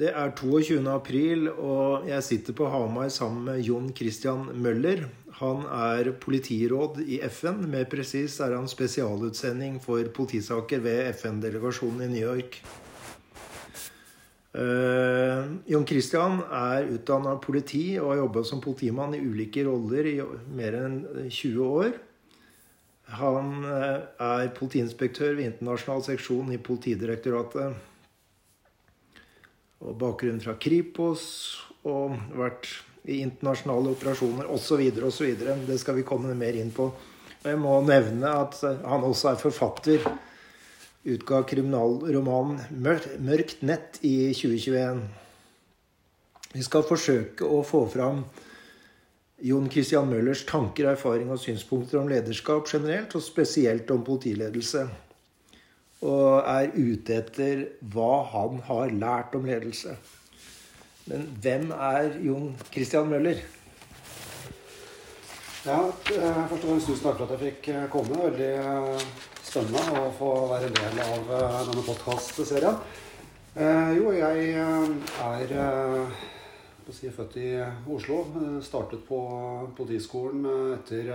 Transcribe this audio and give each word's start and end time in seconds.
Det 0.00 0.08
er 0.08 0.30
22. 0.32 0.78
april, 0.88 1.50
og 1.52 2.06
jeg 2.08 2.24
sitter 2.24 2.54
på 2.56 2.64
Hamar 2.72 3.10
sammen 3.12 3.42
med 3.44 3.58
Jon 3.60 3.90
Christian 3.92 4.46
Møller. 4.64 5.02
Han 5.36 5.66
er 5.68 6.14
politiråd 6.16 7.02
i 7.04 7.18
FN. 7.28 7.60
Mer 7.68 7.84
presis 7.92 8.38
er 8.40 8.54
han 8.56 8.70
spesialutsending 8.72 9.76
for 9.84 10.08
politisaker 10.16 10.80
ved 10.80 11.12
FN-delegasjonen 11.18 12.06
i 12.06 12.08
New 12.14 12.24
York. 12.24 12.56
Uh, 14.56 15.60
Jon 15.68 15.84
Christian 15.88 16.40
er 16.40 16.88
utdanna 16.96 17.36
politi 17.40 17.84
og 18.00 18.14
har 18.14 18.24
jobba 18.24 18.46
som 18.48 18.64
politimann 18.64 19.12
i 19.16 19.20
ulike 19.20 19.68
roller 19.68 20.08
i 20.08 20.18
mer 20.56 20.80
enn 20.80 20.98
20 21.28 21.68
år. 21.68 21.94
Han 23.20 23.54
uh, 23.68 24.08
er 24.24 24.52
politiinspektør 24.56 25.36
ved 25.36 25.52
internasjonal 25.52 26.04
seksjon 26.08 26.52
i 26.56 26.62
Politidirektoratet 26.64 27.91
og 29.82 29.96
bakgrunn 29.98 30.40
fra 30.42 30.54
Kripos 30.60 31.24
og 31.88 32.14
vært 32.38 32.68
i 33.10 33.18
internasjonale 33.24 33.96
operasjoner 33.96 34.50
osv. 34.54 34.84
osv. 35.02 35.32
Det 35.66 35.78
skal 35.80 35.98
vi 35.98 36.06
komme 36.06 36.34
mer 36.38 36.58
inn 36.58 36.70
på. 36.74 36.86
Og 37.42 37.48
jeg 37.50 37.58
må 37.58 37.74
nevne 37.82 38.30
at 38.44 38.60
han 38.62 39.06
også 39.08 39.32
er 39.32 39.40
forfatter. 39.42 40.06
Utga 41.02 41.42
kriminalromanen 41.42 42.60
'Mørkt 42.70 43.64
nett' 43.66 43.98
i 44.06 44.30
2021. 44.30 45.02
Vi 46.52 46.62
skal 46.62 46.86
forsøke 46.86 47.42
å 47.42 47.64
få 47.66 47.88
fram 47.90 48.22
Jon 49.42 49.66
Christian 49.70 50.06
Møllers 50.06 50.44
tanker, 50.46 50.92
erfaring 50.92 51.32
og 51.34 51.40
synspunkter 51.42 51.98
om 51.98 52.06
lederskap 52.06 52.68
generelt, 52.70 53.16
og 53.16 53.22
spesielt 53.24 53.90
om 53.90 54.04
politiledelse 54.06 54.86
og 56.02 56.42
er 56.50 56.72
ute 56.74 57.20
etter 57.20 57.66
hva 57.94 58.24
han 58.32 58.60
har 58.66 58.94
lært 58.94 59.36
om 59.38 59.46
ledelse. 59.46 59.94
Men 61.06 61.26
hvem 61.42 61.70
er 61.74 62.16
Jon 62.22 62.52
Christian 62.70 63.10
Møller? 63.10 63.42
Ja, 65.62 65.78
eh, 65.86 66.48
Først 66.50 66.64
og 66.64 66.68
fremst 66.70 66.88
tusen 66.90 67.04
takk 67.04 67.20
for 67.20 67.24
at 67.28 67.32
jeg 67.36 67.52
fikk 67.52 67.68
eh, 67.70 67.84
komme. 67.90 68.18
Veldig 68.18 68.50
eh, 68.58 69.04
spennende 69.46 70.00
å 70.00 70.08
få 70.18 70.30
være 70.50 70.70
en 70.70 70.78
del 70.78 71.00
av 71.04 71.32
denne 71.68 71.84
podkastserien. 71.86 72.80
Jo, 73.52 74.08
jeg 74.16 74.54
er 74.56 75.50
si, 76.88 77.10
født 77.12 77.36
i 77.36 77.50
Oslo. 77.92 78.22
Startet 78.64 79.04
på 79.06 79.18
Politiskolen 79.76 80.46
etter 80.78 81.12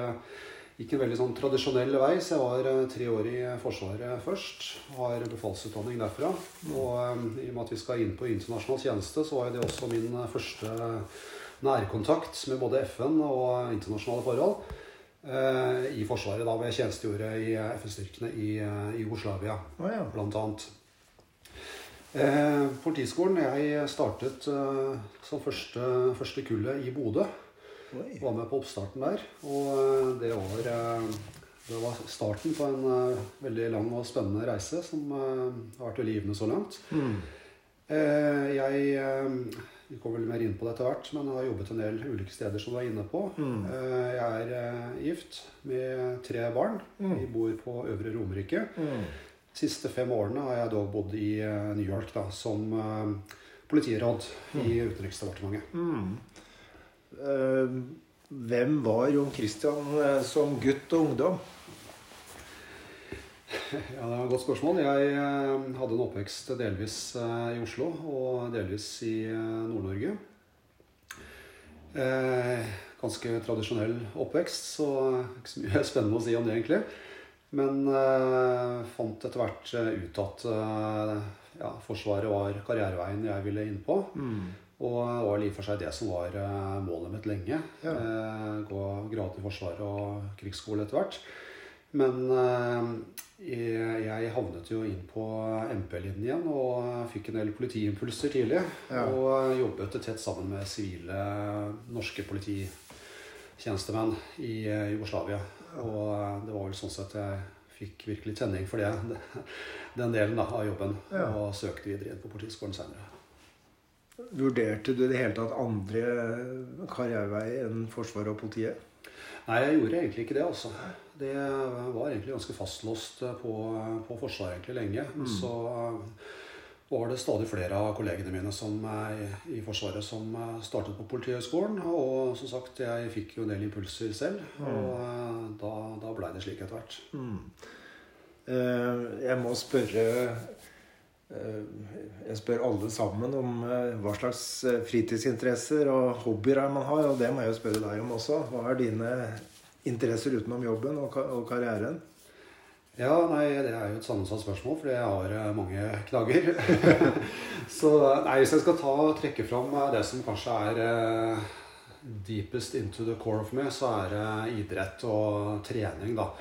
gikk 0.77 0.93
en 0.93 1.01
veldig 1.01 1.17
sånn 1.19 1.35
tradisjonell 1.37 1.95
vei. 1.97 2.13
Så 2.21 2.35
jeg 2.35 2.43
var 2.43 2.69
eh, 2.71 2.83
tre 2.91 3.09
år 3.11 3.29
i 3.31 3.37
Forsvaret 3.61 4.23
først. 4.25 4.67
Har 4.97 5.25
befalsutdanning 5.31 5.99
derfra. 6.01 6.31
Og 6.73 6.91
um, 7.17 7.29
i 7.41 7.49
og 7.49 7.55
med 7.55 7.63
at 7.65 7.73
vi 7.73 7.81
skal 7.81 8.03
inn 8.03 8.15
på 8.19 8.29
internasjonal 8.29 8.83
tjeneste, 8.83 9.25
så 9.25 9.41
var 9.41 9.53
det 9.53 9.63
også 9.65 9.89
min 9.91 10.09
eh, 10.13 10.31
første 10.33 10.73
nærkontakt 11.65 12.43
med 12.51 12.61
både 12.61 12.83
FN 12.85 13.17
og 13.25 13.73
internasjonale 13.73 14.25
forhold. 14.25 14.59
I 15.27 16.03
Forsvaret, 16.07 16.45
da 16.45 16.53
hvor 16.53 16.67
jeg 16.69 16.75
tjenestegjorde 16.77 17.31
i 17.41 17.55
FN-styrkene 17.57 18.29
i, 18.37 18.51
i 18.61 19.01
Jugoslavia, 19.01 19.57
oh, 19.81 19.87
ja. 19.89 20.05
blant 20.13 20.37
annet. 20.39 20.67
Uh, 22.17 22.69
politiskolen 22.81 23.37
Jeg 23.41 23.89
startet 23.91 24.47
eh, 24.47 24.93
som 25.27 25.41
første, 25.43 26.13
første 26.17 26.41
kullet 26.47 26.87
i 26.87 26.93
Bodø. 26.95 27.25
Oi. 27.95 28.17
Var 28.21 28.33
med 28.35 28.49
på 28.49 28.59
oppstarten 28.59 29.03
der. 29.03 29.23
Og 29.47 29.69
eh, 29.79 30.09
det 30.23 30.33
var, 30.35 30.69
eh, 30.73 31.07
det 31.69 31.79
var 31.79 32.01
starten 32.11 32.55
på 32.57 32.67
en 32.67 32.83
eh, 32.91 33.23
veldig 33.45 33.71
lang 33.77 33.87
og 33.95 34.05
spennende 34.07 34.47
reise 34.49 34.81
som 34.83 35.07
har 35.15 35.47
vært 35.79 36.03
veldig 36.03 36.17
givende 36.17 36.37
så 36.37 36.51
langt. 36.51 36.79
Mm. 36.91 37.17
Jeg 37.87 39.27
vi 39.87 39.95
kommer 40.03 40.19
vel 40.19 40.27
mer 40.27 40.41
inn 40.43 40.57
på 40.59 40.65
det 40.67 40.73
etter 40.73 40.89
hvert, 40.89 41.09
men 41.15 41.29
jeg 41.29 41.37
har 41.37 41.45
jobbet 41.45 41.69
en 41.71 41.77
del 41.79 41.99
ulike 42.03 42.33
steder 42.35 42.59
som 42.59 42.73
du 42.73 42.79
er 42.81 42.89
inne 42.89 43.05
på. 43.07 43.21
Mm. 43.39 43.61
Jeg 44.17 44.57
er 44.57 44.97
gift 44.99 45.37
med 45.69 46.17
tre 46.27 46.41
barn. 46.51 46.81
Mm. 46.99 47.13
Vi 47.21 47.29
bor 47.31 47.53
på 47.61 47.75
Øvre 47.93 48.11
Romerike. 48.11 48.65
Mm. 48.75 49.05
De 49.07 49.61
siste 49.61 49.87
fem 49.93 50.11
årene 50.11 50.43
har 50.49 50.59
jeg 50.59 50.73
dog 50.73 50.89
bodd 50.91 51.15
i 51.15 51.37
New 51.79 51.87
York 51.87 52.11
da, 52.17 52.25
som 52.35 52.67
politiråd 53.71 54.27
i 54.59 54.65
mm. 54.75 54.91
Utenriksdepartementet. 54.91 56.36
Eh, 57.17 57.69
hvem 58.29 58.81
var 58.85 59.09
Jon 59.09 59.31
Christian 59.33 59.93
eh, 60.01 60.19
som 60.25 60.57
gutt 60.61 60.91
og 60.93 61.11
ungdom? 61.11 61.37
Ja, 63.71 64.03
Det 64.03 64.09
var 64.11 64.25
et 64.25 64.33
godt 64.33 64.43
spørsmål. 64.43 64.81
Jeg 64.83 65.13
eh, 65.13 65.53
hadde 65.79 65.95
en 65.95 66.03
oppvekst 66.05 66.51
delvis 66.59 66.97
i 67.17 67.61
Oslo 67.63 67.89
og 68.05 68.53
delvis 68.53 68.89
i 69.07 69.15
Nord-Norge. 69.31 70.17
Ganske 72.97 73.39
tradisjonell 73.45 73.95
oppvekst, 74.19 74.71
så 74.77 74.87
ikke 75.39 75.51
så 75.53 75.63
mye 75.63 75.83
spennende 75.89 76.19
å 76.19 76.23
si 76.23 76.37
om 76.37 76.45
det, 76.45 76.59
egentlig. 76.59 76.81
Men 77.57 77.87
fant 78.93 79.23
etter 79.23 79.39
hvert 79.39 79.71
ut 79.71 80.19
at 80.21 80.43
ja, 81.57 81.71
Forsvaret 81.85 82.29
var 82.29 82.57
karriereveien 82.67 83.23
jeg 83.25 83.45
ville 83.47 83.65
inn 83.65 83.79
på. 83.85 84.01
Mm. 84.19 84.66
Og 84.77 84.97
det 85.09 85.25
var 85.25 85.41
i 85.41 85.49
og 85.49 85.55
for 85.57 85.65
seg 85.65 85.79
det 85.81 85.91
som 85.95 86.11
var 86.13 86.35
eh, 86.37 86.73
målet 86.85 87.15
mitt 87.15 87.27
lenge. 87.29 87.57
Ja. 87.81 87.93
Eh, 87.93 88.57
gå 88.69 88.81
grad 89.09 89.39
i 89.39 89.45
Forsvaret 89.45 89.81
og 89.81 90.27
krigsskole 90.37 90.85
etter 90.85 90.99
hvert. 90.99 91.17
Men 91.97 92.29
eh, 92.29 92.85
jeg 93.47 94.33
havnet 94.35 94.69
jo 94.69 94.83
inn 94.85 95.01
på 95.09 95.25
MP-linjen 95.71 96.45
og 96.51 97.07
fikk 97.09 97.31
en 97.31 97.39
del 97.41 97.55
politiimpulser 97.57 98.35
tidlig. 98.37 98.61
Ja. 98.91 99.07
Og 99.09 99.57
jobbet 99.57 99.97
tett 99.97 100.21
sammen 100.21 100.53
med 100.53 100.69
sivile 100.69 101.17
norske 101.89 102.27
polititjenestemenn 102.29 104.13
i 104.45 104.67
Jugoslavia. 104.93 105.41
Og 105.81 106.45
det 106.45 106.53
var 106.53 106.69
vel 106.69 106.77
sånn 106.77 106.93
sett 106.93 107.17
jeg 107.17 107.41
fikk 107.77 108.09
virkelig 108.13 108.37
tenning 108.37 108.65
for 108.69 108.81
det, 108.81 108.93
den 109.99 110.13
delen 110.13 110.37
da, 110.37 110.45
av 110.45 110.69
jobben. 110.69 110.97
Ja. 111.09 111.31
Og 111.33 111.55
søkte 111.57 111.89
videre 111.89 112.13
inn 112.13 112.21
på 112.21 112.29
Politiskolen 112.29 112.77
seinere. 112.77 113.16
Vurderte 114.17 114.95
du 114.97 115.03
i 115.05 115.09
det 115.11 115.19
hele 115.19 115.35
tatt 115.37 115.53
andre 115.61 116.03
karriereveier 116.89 117.67
enn 117.67 117.85
Forsvaret 117.91 118.33
og 118.33 118.39
politiet? 118.41 118.81
Nei, 119.47 119.61
jeg 119.61 119.77
gjorde 119.77 119.99
egentlig 119.99 120.25
ikke 120.25 120.37
det. 120.39 120.45
altså. 120.47 120.71
Det 121.17 121.35
var 121.37 122.09
egentlig 122.09 122.33
ganske 122.33 122.55
fastlåst 122.57 123.21
på, 123.43 123.53
på 124.07 124.17
Forsvaret 124.19 124.57
egentlig 124.57 124.75
lenge. 124.79 125.05
Mm. 125.15 125.29
Så 125.37 125.53
var 126.89 127.11
det 127.11 127.19
stadig 127.21 127.47
flere 127.51 127.77
av 127.77 127.93
kollegene 127.95 128.33
mine 128.33 128.51
som 128.55 128.81
i 129.53 129.61
Forsvaret 129.63 130.03
som 130.03 130.33
startet 130.65 130.97
på 130.97 131.07
Politihøgskolen. 131.13 131.79
Og 131.85 132.35
som 132.41 132.51
sagt, 132.57 132.81
jeg 132.83 133.13
fikk 133.13 133.37
jo 133.37 133.45
en 133.45 133.53
del 133.53 133.67
impulser 133.69 134.17
selv. 134.17 134.41
Mm. 134.57 134.67
Og 134.73 135.57
da, 135.61 135.73
da 136.03 136.17
blei 136.17 136.33
det 136.33 136.43
slik 136.47 136.65
etter 136.65 136.79
hvert. 136.79 137.01
Mm. 137.13 137.41
Eh, 138.47 139.03
jeg 139.29 139.41
må 139.45 139.53
spørre 139.59 140.07
Eh, 140.09 140.56
jeg 141.27 142.39
spør 142.39 142.61
alle 142.63 142.89
sammen 142.91 143.33
om 143.35 143.63
eh, 143.67 143.95
hva 143.99 144.13
slags 144.15 144.41
eh, 144.67 144.79
fritidsinteresser 144.87 145.89
og 145.91 146.21
hobbyer 146.23 146.61
man 146.71 146.87
har. 146.87 147.09
Og 147.11 147.19
det 147.19 147.31
må 147.33 147.43
jeg 147.43 147.51
jo 147.51 147.57
spørre 147.59 147.83
deg 147.83 148.03
om 148.03 148.13
også. 148.15 148.41
Hva 148.51 148.63
er 148.71 148.79
dine 148.79 149.09
interesser 149.87 150.37
utenom 150.39 150.63
jobben 150.63 150.99
og 151.03 151.43
karrieren? 151.49 151.99
Ja, 152.97 153.13
nei, 153.29 153.43
Det 153.61 153.75
er 153.75 153.91
jo 153.91 153.99
et 153.99 154.07
sammensatt 154.07 154.41
spørsmål, 154.41 154.79
fordi 154.79 154.95
jeg 154.95 155.03
har 155.05 155.53
mange 155.53 155.89
knagger. 156.07 156.47
så 157.79 157.91
nei, 158.25 158.39
Hvis 158.41 158.55
jeg 158.55 158.63
skal 158.63 158.79
ta 158.79 158.95
trekke 159.19 159.45
fram 159.45 159.75
det 159.93 160.01
som 160.07 160.23
kanskje 160.25 160.55
er 160.71 161.35
deepest 162.25 162.73
into 162.79 163.05
the 163.05 163.17
core 163.21 163.43
of 163.43 163.51
me, 163.53 163.67
så 163.69 163.91
er 163.99 164.15
det 164.15 164.61
idrett 164.63 165.03
og 165.05 165.59
trening, 165.67 166.15
da. 166.17 166.31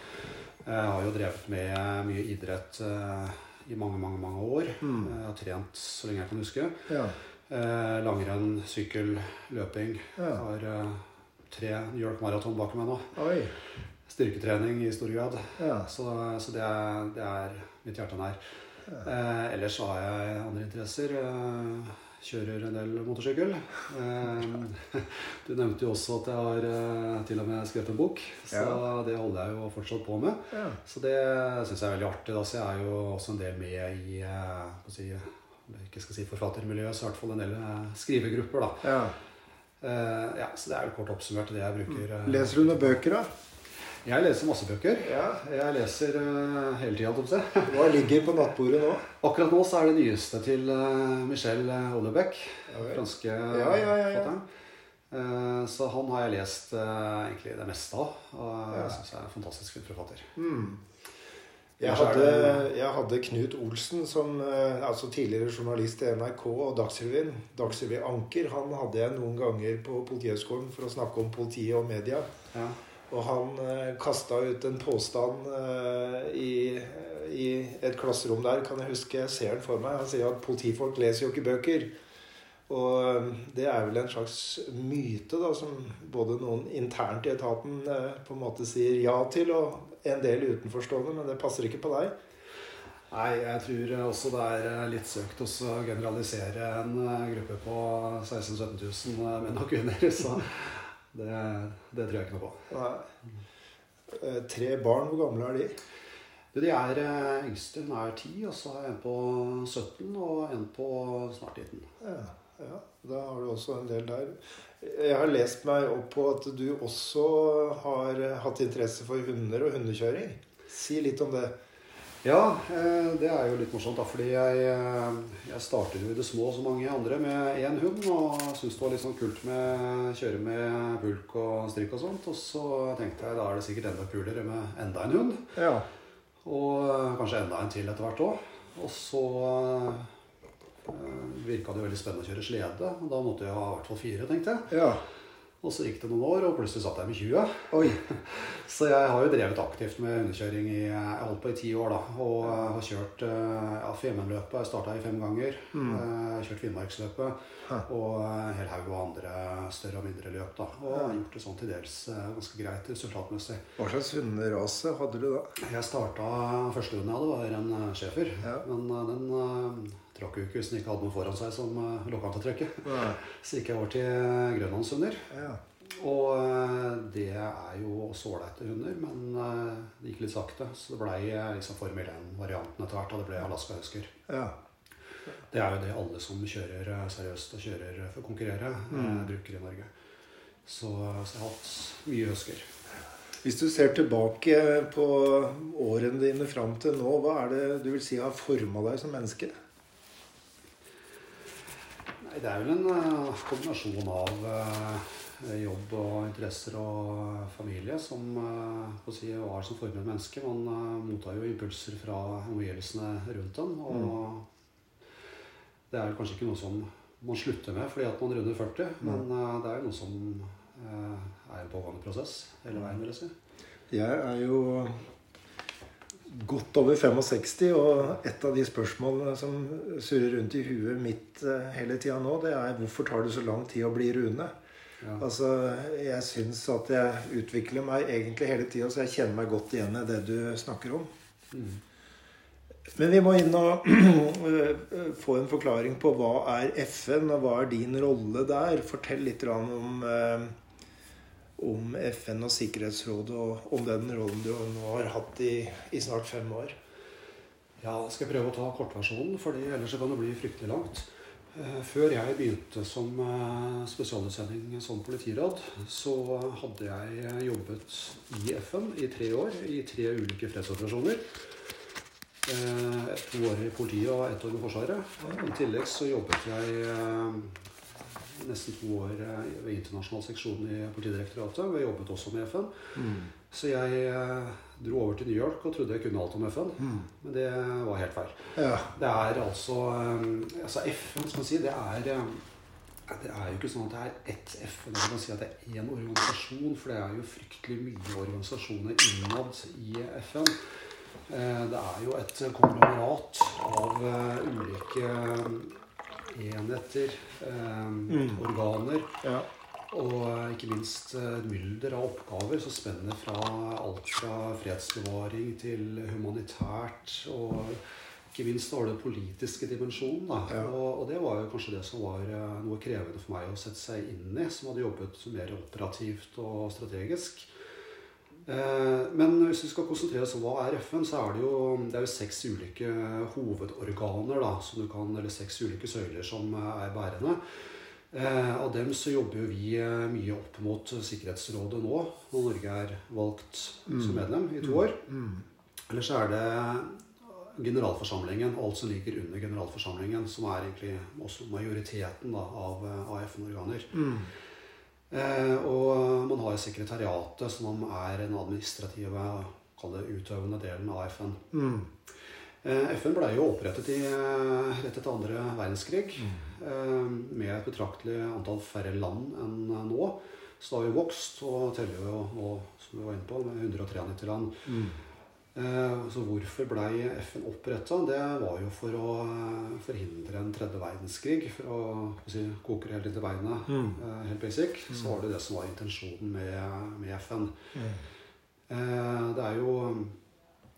Jeg 0.66 0.88
har 0.94 1.04
jo 1.04 1.12
drevet 1.14 1.50
med 1.52 2.08
mye 2.08 2.24
idrett 2.32 2.80
i 3.68 3.78
mange, 3.78 3.98
mange 3.98 4.20
mange 4.22 4.40
år. 4.40 4.70
Mm. 4.80 5.08
Jeg 5.10 5.24
har 5.24 5.36
trent 5.40 5.80
så 5.80 6.08
lenge 6.08 6.22
jeg 6.22 6.30
kan 6.30 6.44
huske. 6.44 6.68
Ja. 6.90 7.04
Eh, 7.46 7.96
langrenn, 8.04 8.62
sykkel, 8.66 9.16
løping. 9.54 9.96
Ja. 10.18 10.32
Har 10.42 10.64
eh, 10.70 10.94
tre 11.50 11.74
New 11.92 12.02
York 12.02 12.22
Marathon 12.22 12.56
bak 12.58 12.74
meg 12.78 12.88
nå. 12.90 12.98
Oi. 13.26 13.40
Styrketrening 14.10 14.82
i 14.86 14.92
stor 14.94 15.12
grad. 15.14 15.38
Ja. 15.60 15.80
Så, 15.90 16.06
så 16.42 16.54
det, 16.54 16.62
er, 16.62 17.12
det, 17.14 17.26
er, 17.26 17.60
mitt 17.86 17.98
hjerte 17.98 18.18
nær. 18.18 18.38
Eh, 18.86 19.46
ellers 19.54 19.78
så 19.78 19.90
har 19.90 20.02
jeg 20.04 20.42
andre 20.44 20.66
interesser. 20.66 21.16
Eh, 21.22 21.94
kjører 22.26 22.64
en 22.66 22.74
del 22.74 22.92
motorsykkel. 23.06 23.52
Eh, 23.54 24.44
du 25.46 25.52
nevnte 25.54 25.86
jo 25.86 25.92
også 25.92 26.18
at 26.20 26.30
jeg 26.32 26.46
har 26.48 26.66
eh, 26.70 27.18
til 27.28 27.42
og 27.42 27.48
med 27.48 27.68
skrevet 27.68 27.92
en 27.92 28.00
bok. 28.00 28.22
Så 28.42 28.62
ja. 28.62 28.94
det 29.06 29.16
holder 29.20 29.40
jeg 29.42 29.56
jo 29.56 29.70
fortsatt 29.76 30.04
på 30.06 30.18
med. 30.24 30.44
Ja. 30.56 30.66
Så 30.88 31.02
det 31.04 31.16
syns 31.68 31.84
jeg 31.84 31.88
er 31.88 31.96
veldig 31.96 32.08
artig. 32.08 32.34
Da. 32.34 32.42
Så 32.42 32.58
jeg 32.58 32.66
er 32.66 32.84
jo 32.86 32.98
også 33.14 33.34
en 33.34 33.42
del 33.44 33.60
med 33.60 34.02
i 34.10 34.20
eh, 34.26 34.90
si, 34.90 35.08
ikke 35.86 36.02
skal 36.02 36.18
si 36.18 36.26
forfattermiljøet, 36.30 36.96
så 36.96 37.06
i 37.06 37.10
hvert 37.10 37.22
fall 37.22 37.36
en 37.36 37.44
del 37.44 37.56
skrivegrupper. 38.02 38.66
da. 38.66 38.92
Ja. 38.92 39.00
ja, 40.42 40.50
Så 40.54 40.72
det 40.72 40.78
er 40.78 40.88
jo 40.88 40.96
kort 40.98 41.12
oppsummert 41.14 41.52
det 41.54 41.62
jeg 41.62 41.78
bruker. 41.80 42.16
Leser 42.32 42.58
du 42.58 42.66
noen 42.70 42.82
bøker, 42.82 43.20
da? 43.20 43.45
Jeg 44.06 44.22
leser 44.22 44.46
masse 44.46 44.66
bøker. 44.68 45.00
Ja. 45.10 45.24
Jeg 45.50 45.74
leser 45.74 46.18
uh, 46.20 46.76
hele 46.78 46.94
tida. 46.98 47.40
Hva 47.74 47.88
ligger 47.90 48.22
på 48.28 48.36
nattbordet 48.36 48.84
nå? 48.84 48.92
Akkurat 49.26 49.50
nå 49.50 49.64
så 49.66 49.80
er 49.80 49.90
det 49.90 49.96
nyeste 49.98 50.42
til 50.46 50.68
uh, 50.70 51.24
Michel 51.26 51.66
Olebeck, 51.70 52.38
Ja 52.70 52.84
franske 52.92 53.32
Ja, 53.32 53.72
ja, 53.74 53.96
ja, 54.04 54.12
ja. 54.20 54.36
Eh, 55.16 55.66
så 55.70 55.86
han 55.88 56.08
har 56.10 56.24
jeg 56.26 56.32
lest 56.34 56.72
uh, 56.74 57.26
egentlig 57.28 57.54
det 57.58 57.66
meste 57.68 57.96
av. 57.96 58.16
Og 58.34 58.74
Ja. 58.74 58.82
jeg 58.82 58.90
syns 58.96 59.12
jeg 59.12 59.20
er 59.20 59.24
en 59.24 59.34
fantastisk 59.36 59.78
forfatter. 59.86 60.22
Mm. 60.36 60.78
Jeg 61.80 61.92
hadde, 61.92 62.72
jeg 62.76 62.88
hadde 62.88 63.18
Knut 63.22 63.54
Olsen, 63.60 64.06
som 64.08 64.40
eh, 64.40 64.88
altså 64.88 65.10
tidligere 65.12 65.52
journalist 65.52 66.00
i 66.02 66.14
NRK 66.16 66.46
og 66.46 66.76
Dagsrevyen. 66.78 67.34
Dagsrevy 67.58 67.98
Anker. 68.00 68.48
Han 68.48 68.72
hadde 68.72 69.02
jeg 69.02 69.12
noen 69.18 69.36
ganger 69.36 69.82
på 69.84 70.00
Politihøgskolen 70.08 70.70
for 70.72 70.88
å 70.88 70.92
snakke 70.94 71.20
om 71.20 71.28
politiet 71.30 71.76
og 71.76 71.84
media. 71.84 72.22
Ja. 72.54 72.70
Og 73.14 73.22
han 73.22 73.58
eh, 73.62 73.92
kasta 74.02 74.40
ut 74.42 74.64
en 74.66 74.80
påstand 74.82 75.46
eh, 75.58 76.16
i, 76.34 76.54
i 77.30 77.46
et 77.80 77.98
klasserom 77.98 78.42
der, 78.42 78.64
kan 78.66 78.80
jeg 78.82 78.90
huske. 78.90 79.20
Jeg 79.22 79.30
ser 79.30 79.54
den 79.54 79.64
for 79.64 79.82
meg. 79.82 80.00
Han 80.00 80.10
sier 80.10 80.26
at 80.30 80.42
politifolk 80.42 80.98
leser 80.98 81.26
jo 81.26 81.32
ikke 81.32 81.46
bøker. 81.46 81.86
Og 82.74 83.06
eh, 83.06 83.32
det 83.54 83.68
er 83.70 83.86
vel 83.86 84.02
en 84.02 84.10
slags 84.10 84.38
myte 84.74 85.38
da, 85.38 85.52
som 85.54 85.76
både 86.12 86.40
noen 86.42 86.66
internt 86.74 87.28
i 87.28 87.34
etaten 87.36 87.82
eh, 87.86 88.14
på 88.26 88.34
en 88.34 88.42
måte 88.42 88.66
sier 88.66 88.98
ja 89.04 89.20
til, 89.30 89.54
og 89.54 90.06
en 90.06 90.22
del 90.22 90.48
utenforstående, 90.56 91.14
men 91.14 91.30
det 91.30 91.38
passer 91.40 91.66
ikke 91.66 91.82
på 91.86 91.94
deg. 91.94 92.10
Nei, 93.06 93.36
jeg 93.38 93.60
tror 93.62 93.92
også 94.08 94.32
det 94.34 94.46
er 94.56 94.66
eh, 94.72 94.88
litt 94.96 95.06
søkt 95.08 95.44
å 95.44 95.46
generalisere 95.86 96.72
en 96.82 96.96
eh, 97.04 97.28
gruppe 97.36 97.60
på 97.62 97.76
16 98.24 98.58
000-17 98.58 99.14
000 99.22 99.44
menn 99.46 99.62
og 99.62 99.70
kvinner. 99.70 100.08
Så 100.20 100.34
det, 101.16 101.42
det 101.96 102.06
tror 102.06 102.18
jeg 102.18 102.26
ikke 102.26 102.38
noe 102.38 102.46
på. 102.46 102.52
Nei. 102.76 103.34
Eh, 104.20 104.40
Tre 104.48 104.72
barn, 104.84 105.08
hvor 105.10 105.22
gamle 105.26 105.50
er 105.50 105.60
de? 105.60 105.68
Du, 106.54 106.60
De 106.64 106.70
er 106.72 107.02
eh, 107.02 107.48
yngste. 107.50 107.84
Hun 107.86 107.96
er 108.00 108.14
ti, 108.18 108.34
og 108.48 108.54
så 108.56 108.76
har 108.76 108.86
jeg 108.86 108.94
en 108.94 109.02
på 109.02 109.16
17 109.66 110.16
og 110.16 110.54
en 110.54 110.66
på 110.76 110.88
snart 111.36 111.58
19. 111.64 111.82
Ja, 112.06 112.16
ja, 112.64 112.80
da 113.10 113.20
har 113.26 113.42
du 113.42 113.50
også 113.52 113.80
en 113.82 113.90
del 113.90 114.06
der. 114.08 114.30
Jeg 114.86 115.16
har 115.16 115.28
lest 115.32 115.64
meg 115.68 115.88
opp 115.90 116.08
på 116.14 116.24
at 116.30 116.46
du 116.56 116.66
også 116.76 117.26
har 117.82 118.20
hatt 118.44 118.62
interesse 118.64 119.04
for 119.08 119.20
hunder 119.26 119.66
og 119.66 119.76
hundekjøring. 119.76 120.32
Si 120.70 121.00
litt 121.04 121.20
om 121.24 121.32
det. 121.34 121.46
Ja, 122.26 122.56
eh, 122.74 123.12
det 123.20 123.28
er 123.30 123.46
jo 123.46 123.58
litt 123.60 123.70
morsomt, 123.70 123.98
da, 124.00 124.04
fordi 124.06 124.32
jeg, 124.32 124.62
eh, 124.66 125.18
jeg 125.46 125.62
starter 125.62 126.02
jo 126.02 126.10
i 126.10 126.16
det 126.16 126.24
små 126.26 126.48
som 126.50 126.64
mange 126.66 126.88
andre 126.90 127.20
med 127.22 127.60
én 127.62 127.78
hund, 127.78 128.00
og 128.10 128.40
syntes 128.56 128.74
det 128.74 128.82
var 128.82 128.94
litt 128.94 129.02
sånn 129.04 129.14
kult 129.20 129.44
med 129.46 130.16
kjøre 130.18 130.40
med 130.42 130.96
pulk 131.04 131.36
og 131.38 131.70
strikk 131.70 131.94
og 131.94 132.02
sånt. 132.02 132.26
Og 132.26 132.34
så 132.34 132.64
tenkte 132.98 133.28
jeg 133.28 133.38
da 133.38 133.46
er 133.46 133.60
det 133.60 133.66
sikkert 133.68 133.92
enda 133.92 134.08
kulere 134.10 134.42
med 134.48 134.82
enda 134.82 135.06
en 135.06 135.14
hund. 135.14 135.36
Ja. 135.54 135.76
Og 136.50 136.90
eh, 136.90 137.14
kanskje 137.20 137.44
enda 137.44 137.62
en 137.62 137.70
til 137.76 137.86
etter 137.86 138.08
hvert 138.08 138.24
òg. 138.26 138.52
Og 138.76 138.90
så 138.92 139.22
uh, 139.86 140.90
virka 141.46 141.72
det 141.72 141.86
veldig 141.86 141.96
spennende 141.96 142.26
å 142.26 142.28
kjøre 142.28 142.42
slede. 142.44 142.90
Og 142.90 143.06
da 143.08 143.20
måtte 143.24 143.46
jeg 143.46 143.54
ha 143.56 143.68
i 143.70 143.76
hvert 143.76 143.88
fall 143.88 144.02
fire, 144.02 144.26
tenkte 144.28 144.52
jeg. 144.56 144.82
ja. 144.82 144.90
Og 145.66 145.72
så 145.74 145.82
gikk 145.82 145.96
det 146.04 146.08
noen 146.12 146.22
år, 146.28 146.44
og 146.46 146.52
plutselig 146.60 146.84
satt 146.84 146.98
jeg 147.02 147.08
med 147.10 147.16
20. 147.18 147.54
Oi. 147.74 147.88
Så 148.76 148.86
jeg 148.90 149.08
har 149.10 149.24
jo 149.24 149.30
drevet 149.32 149.58
aktivt 149.58 149.96
med 150.04 150.12
hundekjøring 150.20 150.68
i 150.70 150.82
Jeg 150.86 151.16
holdt 151.24 151.40
på 151.42 151.50
i 151.50 151.56
ti 151.58 151.72
år, 151.74 151.90
da. 151.90 151.98
Og 152.22 152.44
eh, 152.46 152.62
har 152.76 152.84
kjørt 152.86 153.24
eh, 153.26 153.74
ja, 153.80 153.90
Femundløpet. 153.98 154.56
Jeg 154.60 154.70
starta 154.70 154.94
i 154.94 155.02
fem 155.02 155.18
ganger. 155.22 155.58
Mm. 155.74 155.90
Eh, 155.96 156.06
Jeg 156.06 156.36
har 156.36 156.46
kjørt 156.50 156.62
Finnmarksløpet. 156.62 157.44
Hæ. 157.66 157.80
Og 157.98 158.22
en 158.22 158.54
hel 158.60 158.70
haug 158.76 158.88
av 158.92 158.96
andre 159.08 159.34
større 159.74 159.98
og 160.02 160.06
mindre 160.06 160.34
løp, 160.38 160.54
da. 160.60 160.68
Og 160.86 160.94
Ja. 160.94 161.02
gjort 161.18 161.34
det 161.34 161.42
sånn 161.48 161.58
til 161.58 161.72
dels 161.74 161.98
ganske 162.14 162.62
greit 162.62 162.90
resultatmessig. 162.94 163.58
Hva 163.80 163.90
slags 163.90 164.14
hunderase 164.20 164.94
hadde 165.02 165.18
du 165.24 165.28
da? 165.34 165.42
Jeg 165.74 165.82
starta 165.90 166.30
Første 166.76 167.00
hunden 167.00 167.10
jeg 167.10 167.18
hadde, 167.18 167.30
var 167.34 167.58
en 167.58 167.94
schæfer. 167.98 168.30
Ja. 168.46 168.58
Men 168.70 168.86
den 169.10 169.92
trakk 170.16 170.36
jo 170.40 170.44
ikke 170.48 170.58
hvis 170.60 170.70
den 170.72 170.80
ikke 170.80 170.90
hadde 170.94 171.06
noe 171.08 171.14
foran 171.14 171.36
seg 171.38 171.52
som 171.54 171.76
uh, 171.78 172.06
lokka 172.10 172.30
han 172.30 172.36
til 172.36 172.42
å 172.42 172.46
trekke. 172.48 172.68
Så 173.46 173.58
gikk 173.60 173.70
jeg 173.72 173.78
over 173.80 173.90
til 173.92 174.60
grønlandshunder. 174.60 175.18
Ja. 175.36 175.54
Og 176.04 176.26
eh, 176.36 176.96
det 177.14 177.28
er 177.40 177.76
jo 177.80 177.92
også 178.10 178.34
ålreite 178.34 178.66
hunder, 178.68 178.92
men 179.00 179.36
eh, 179.40 179.76
det 180.02 180.10
gikk 180.10 180.24
litt 180.26 180.32
sakte. 180.34 180.66
Så 180.76 180.92
det 180.92 180.98
blei 181.00 181.30
eh, 181.30 181.52
liksom 181.56 181.78
Formel 181.78 182.08
1-varianten 182.12 182.84
etter 182.84 182.98
hvert, 182.98 183.14
og 183.16 183.22
det 183.22 183.28
ble 183.30 183.38
Alaska 183.46 183.78
Husker. 183.78 184.08
ja. 184.28 184.48
Det 185.50 185.58
er 185.62 185.72
jo 185.72 185.78
det 185.82 185.94
alle 185.96 186.20
som 186.22 186.42
kjører 186.46 186.90
eh, 186.92 187.06
seriøst 187.10 187.54
og 187.56 187.62
kjører 187.64 187.96
for 188.12 188.20
å 188.20 188.26
konkurrere, 188.28 188.68
eh, 188.74 188.92
Mm. 188.92 189.22
bruker 189.30 189.56
i 189.56 189.62
Norge. 189.62 189.86
Så, 190.66 190.90
så 190.90 191.38
jeg 191.38 191.40
har 191.40 191.48
hatt 191.48 191.70
mye 192.10 192.28
Husker. 192.34 192.60
Hvis 193.46 193.58
du 193.62 193.66
ser 193.70 193.94
tilbake 193.94 194.58
på 194.94 195.06
årene 195.86 196.18
dine 196.20 196.46
fram 196.50 196.74
til 196.82 196.98
nå, 196.98 197.14
hva 197.24 197.38
er 197.44 197.54
det 197.54 197.64
du 197.86 197.92
vil 197.94 198.02
si 198.02 198.18
har 198.20 198.34
forma 198.34 198.82
deg 198.90 198.98
som 199.00 199.14
menneske? 199.14 199.48
Det 202.36 202.50
er 202.50 202.60
vel 202.60 202.74
en 202.74 202.90
eh, 202.92 203.44
kombinasjon 203.48 204.10
av 204.12 204.42
eh, 204.52 205.14
jobb 205.62 205.94
og 205.96 206.26
interesser 206.26 206.76
og 206.80 207.46
familie 207.56 207.96
som 208.00 208.36
på 209.04 209.12
si, 209.14 209.30
er 209.32 209.40
det 209.40 209.64
som 209.64 209.78
former 209.78 210.02
et 210.02 210.10
menneske. 210.10 210.42
Man 210.44 210.68
eh, 210.68 210.98
mottar 211.10 211.38
jo 211.38 211.48
impulser 211.48 211.96
fra 212.00 212.18
omgivelsene 212.44 213.14
rundt 213.30 213.62
en. 213.64 213.74
Og 213.88 214.04
det 215.92 216.00
er 216.02 216.16
kanskje 216.18 216.36
ikke 216.36 216.50
noe 216.50 216.60
som 216.60 216.80
man 217.26 217.38
slutter 217.38 217.72
med 217.72 217.88
fordi 217.90 218.06
at 218.06 218.20
man 218.20 218.34
runder 218.36 218.54
40, 218.54 218.94
men 219.08 219.34
eh, 219.38 219.58
det 219.62 219.70
er 219.72 219.76
jo 219.80 219.88
noe 219.88 219.98
som 219.98 220.14
eh, 220.84 221.18
er 221.50 221.60
en 221.62 221.72
pågående 221.72 222.02
prosess 222.04 222.38
hele 222.64 222.82
veien, 222.82 223.00
vil 223.00 223.12
jeg 223.12 223.20
si. 223.22 223.30
Jeg 223.96 224.18
er 224.18 224.42
jo 224.42 224.58
godt 226.44 226.76
over 226.82 226.96
65, 226.98 227.72
og 227.72 228.26
et 228.26 228.44
av 228.44 228.54
de 228.56 228.64
spørsmålene 228.66 229.32
som 229.38 229.56
surrer 230.02 230.36
rundt 230.36 230.56
i 230.58 230.64
huet 230.66 231.00
mitt 231.00 231.42
eh, 231.46 231.72
hele 231.78 231.96
tida 232.02 232.18
nå, 232.20 232.36
det 232.42 232.52
er 232.52 232.76
hvorfor 232.80 233.08
tar 233.08 233.24
det 233.24 233.34
så 233.36 233.44
lang 233.46 233.64
tid 233.70 233.86
å 233.86 233.92
bli 233.94 234.10
Rune? 234.16 234.48
Ja. 235.00 235.16
Altså, 235.20 235.48
Jeg 236.00 236.22
syns 236.24 236.62
at 236.72 236.90
jeg 236.92 237.40
utvikler 237.42 237.84
meg 237.84 238.08
egentlig 238.10 238.48
hele 238.50 238.68
tida, 238.68 238.90
så 238.90 239.04
jeg 239.04 239.14
kjenner 239.14 239.42
meg 239.42 239.50
godt 239.52 239.76
igjen 239.76 239.96
i 240.00 240.06
det 240.08 240.22
du 240.28 240.38
snakker 240.58 240.96
om. 240.98 241.06
Mm. 241.52 241.74
Men 242.96 243.10
vi 243.12 243.20
må 243.24 243.32
inn 243.36 243.54
og 243.58 243.86
få 245.22 245.40
en 245.40 245.48
forklaring 245.50 245.96
på 246.00 246.12
hva 246.16 246.32
er 246.58 246.70
FN, 246.86 247.32
og 247.34 247.42
hva 247.42 247.58
er 247.62 247.72
din 247.72 247.96
rolle 248.02 248.46
der. 248.48 248.82
Fortell 248.86 249.24
litt 249.26 249.44
om, 249.50 250.04
eh, 250.06 250.46
om 251.64 251.94
FN 252.12 252.42
og 252.44 252.52
Sikkerhetsrådet, 252.52 253.36
og 253.36 253.72
om 253.72 253.84
den 253.86 254.10
rollen 254.12 254.42
du 254.44 254.52
nå 254.52 254.90
har 254.98 255.08
hatt 255.14 255.40
i, 255.40 255.54
i 255.96 256.00
snart 256.02 256.28
fem 256.28 256.50
år. 256.52 256.72
Ja, 257.82 257.98
skal 258.10 258.26
jeg 258.26 258.34
prøve 258.34 258.50
å 258.50 258.56
ta 258.56 258.70
kortversjonen, 258.76 259.36
for 259.40 259.56
ellers 259.56 259.94
kan 259.96 260.10
det 260.12 260.18
bli 260.20 260.32
fryktelig 260.36 260.68
langt. 260.72 261.04
Eh, 261.56 261.80
Før 261.86 262.12
jeg 262.12 262.36
begynte 262.36 262.84
som 262.84 263.08
eh, 263.24 263.82
spesialutsending 263.88 264.80
som 264.84 265.00
politiråd, 265.06 265.60
så 265.88 266.16
hadde 266.60 266.88
jeg 266.90 267.46
jobbet 267.48 268.00
i 268.42 268.56
FN 268.60 268.90
i 269.00 269.08
tre 269.12 269.30
år, 269.36 269.60
i 269.64 269.80
tre 269.88 270.10
ulike 270.18 270.50
fredsoperasjoner. 270.52 271.22
Eh, 272.52 273.14
To 273.30 273.40
år 273.48 273.64
i 273.64 273.70
politiet 273.74 274.12
og 274.12 274.26
ett 274.28 274.44
år 274.44 274.52
med 274.56 274.66
Forsvaret. 274.66 275.16
I 275.48 275.54
tillegg 275.56 275.88
så 275.90 276.10
jobbet 276.10 276.50
jeg 276.52 276.84
eh, 276.84 277.40
nesten 278.44 278.74
to 278.80 278.98
år 279.00 279.12
eh, 279.20 279.44
ved 279.64 279.72
internasjonal 279.78 280.24
seksjon 280.24 280.66
i 280.68 280.80
Politidirektoratet. 280.94 281.64
og 281.64 281.74
Jeg 281.74 281.86
jobbet 281.86 282.10
også 282.10 282.32
med 282.34 282.46
FN. 282.46 282.66
Så 283.50 283.70
jeg 283.70 284.02
eh, 284.10 284.50
dro 284.84 285.00
over 285.00 285.14
til 285.16 285.30
New 285.30 285.36
York 285.36 285.64
og 285.64 285.74
trodde 285.74 285.92
jeg 285.92 286.02
kunne 286.02 286.22
alt 286.22 286.34
om 286.34 286.50
FN. 286.50 286.74
Men 287.22 287.34
det 287.34 287.46
var 287.86 288.02
helt 288.02 288.12
feil. 288.12 288.34
Ja. 288.56 288.76
Det 289.00 289.08
er 289.08 289.40
altså 289.46 289.78
eh, 289.94 290.62
Altså 290.62 290.84
FN, 290.92 291.28
skal 291.28 291.38
man 291.38 291.48
si, 291.52 291.62
det 291.62 291.72
er 291.72 292.02
det 293.06 293.30
er 293.30 293.44
jo 293.46 293.54
ikke 293.54 293.68
sånn 293.70 293.84
at 293.86 293.92
det 293.92 294.00
er 294.02 294.32
ett 294.34 294.54
FN. 294.66 294.90
Man 294.96 295.12
kan 295.12 295.20
si 295.22 295.30
at 295.30 295.38
det 295.38 295.46
er 295.46 295.76
én 295.78 295.90
organisasjon, 295.94 296.72
for 296.74 296.90
det 296.90 296.96
er 296.98 297.12
jo 297.14 297.28
fryktelig 297.36 297.76
mye 297.84 298.16
organisasjoner 298.18 299.04
innad 299.06 299.60
i 299.78 300.02
FN. 300.32 300.48
Det 301.30 301.78
er 301.78 302.00
jo 302.02 302.16
et 302.18 302.42
konglomerat 302.58 303.38
av 303.62 304.02
ulike 304.42 305.12
enheter, 306.36 307.12
eh, 307.46 308.40
organer, 308.40 309.02
ja. 309.24 309.40
og 309.96 310.54
ikke 310.54 310.70
minst 310.72 311.14
eh, 311.18 311.28
et 311.38 311.50
mylder 311.50 311.96
av 311.98 312.08
oppgaver 312.10 312.62
som 312.62 312.74
spenner 312.74 313.18
fra 313.20 313.38
alt 313.76 314.10
fra 314.18 314.54
fredsbevaring 314.62 315.54
til 315.60 316.02
humanitært 316.14 317.22
og 317.32 317.76
ikke 318.36 318.50
minst 318.50 318.72
var 318.74 318.84
det 318.84 318.98
politiske 319.00 319.66
dimensjonen. 319.70 320.28
Ja. 320.52 320.66
Og, 320.68 321.00
og 321.00 321.04
det 321.08 321.20
var 321.22 321.38
jo 321.40 321.50
kanskje 321.54 321.78
det 321.78 321.84
som 321.88 322.02
var 322.04 322.24
eh, 322.28 322.56
noe 322.66 322.76
krevende 322.82 323.20
for 323.22 323.38
meg 323.38 323.48
å 323.48 323.56
sette 323.56 323.80
seg 323.80 324.10
inn 324.12 324.36
i, 324.36 324.48
som 324.52 324.68
hadde 324.70 324.84
jobbet 324.84 325.22
mer 325.32 325.54
operativt 325.56 326.36
og 326.42 326.66
strategisk. 326.74 327.46
Eh, 328.46 329.06
Men 329.18 329.40
hvis 329.46 329.64
vi 329.64 329.68
skal 329.72 329.86
konsentrere 329.88 330.22
oss 330.22 330.36
om 330.38 330.44
hva 330.46 330.66
er 330.68 330.76
FN, 330.78 331.04
så 331.04 331.18
er 331.24 331.32
det 331.34 331.42
jo, 331.42 331.54
det 331.90 331.98
er 331.98 332.04
jo 332.04 332.10
seks 332.12 332.44
ulike 332.46 332.90
hovedorganer, 333.34 334.38
da, 334.42 334.52
som 334.62 334.82
du 334.82 334.88
kan, 334.92 335.10
eller 335.16 335.32
seks 335.32 335.62
ulike 335.64 335.88
søyler 335.90 336.22
som 336.22 336.54
er 336.54 336.92
bærende. 336.94 337.36
Eh, 338.16 338.52
av 338.54 338.70
dem 338.72 338.92
så 338.94 339.10
jobber 339.16 339.42
jo 339.42 339.48
vi 339.50 339.72
eh, 339.82 340.06
mye 340.12 340.36
opp 340.36 340.60
mot 340.64 340.86
Sikkerhetsrådet 340.94 341.82
nå, 341.82 342.04
når 342.32 342.46
Norge 342.46 342.76
er 342.84 342.94
valgt 343.10 343.58
som 344.06 344.14
medlem 344.14 344.46
i 344.54 344.62
to 344.62 344.78
år. 344.84 344.94
Ellers 345.90 346.10
er 346.10 346.30
det 346.30 346.46
generalforsamlingen, 347.66 348.54
alt 348.62 348.76
som 348.78 348.90
ligger 348.90 349.18
under 349.24 349.40
generalforsamlingen, 349.40 350.26
som 350.28 350.44
er 350.52 350.66
egentlig 350.68 350.94
også 351.24 351.46
majoriteten 351.50 352.32
da, 352.34 352.42
av, 352.42 352.82
av 353.08 353.22
FN-organer. 353.26 353.84
Eh, 355.10 355.56
og 355.66 356.26
man 356.26 356.40
har 356.42 356.56
jo 356.56 356.62
sekretariatet, 356.64 357.50
som 357.52 357.84
er 357.86 358.18
den 358.24 358.34
administrative, 358.36 359.26
kall 359.78 359.92
det 359.94 360.06
utøvende 360.08 360.58
delen 360.62 360.88
av 360.90 361.04
FN. 361.12 361.34
Eh, 362.66 362.88
FN 362.98 363.14
ble 363.14 363.28
jo 363.36 363.52
opprettet 363.52 363.88
i, 363.94 364.00
eh, 364.02 364.70
rett 364.82 364.96
etter 364.98 365.12
andre 365.12 365.38
verdenskrig 365.54 366.16
eh, 366.18 367.04
med 367.38 367.52
et 367.54 367.68
betraktelig 367.68 368.16
antall 368.26 368.58
færre 368.58 368.94
land 368.98 369.36
enn 369.38 369.58
nå. 369.86 370.08
Så 370.58 370.70
det 370.72 370.78
har 370.80 370.86
jo 370.88 370.96
vokst 370.96 371.42
og 371.46 371.74
teller 371.76 372.00
jo 372.00 372.24
nå, 372.34 372.54
som 372.80 372.98
vi 372.98 373.04
var 373.06 373.14
inne 373.14 373.28
på, 373.28 373.42
med 373.44 373.62
193 373.68 374.26
land. 374.26 374.54
Eh, 374.66 375.04
Så 375.56 376.20
hvorfor 376.20 376.66
blei 376.68 377.06
FN 377.24 377.46
oppretta? 377.48 377.96
Det 378.04 378.18
var 378.42 378.58
jo 378.60 378.72
for 378.76 378.92
å 378.92 379.12
eh, 379.24 379.70
forhindre 379.86 380.42
en 380.42 380.50
tredje 380.52 380.80
verdenskrig. 380.82 381.46
For 381.54 381.70
å, 381.72 381.78
å 382.12 382.28
si, 382.28 382.42
koke 382.66 382.90
det 382.90 382.98
helt 382.98 383.08
inn 383.08 383.16
til 383.16 383.24
beinet, 383.24 383.70
mm. 383.72 383.88
helt 384.28 384.42
basic, 384.42 384.76
så 384.90 385.14
var 385.14 385.24
det 385.24 385.32
det 385.32 385.40
som 385.40 385.56
var 385.56 385.70
intensjonen 385.70 386.36
med, 386.36 386.92
med 387.00 387.14
FN. 387.16 387.48
Mm. 387.72 387.96
Det 388.68 389.46
er 389.46 389.60
jo 389.62 389.80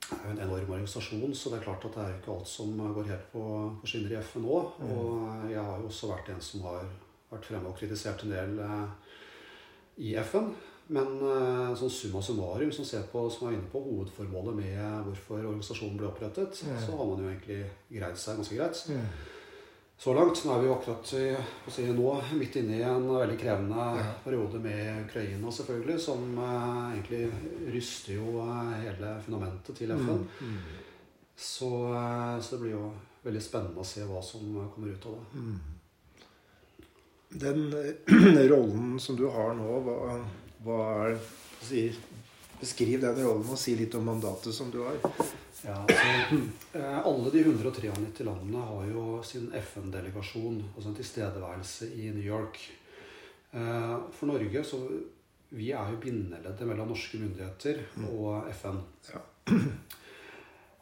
det 0.09 0.17
er 0.17 0.25
jo 0.25 0.31
en 0.33 0.41
enorm 0.41 0.71
organisasjon, 0.73 1.35
så 1.37 1.51
det 1.51 1.59
er 1.59 1.67
klart 1.67 1.85
at 1.85 1.97
det 1.97 2.05
er 2.05 2.13
jo 2.13 2.19
ikke 2.23 2.35
alt 2.39 2.49
som 2.49 2.79
går 2.97 3.11
helt 3.11 3.27
på, 3.33 3.43
på 3.81 3.91
skinner 3.91 4.15
i 4.15 4.21
FN 4.25 4.47
nå. 4.47 4.61
Og 4.87 5.51
jeg 5.51 5.61
har 5.61 5.83
jo 5.83 5.91
også 5.91 6.13
vært 6.15 6.31
en 6.33 6.41
som 6.45 6.65
har 6.65 6.87
vært 7.29 7.49
fremme 7.51 7.69
og 7.69 7.77
kritisert 7.77 8.25
en 8.25 8.33
del 8.33 8.63
eh, 8.65 9.13
i 10.09 10.15
FN. 10.23 10.49
Men 10.95 11.19
eh, 11.21 11.73
sånn 11.77 11.93
summa 11.93 12.23
summarum, 12.25 12.71
som 12.73 12.87
ser 12.89 13.03
på, 13.13 13.27
som 13.33 13.49
er 13.49 13.59
inne 13.59 13.69
på 13.73 13.83
hovedformålet 13.85 14.57
med 14.57 15.09
hvorfor 15.09 15.43
organisasjonen 15.43 15.99
ble 16.01 16.09
opprettet, 16.09 16.63
så 16.63 16.95
har 16.97 17.11
man 17.11 17.25
jo 17.25 17.33
egentlig 17.33 17.59
greid 17.93 18.21
seg 18.21 18.41
ganske 18.41 18.57
greit. 18.57 18.81
Så 19.99 20.15
langt. 20.15 20.45
Nå 20.47 20.55
er 20.55 20.61
vi 20.63 20.69
jo 20.69 20.75
akkurat 20.77 21.09
si, 21.11 21.85
nå 21.91 22.11
midt 22.39 22.57
inne 22.61 22.77
i 22.79 22.85
en 22.87 23.09
veldig 23.11 23.37
krevende 23.41 23.87
periode 24.23 24.61
med 24.63 25.03
Ukraina, 25.09 25.51
selvfølgelig, 25.53 25.97
som 26.01 26.39
eh, 26.39 26.85
egentlig 26.95 27.73
ryster 27.75 28.15
jo 28.15 28.39
eh, 28.45 28.77
hele 28.85 29.17
fundamentet 29.27 29.81
til 29.81 29.97
FN. 29.99 30.23
Så, 31.35 31.73
eh, 31.99 32.37
så 32.41 32.55
det 32.55 32.63
blir 32.63 32.77
jo 32.77 32.93
veldig 33.27 33.43
spennende 33.43 33.83
å 33.83 33.89
se 33.91 34.07
hva 34.07 34.23
som 34.23 34.55
kommer 34.73 34.95
ut 34.95 35.11
av 35.11 35.19
det. 35.19 35.43
Den 37.29 37.67
eh, 37.75 38.45
rollen 38.49 39.01
som 39.03 39.19
du 39.19 39.27
har 39.35 39.53
nå, 39.59 39.81
hva, 39.85 39.99
hva 40.65 40.79
er 41.09 41.19
sier, 41.63 41.95
Beskriv 42.59 42.99
den 43.01 43.21
rollen 43.23 43.47
og 43.55 43.59
si 43.59 43.77
litt 43.79 43.95
om 43.95 44.09
mandatet 44.09 44.55
som 44.55 44.71
du 44.75 44.81
har. 44.83 44.97
Ja, 45.63 45.77
altså, 45.79 46.39
eh, 46.79 46.99
alle 47.07 47.31
de 47.31 47.45
193 47.45 48.25
landene 48.27 48.65
har 48.67 48.89
jo 48.91 49.05
sin 49.27 49.47
FN-delegasjon, 49.55 50.59
altså 50.75 50.91
en 50.91 50.99
tilstedeværelse 50.99 51.93
i 51.95 52.11
New 52.17 52.25
York. 52.27 52.59
Eh, 53.55 53.95
For 54.11 54.31
Norge 54.31 54.65
så 54.67 54.83
Vi 55.49 55.71
er 55.73 55.89
jo 55.89 55.97
bindeleddet 56.03 56.67
mellom 56.69 56.91
norske 56.93 57.17
myndigheter 57.17 57.79
og 58.11 58.51
FN. 58.53 58.83
Ja. 59.15 59.23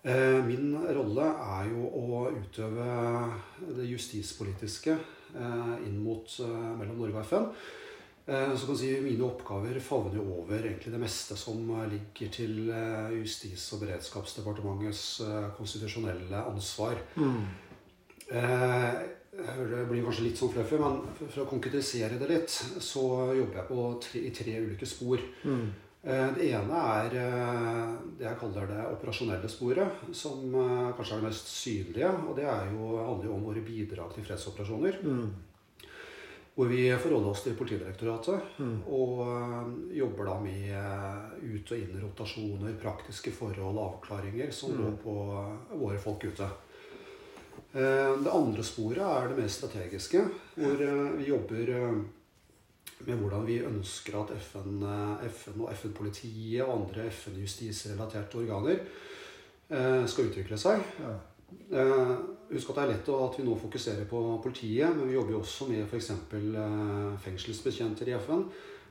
Eh, 0.06 0.38
Min 0.46 0.70
rolle 0.94 1.24
er 1.26 1.64
jo 1.66 1.88
å 1.98 2.18
utøve 2.30 2.84
det 3.74 3.88
justispolitiske 3.88 4.94
inn 5.82 5.96
mot 5.98 6.30
mellom 6.78 7.00
Norge 7.00 7.16
og 7.18 7.26
FN. 7.26 7.48
Eh, 8.26 8.56
Så 8.56 8.66
kan 8.66 8.76
si 8.76 8.90
Mine 9.00 9.22
oppgaver 9.22 9.78
favner 9.80 10.18
jo 10.18 10.24
over 10.40 10.58
egentlig 10.58 10.90
det 10.90 10.98
meste 10.98 11.36
som 11.38 11.60
eh, 11.76 11.86
ligger 11.92 12.32
til 12.34 12.70
eh, 12.74 13.12
Justis- 13.20 13.68
og 13.74 13.84
beredskapsdepartementets 13.84 15.22
konstitusjonelle 15.56 16.42
ansvar. 16.50 16.98
Mm. 17.16 17.46
Det 18.26 19.82
blir 19.86 20.02
kanskje 20.02 20.24
litt 20.24 20.38
sånn 20.40 20.50
fluffy, 20.50 20.78
men 20.80 20.96
for 21.20 21.44
å 21.44 21.46
konkretisere 21.46 22.16
det 22.18 22.26
litt, 22.30 22.50
så 22.82 23.02
jobber 23.36 23.60
jeg 23.60 23.68
på 23.68 23.84
tre, 24.02 24.22
i 24.26 24.32
tre 24.34 24.54
ulike 24.64 24.88
spor. 24.88 25.22
Mm. 25.44 25.66
Det 26.34 26.48
ene 26.48 26.80
er 26.96 27.12
det 27.12 28.24
jeg 28.24 28.38
kaller 28.40 28.66
det 28.72 28.80
operasjonelle 28.88 29.50
sporet, 29.52 30.00
som 30.16 30.56
kanskje 30.96 31.18
er 31.18 31.22
det 31.22 31.28
mest 31.28 31.52
synlige. 31.52 32.10
Og 32.26 32.34
det 32.40 32.48
er 32.50 32.72
jo, 32.72 32.96
handler 32.96 33.28
jo 33.28 33.36
om 33.36 33.46
våre 33.46 33.62
bidrag 33.68 34.16
til 34.16 34.26
fredsoperasjoner. 34.26 34.98
Hvor 36.56 36.70
vi 36.72 36.86
forholder 36.96 37.28
oss 37.34 37.42
til 37.44 37.52
Politidirektoratet 37.58 38.60
og 38.88 39.18
eh, 39.26 39.66
jobber 39.98 40.24
da 40.30 40.36
med 40.40 40.70
eh, 40.72 41.50
ut- 41.52 41.72
og 41.72 41.78
innrotasjoner, 41.82 42.78
praktiske 42.80 43.30
forhold 43.36 43.76
avklaringer 43.82 44.50
som 44.56 44.72
lå 44.72 44.94
på 45.02 45.16
våre 45.76 45.98
folk 46.00 46.24
ute. 46.24 46.48
Eh, 47.76 48.12
Det 48.24 48.32
andre 48.32 48.64
sporet 48.64 49.04
er 49.04 49.28
det 49.28 49.36
mer 49.42 49.48
strategiske, 49.52 50.24
hvor 50.56 50.80
eh, 50.80 51.12
vi 51.20 51.28
jobber 51.28 51.68
eh, 51.76 52.00
med 53.04 53.20
hvordan 53.20 53.44
vi 53.44 53.58
ønsker 53.60 54.16
at 54.22 54.32
FN, 54.40 54.80
eh, 54.80 55.26
FN 55.28 55.60
og 55.60 55.72
FN-politiet 55.76 56.64
og 56.64 56.72
andre 56.78 57.10
FN-justisrelaterte 57.12 58.40
organer 58.40 58.80
eh, 58.80 60.06
skal 60.08 60.30
utvikle 60.30 60.56
seg. 60.56 60.80
Eh, 61.04 61.18
Husk 62.46 62.70
at 62.70 62.76
det 62.76 62.82
er 62.84 62.90
lett 62.92 63.08
at 63.10 63.36
vi 63.38 63.44
nå 63.46 63.56
fokuserer 63.58 64.06
på 64.06 64.20
politiet, 64.42 64.94
men 64.96 65.08
vi 65.08 65.14
jobber 65.16 65.32
jo 65.34 65.40
også 65.42 65.66
med 65.68 65.82
f.eks. 65.86 66.10
fengselsbetjenter 67.24 68.08
i 68.10 68.16
FN. 68.22 68.44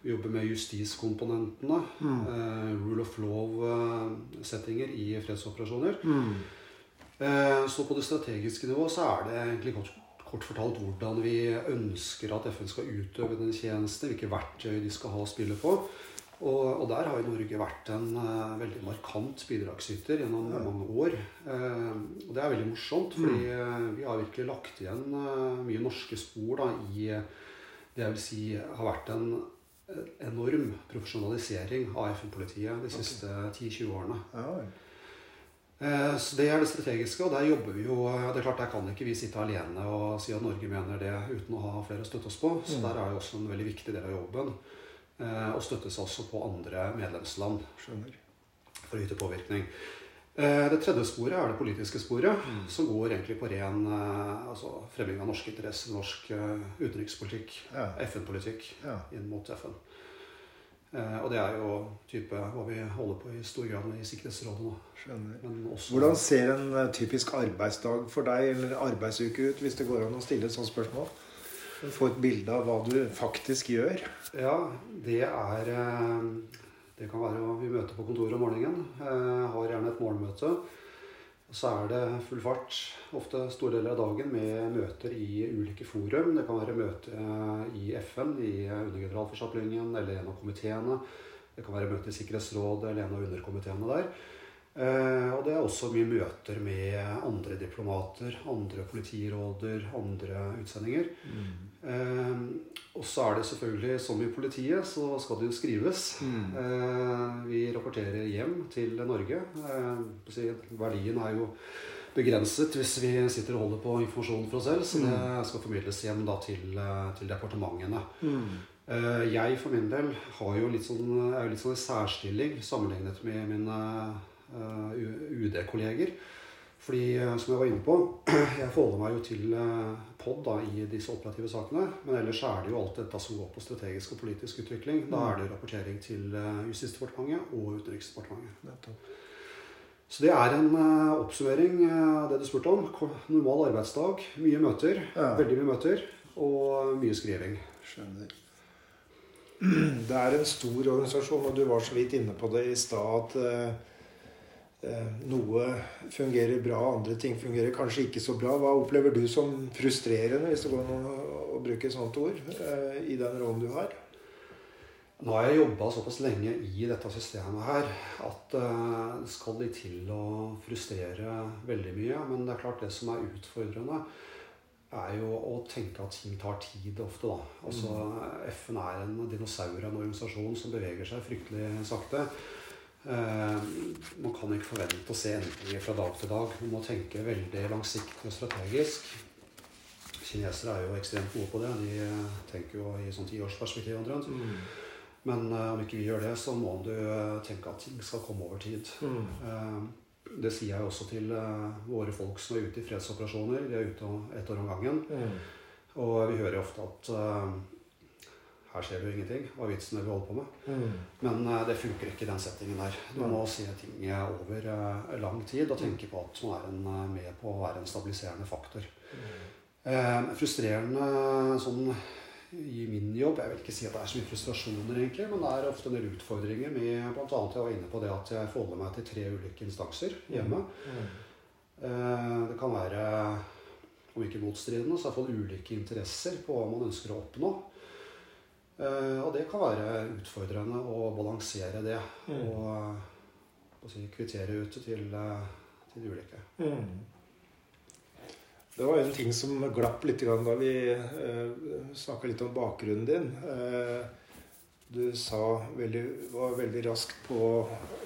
Vi 0.04 0.12
jobber 0.12 0.30
med 0.30 0.46
justiskomponentene, 0.46 1.80
eh, 2.04 2.74
rule 2.84 3.02
of 3.02 3.16
law-settinger 3.18 4.92
i 4.94 5.16
fredsoperasjoner. 5.26 5.96
Eh, 7.20 7.68
Så 7.68 7.84
på 7.88 7.96
det 7.96 8.04
strategiske 8.04 8.68
nivået 8.68 8.92
så 8.92 9.02
er 9.02 9.24
det 9.30 9.36
egentlig 9.48 9.74
kort, 9.76 9.94
kort 10.26 10.44
fortalt 10.44 10.78
hvordan 10.78 11.24
vi 11.24 11.48
ønsker 11.56 12.36
at 12.36 12.46
FN 12.54 12.68
skal 12.68 12.84
utøve 12.84 13.38
den 13.40 13.54
tjenesten, 13.54 14.10
hvilke 14.10 14.30
verktøy 14.30 14.84
de 14.84 14.90
skal 14.92 15.10
ha 15.10 15.18
å 15.24 15.26
spille 15.28 15.56
på. 15.56 15.88
Og, 16.42 16.82
og 16.82 16.86
der 16.92 17.08
har 17.08 17.20
jo 17.20 17.32
Norge 17.32 17.60
vært 17.62 17.90
en 17.96 18.10
uh, 18.20 18.56
veldig 18.60 18.82
markant 18.84 19.46
bidragsyter 19.48 20.24
gjennom 20.24 20.50
mange 20.52 20.88
år. 21.06 21.18
Uh, 21.48 21.96
og 22.28 22.32
det 22.36 22.44
er 22.44 22.54
veldig 22.54 22.70
morsomt, 22.74 23.16
fordi 23.16 23.50
uh, 23.56 23.90
vi 23.96 24.08
har 24.08 24.20
virkelig 24.20 24.48
lagt 24.50 24.82
igjen 24.84 25.06
mye 25.64 25.84
norske 25.84 26.20
spor 26.20 26.64
da, 26.64 26.72
i 26.92 27.12
det 27.96 28.04
jeg 28.04 28.16
vil 28.18 28.26
si 28.26 28.42
har 28.58 28.90
vært 28.90 29.14
en 29.16 29.30
enorm 30.26 30.74
profesjonalisering 30.90 31.94
av 31.94 32.10
FN-politiet 32.16 32.82
de 32.84 32.90
siste 32.92 33.30
10-20 33.30 33.94
årene. 33.94 34.18
Ja. 34.34 34.66
Eh, 35.80 36.18
Så 36.18 36.36
Det 36.38 36.50
er 36.50 36.60
det 36.60 36.68
strategiske, 36.68 37.24
og 37.24 37.32
der 37.32 37.50
jobber 37.50 37.74
vi 37.74 37.84
jo 37.84 38.08
Det 38.34 38.38
er 38.40 38.42
klart, 38.42 38.58
Der 38.58 38.72
kan 38.72 38.90
ikke 38.90 39.06
vi 39.06 39.16
sitte 39.16 39.40
alene 39.40 39.86
og 39.86 40.22
si 40.22 40.32
at 40.34 40.42
Norge 40.42 40.68
mener 40.68 40.98
det 40.98 41.12
uten 41.30 41.56
å 41.56 41.60
ha 41.60 41.84
flere 41.84 42.02
å 42.02 42.06
støtte 42.06 42.28
oss 42.28 42.38
på. 42.38 42.62
Så 42.66 42.82
der 42.82 42.96
er 42.96 43.12
jo 43.12 43.18
også 43.18 43.38
en 43.38 43.50
veldig 43.50 43.66
viktig 43.66 43.94
del 43.94 44.04
av 44.04 44.12
jobben. 44.12 44.54
Eh, 45.20 45.52
Å 45.56 45.62
støtte 45.62 45.90
seg 45.92 46.04
også 46.06 46.26
på 46.32 46.42
andre 46.44 46.90
medlemsland 46.98 47.60
Skjønner. 47.80 48.16
for 48.90 48.98
å 48.98 49.02
yte 49.06 49.16
påvirkning. 49.16 49.66
Eh, 50.38 50.70
Det 50.70 50.82
tredje 50.84 51.06
sporet 51.06 51.34
er 51.40 51.48
det 51.48 51.58
politiske 51.58 52.00
sporet, 52.00 52.36
som 52.68 52.88
går 52.88 53.12
egentlig 53.16 53.40
på 53.40 53.48
ren 53.50 53.86
eh, 53.88 54.50
altså, 54.50 54.84
fremming 54.96 55.22
av 55.22 55.28
norske 55.28 55.52
interesser, 55.52 55.94
norsk 55.94 56.32
utenrikspolitikk, 56.80 57.52
Ja. 57.74 57.92
FN-politikk 58.00 58.74
Ja. 58.84 59.00
inn 59.14 59.30
mot 59.30 59.50
FN. 59.50 59.74
Og 60.96 61.30
det 61.30 61.38
er 61.40 61.58
jo 61.58 61.88
type 62.08 62.32
hva 62.36 62.64
vi 62.68 62.78
holder 62.80 63.16
på 63.20 63.32
i 63.36 63.44
stor 63.44 63.66
grad 63.68 63.84
med 63.86 64.00
i 64.00 64.06
Sikkerhetsrådet 64.06 64.62
nå. 64.64 65.74
Også 65.74 65.92
Hvordan 65.92 66.16
ser 66.16 66.54
en 66.54 66.92
typisk 66.94 67.34
arbeidsdag 67.34 68.06
for 68.10 68.24
deg, 68.24 68.50
eller 68.56 68.78
arbeidsuke 68.78 69.50
ut, 69.50 69.56
hvis 69.60 69.76
det 69.76 69.88
går 69.90 70.06
an 70.08 70.16
å 70.16 70.22
stille 70.24 70.46
et 70.46 70.52
sånt 70.56 70.68
spørsmål? 70.70 71.10
Få 71.92 72.08
et 72.10 72.18
bilde 72.24 72.54
av 72.54 72.66
hva 72.68 72.78
du 72.88 72.96
faktisk 73.14 73.70
gjør. 73.74 74.00
Ja, 74.38 74.56
det 75.06 75.22
er 75.28 75.70
eh, 75.72 76.30
Det 76.96 77.10
kan 77.12 77.20
være 77.26 77.58
vi 77.60 77.70
møter 77.74 77.96
på 77.98 78.06
kontoret 78.08 78.36
om 78.38 78.44
morgenen. 78.46 78.86
eh, 79.02 79.46
Har 79.52 79.68
gjerne 79.70 79.92
et 79.92 80.00
morgenmøte. 80.02 80.54
Så 81.56 81.70
er 81.70 81.88
det 81.92 82.22
full 82.28 82.42
fart 82.42 82.74
ofte 83.16 83.44
store 83.54 83.78
deler 83.78 83.92
av 83.94 84.00
dagen 84.02 84.32
med 84.34 84.74
møter 84.80 85.14
i 85.14 85.46
ulike 85.52 85.86
forum. 85.86 86.34
Det 86.36 86.46
kan 86.48 86.60
være 86.62 86.76
møte 86.80 87.12
eh, 87.14 87.66
i 87.78 87.92
FN, 88.00 88.38
i 88.42 88.68
undergeneralforsamlingen 88.70 89.92
eller 89.96 90.20
en 90.22 90.32
av 90.32 90.40
komiteene. 90.42 91.00
Det 91.56 91.64
kan 91.64 91.76
være 91.78 91.92
møte 91.94 92.10
i 92.10 92.16
Sikkerhetsrådet 92.16 92.90
eller 92.90 93.06
en 93.06 93.14
av 93.16 93.28
underkomiteene 93.30 93.92
der. 93.94 94.10
Og 94.76 95.46
det 95.46 95.54
er 95.56 95.62
også 95.64 95.88
mye 95.94 96.04
møter 96.04 96.58
med 96.60 96.98
andre 97.24 97.56
diplomater, 97.56 98.36
andre 98.52 98.84
politiråder, 98.90 99.86
andre 99.96 100.42
utsendinger. 100.60 101.06
Eh, 101.32 101.75
og 102.96 103.04
så 103.06 103.26
er 103.30 103.36
det 103.36 103.46
selvfølgelig, 103.46 104.00
som 104.02 104.22
i 104.24 104.30
politiet, 104.34 104.86
så 104.88 105.20
skal 105.20 105.40
det 105.42 105.50
jo 105.52 105.56
skrives. 105.58 106.06
Eh, 106.22 107.34
vi 107.50 107.66
rapporterer 107.76 108.24
hjem 108.32 108.56
til 108.74 108.96
Norge. 109.06 109.42
Eh, 109.56 110.54
verdien 110.80 111.18
er 111.22 111.36
jo 111.38 111.50
begrenset 112.16 112.74
hvis 112.80 112.94
vi 113.04 113.10
sitter 113.30 113.58
og 113.58 113.66
holder 113.66 113.82
på 113.84 113.98
informasjonen 114.06 114.48
for 114.50 114.58
oss 114.62 114.70
selv. 114.70 114.84
Så 114.88 115.02
det 115.04 115.48
skal 115.50 115.62
formidles 115.66 116.02
hjem 116.08 116.24
da 116.26 116.38
til, 116.46 116.78
eh, 116.78 117.12
til 117.20 117.28
departementene. 117.28 118.02
Eh, 118.88 119.34
Jeg 119.34 119.58
for 119.60 119.70
min 119.74 119.90
del 119.90 120.14
har 120.40 120.58
jo 120.62 120.68
litt 120.70 120.84
sånn, 120.86 121.34
er 121.34 121.44
jo 121.44 121.50
litt 121.50 121.60
sånn 121.60 121.74
i 121.74 121.84
særstilling 121.84 122.58
sammenlignet 122.62 123.24
med 123.26 123.50
mine 123.50 124.16
eh, 124.56 124.92
UD-kolleger. 125.44 126.12
Fordi, 126.86 127.16
eh, 127.18 127.38
som 127.42 127.54
jeg 127.54 127.60
var 127.60 127.70
inne 127.72 127.82
på, 127.86 127.96
jeg 128.62 128.70
forholder 128.76 129.00
meg 129.02 129.16
jo 129.16 129.22
til 129.26 129.54
eh, 129.58 129.94
POD 130.22 130.42
da, 130.46 130.56
i 130.62 130.86
disse 130.92 131.10
operative 131.16 131.50
sakene. 131.50 131.88
Men 132.06 132.20
ellers 132.20 132.44
er 132.46 132.60
det 132.66 132.74
jo 132.74 132.82
alt 132.84 133.00
dette 133.02 133.22
som 133.24 133.40
går 133.40 133.48
på 133.56 133.64
strategisk 133.64 134.14
og 134.14 134.20
politisk 134.22 134.62
utvikling. 134.62 135.06
Da 135.10 135.24
er 135.32 135.40
det 135.42 135.48
rapportering 135.50 135.98
til 136.04 136.28
eh, 136.38 136.60
Justisdepartementet 136.70 137.56
og 137.58 137.80
Utenriksdepartementet. 137.80 139.14
Så 140.06 140.22
det 140.22 140.30
er 140.30 140.54
en 140.54 140.68
oppsummering 141.18 141.80
av 141.90 142.28
det 142.30 142.38
du 142.44 142.46
spurte 142.46 142.70
om. 142.70 142.84
Normal 143.34 143.72
arbeidsdag, 143.72 144.22
mye 144.44 144.60
møter, 144.62 145.00
Ja. 145.16 145.32
veldig 145.40 145.58
mye 145.58 145.72
møter, 145.72 146.04
og 146.38 146.92
mye 147.02 147.16
skriving. 147.18 147.56
Skjønner. 147.90 148.30
Det 150.06 150.14
er 150.20 150.38
en 150.38 150.46
stor 150.46 150.78
organisasjon, 150.94 151.48
og 151.50 151.58
du 151.58 151.64
var 151.66 151.82
så 151.82 151.98
vidt 151.98 152.14
inne 152.20 152.38
på 152.38 152.52
det 152.54 152.68
i 152.70 152.78
stad 152.78 153.34
at 153.34 153.36
noe 155.30 155.66
fungerer 156.14 156.62
bra, 156.64 156.80
andre 156.98 157.16
ting 157.20 157.38
fungerer 157.40 157.74
kanskje 157.76 158.08
ikke 158.08 158.24
så 158.24 158.36
bra. 158.40 158.56
Hva 158.62 158.74
opplever 158.78 159.14
du 159.16 159.24
som 159.32 159.54
frustrerende, 159.74 160.52
hvis 160.52 160.66
det 160.66 160.74
går 160.74 160.92
an 160.96 161.08
å, 161.12 161.62
bruke 161.66 161.88
et 161.88 161.96
sånt 161.96 162.18
ord, 162.22 162.38
eh, 162.54 162.98
i 163.10 163.16
den 163.18 163.40
rollen 163.40 163.64
du 163.64 163.72
har? 163.74 163.94
Nå 165.26 165.32
har 165.32 165.48
jeg 165.48 165.62
jobba 165.62 165.88
såpass 165.96 166.20
lenge 166.22 166.52
i 166.52 166.86
dette 166.86 167.10
systemet 167.10 167.64
her 167.66 167.88
at 168.28 168.56
eh, 168.60 169.16
det 169.24 169.32
skal 169.34 169.58
de 169.62 169.70
til 169.74 170.12
å 170.14 170.26
frustrere 170.66 171.40
veldig 171.66 171.94
mye. 171.96 172.22
Men 172.30 172.46
det 172.46 172.54
er 172.54 172.62
klart 172.62 172.84
det 172.86 172.92
som 172.94 173.14
er 173.16 173.26
utfordrende, 173.26 174.04
er 174.96 175.16
jo 175.18 175.32
å 175.36 175.56
tenke 175.68 176.04
at 176.04 176.14
ting 176.16 176.36
tar 176.40 176.60
tid 176.62 177.00
ofte, 177.04 177.32
da. 177.32 177.64
Altså, 177.68 177.96
FN 178.52 178.78
er 178.80 179.02
en 179.02 179.18
dinosaur, 179.32 179.80
en 179.82 179.98
organisasjon 179.98 180.56
som 180.60 180.76
beveger 180.76 181.10
seg 181.10 181.26
fryktelig 181.26 181.72
sakte. 181.88 182.22
Eh, 183.06 183.58
man 184.18 184.34
kan 184.34 184.54
ikke 184.56 184.72
forvente 184.72 185.14
å 185.14 185.18
se 185.18 185.36
endringer 185.38 185.84
fra 185.84 185.94
dag 186.00 186.16
til 186.18 186.32
dag. 186.32 186.56
Man 186.64 186.72
må 186.74 186.82
tenke 186.82 187.22
veldig 187.26 187.68
langsiktig 187.70 188.32
og 188.32 188.34
strategisk. 188.34 189.12
Kinesere 190.26 190.74
er 190.74 190.88
jo 190.88 190.96
ekstremt 190.98 191.36
gode 191.36 191.52
på 191.52 191.62
det. 191.62 191.74
De 191.84 192.00
eh, 192.02 192.40
tenker 192.50 192.82
jo 192.82 192.96
i 192.98 193.14
sånn 193.14 193.30
tiårsperspektiv 193.30 194.00
omtrent. 194.00 194.32
Men 195.30 195.46
eh, 195.52 195.68
om 195.76 195.84
ikke 195.84 196.00
vi 196.00 196.08
gjør 196.08 196.26
det, 196.26 196.34
så 196.40 196.56
må 196.58 196.80
du 196.86 196.96
tenke 197.46 197.70
at 197.70 197.86
ting 197.86 198.02
skal 198.02 198.26
komme 198.26 198.50
over 198.50 198.62
tid. 198.64 198.90
Eh, 199.06 199.78
det 200.42 200.50
sier 200.50 200.74
jeg 200.74 200.88
også 200.88 201.06
til 201.12 201.30
våre 201.86 202.12
folk 202.12 202.42
som 202.42 202.58
er 202.58 202.66
ute 202.66 202.82
i 202.82 202.88
fredsoperasjoner. 202.88 203.68
De 203.70 203.78
er 203.78 203.92
ute 203.94 204.10
ett 204.34 204.50
år 204.50 204.64
om 204.64 204.72
gangen. 204.74 205.04
Og 206.02 206.16
vi 206.32 206.40
hører 206.42 206.58
ofte 206.60 206.82
at 206.82 207.12
her 208.76 208.86
skjer 208.86 209.02
det 209.02 209.08
jo 209.08 209.16
ingenting. 209.16 209.48
Hva 209.56 209.66
er 209.66 209.74
vitsen 209.74 209.98
det 209.98 210.04
vi 210.06 210.12
holder 210.12 210.28
på 210.30 210.38
med? 210.38 210.96
Men 211.24 211.48
uh, 211.48 211.62
det 211.68 211.78
funker 211.80 212.12
ikke 212.12 212.28
i 212.28 212.30
den 212.30 212.44
settingen 212.44 212.82
der. 212.84 213.00
Du 213.16 213.24
må 213.24 213.42
se 213.50 213.66
ting 213.80 214.04
eh, 214.04 214.26
over 214.28 214.70
uh, 214.70 215.16
lang 215.22 215.42
tid 215.48 215.72
og 215.72 215.80
tenke 215.80 216.12
på 216.12 216.22
at 216.26 216.44
man 216.44 216.60
er 216.60 216.70
en, 217.06 217.16
med 217.16 217.32
på 217.42 217.54
å 217.54 217.62
være 217.64 217.82
en 217.82 217.90
stabiliserende 217.90 218.48
faktor. 218.50 218.84
Eh, 219.86 220.22
frustrerende 220.34 221.58
sånn 221.62 221.92
i 222.56 222.86
min 222.90 223.12
jobb 223.18 223.38
Jeg 223.42 223.52
vil 223.52 223.60
ikke 223.62 223.74
si 223.76 223.86
at 223.86 223.94
det 223.94 224.00
er 224.02 224.10
så 224.10 224.18
mye 224.18 224.30
frustrasjoner, 224.30 224.98
egentlig, 224.98 225.28
men 225.30 225.44
det 225.44 225.52
er 225.52 225.68
ofte 225.70 225.92
en 225.92 225.98
del 225.98 226.08
utfordringer 226.14 226.72
med 226.74 227.12
bl.a. 227.14 227.28
jeg 227.28 227.66
var 227.68 227.74
inne 227.74 227.90
på 227.92 228.02
det 228.02 228.10
at 228.14 228.32
jeg 228.34 228.52
forholder 228.54 228.80
meg 228.82 228.96
til 228.96 229.08
tre 229.10 229.26
ulike 229.36 229.68
instanser 229.68 230.16
hjemme. 230.32 230.64
Eh, 231.84 232.40
det 232.50 232.58
kan 232.58 232.74
være, 232.74 233.04
om 234.16 234.26
ikke 234.26 234.42
motstridende, 234.42 234.98
så 234.98 235.12
iallfall 235.12 235.30
ulike 235.36 235.76
interesser 235.76 236.40
på 236.46 236.58
hva 236.58 236.66
man 236.72 236.88
ønsker 236.88 237.14
å 237.14 237.20
oppnå. 237.22 237.52
Eh, 238.78 239.20
Og 239.24 239.32
det 239.34 239.46
kan 239.50 239.62
være 239.62 240.06
utfordrende 240.18 240.82
å 240.84 241.12
balansere 241.16 241.82
det 241.86 242.00
og 242.28 242.66
å 243.86 243.90
si, 243.92 244.08
kvittere 244.12 244.62
ut 244.66 244.72
til, 244.84 245.06
eh, 245.14 245.46
til 245.94 246.10
ulike. 246.12 246.42
Det 248.76 248.84
var 248.84 248.98
en 249.00 249.12
ting 249.16 249.32
som 249.32 249.62
glapp 249.72 250.04
litt 250.04 250.20
da 250.20 250.56
vi 250.60 250.74
eh, 250.92 251.52
snakka 251.96 252.28
litt 252.28 252.42
om 252.44 252.54
bakgrunnen 252.54 253.06
din. 253.08 253.30
Eh, 253.48 254.04
du 254.88 255.16
sa 255.16 255.40
veldig, 255.78 256.32
var 256.34 256.58
veldig 256.60 256.82
raskt 256.86 257.16
på 257.28 257.40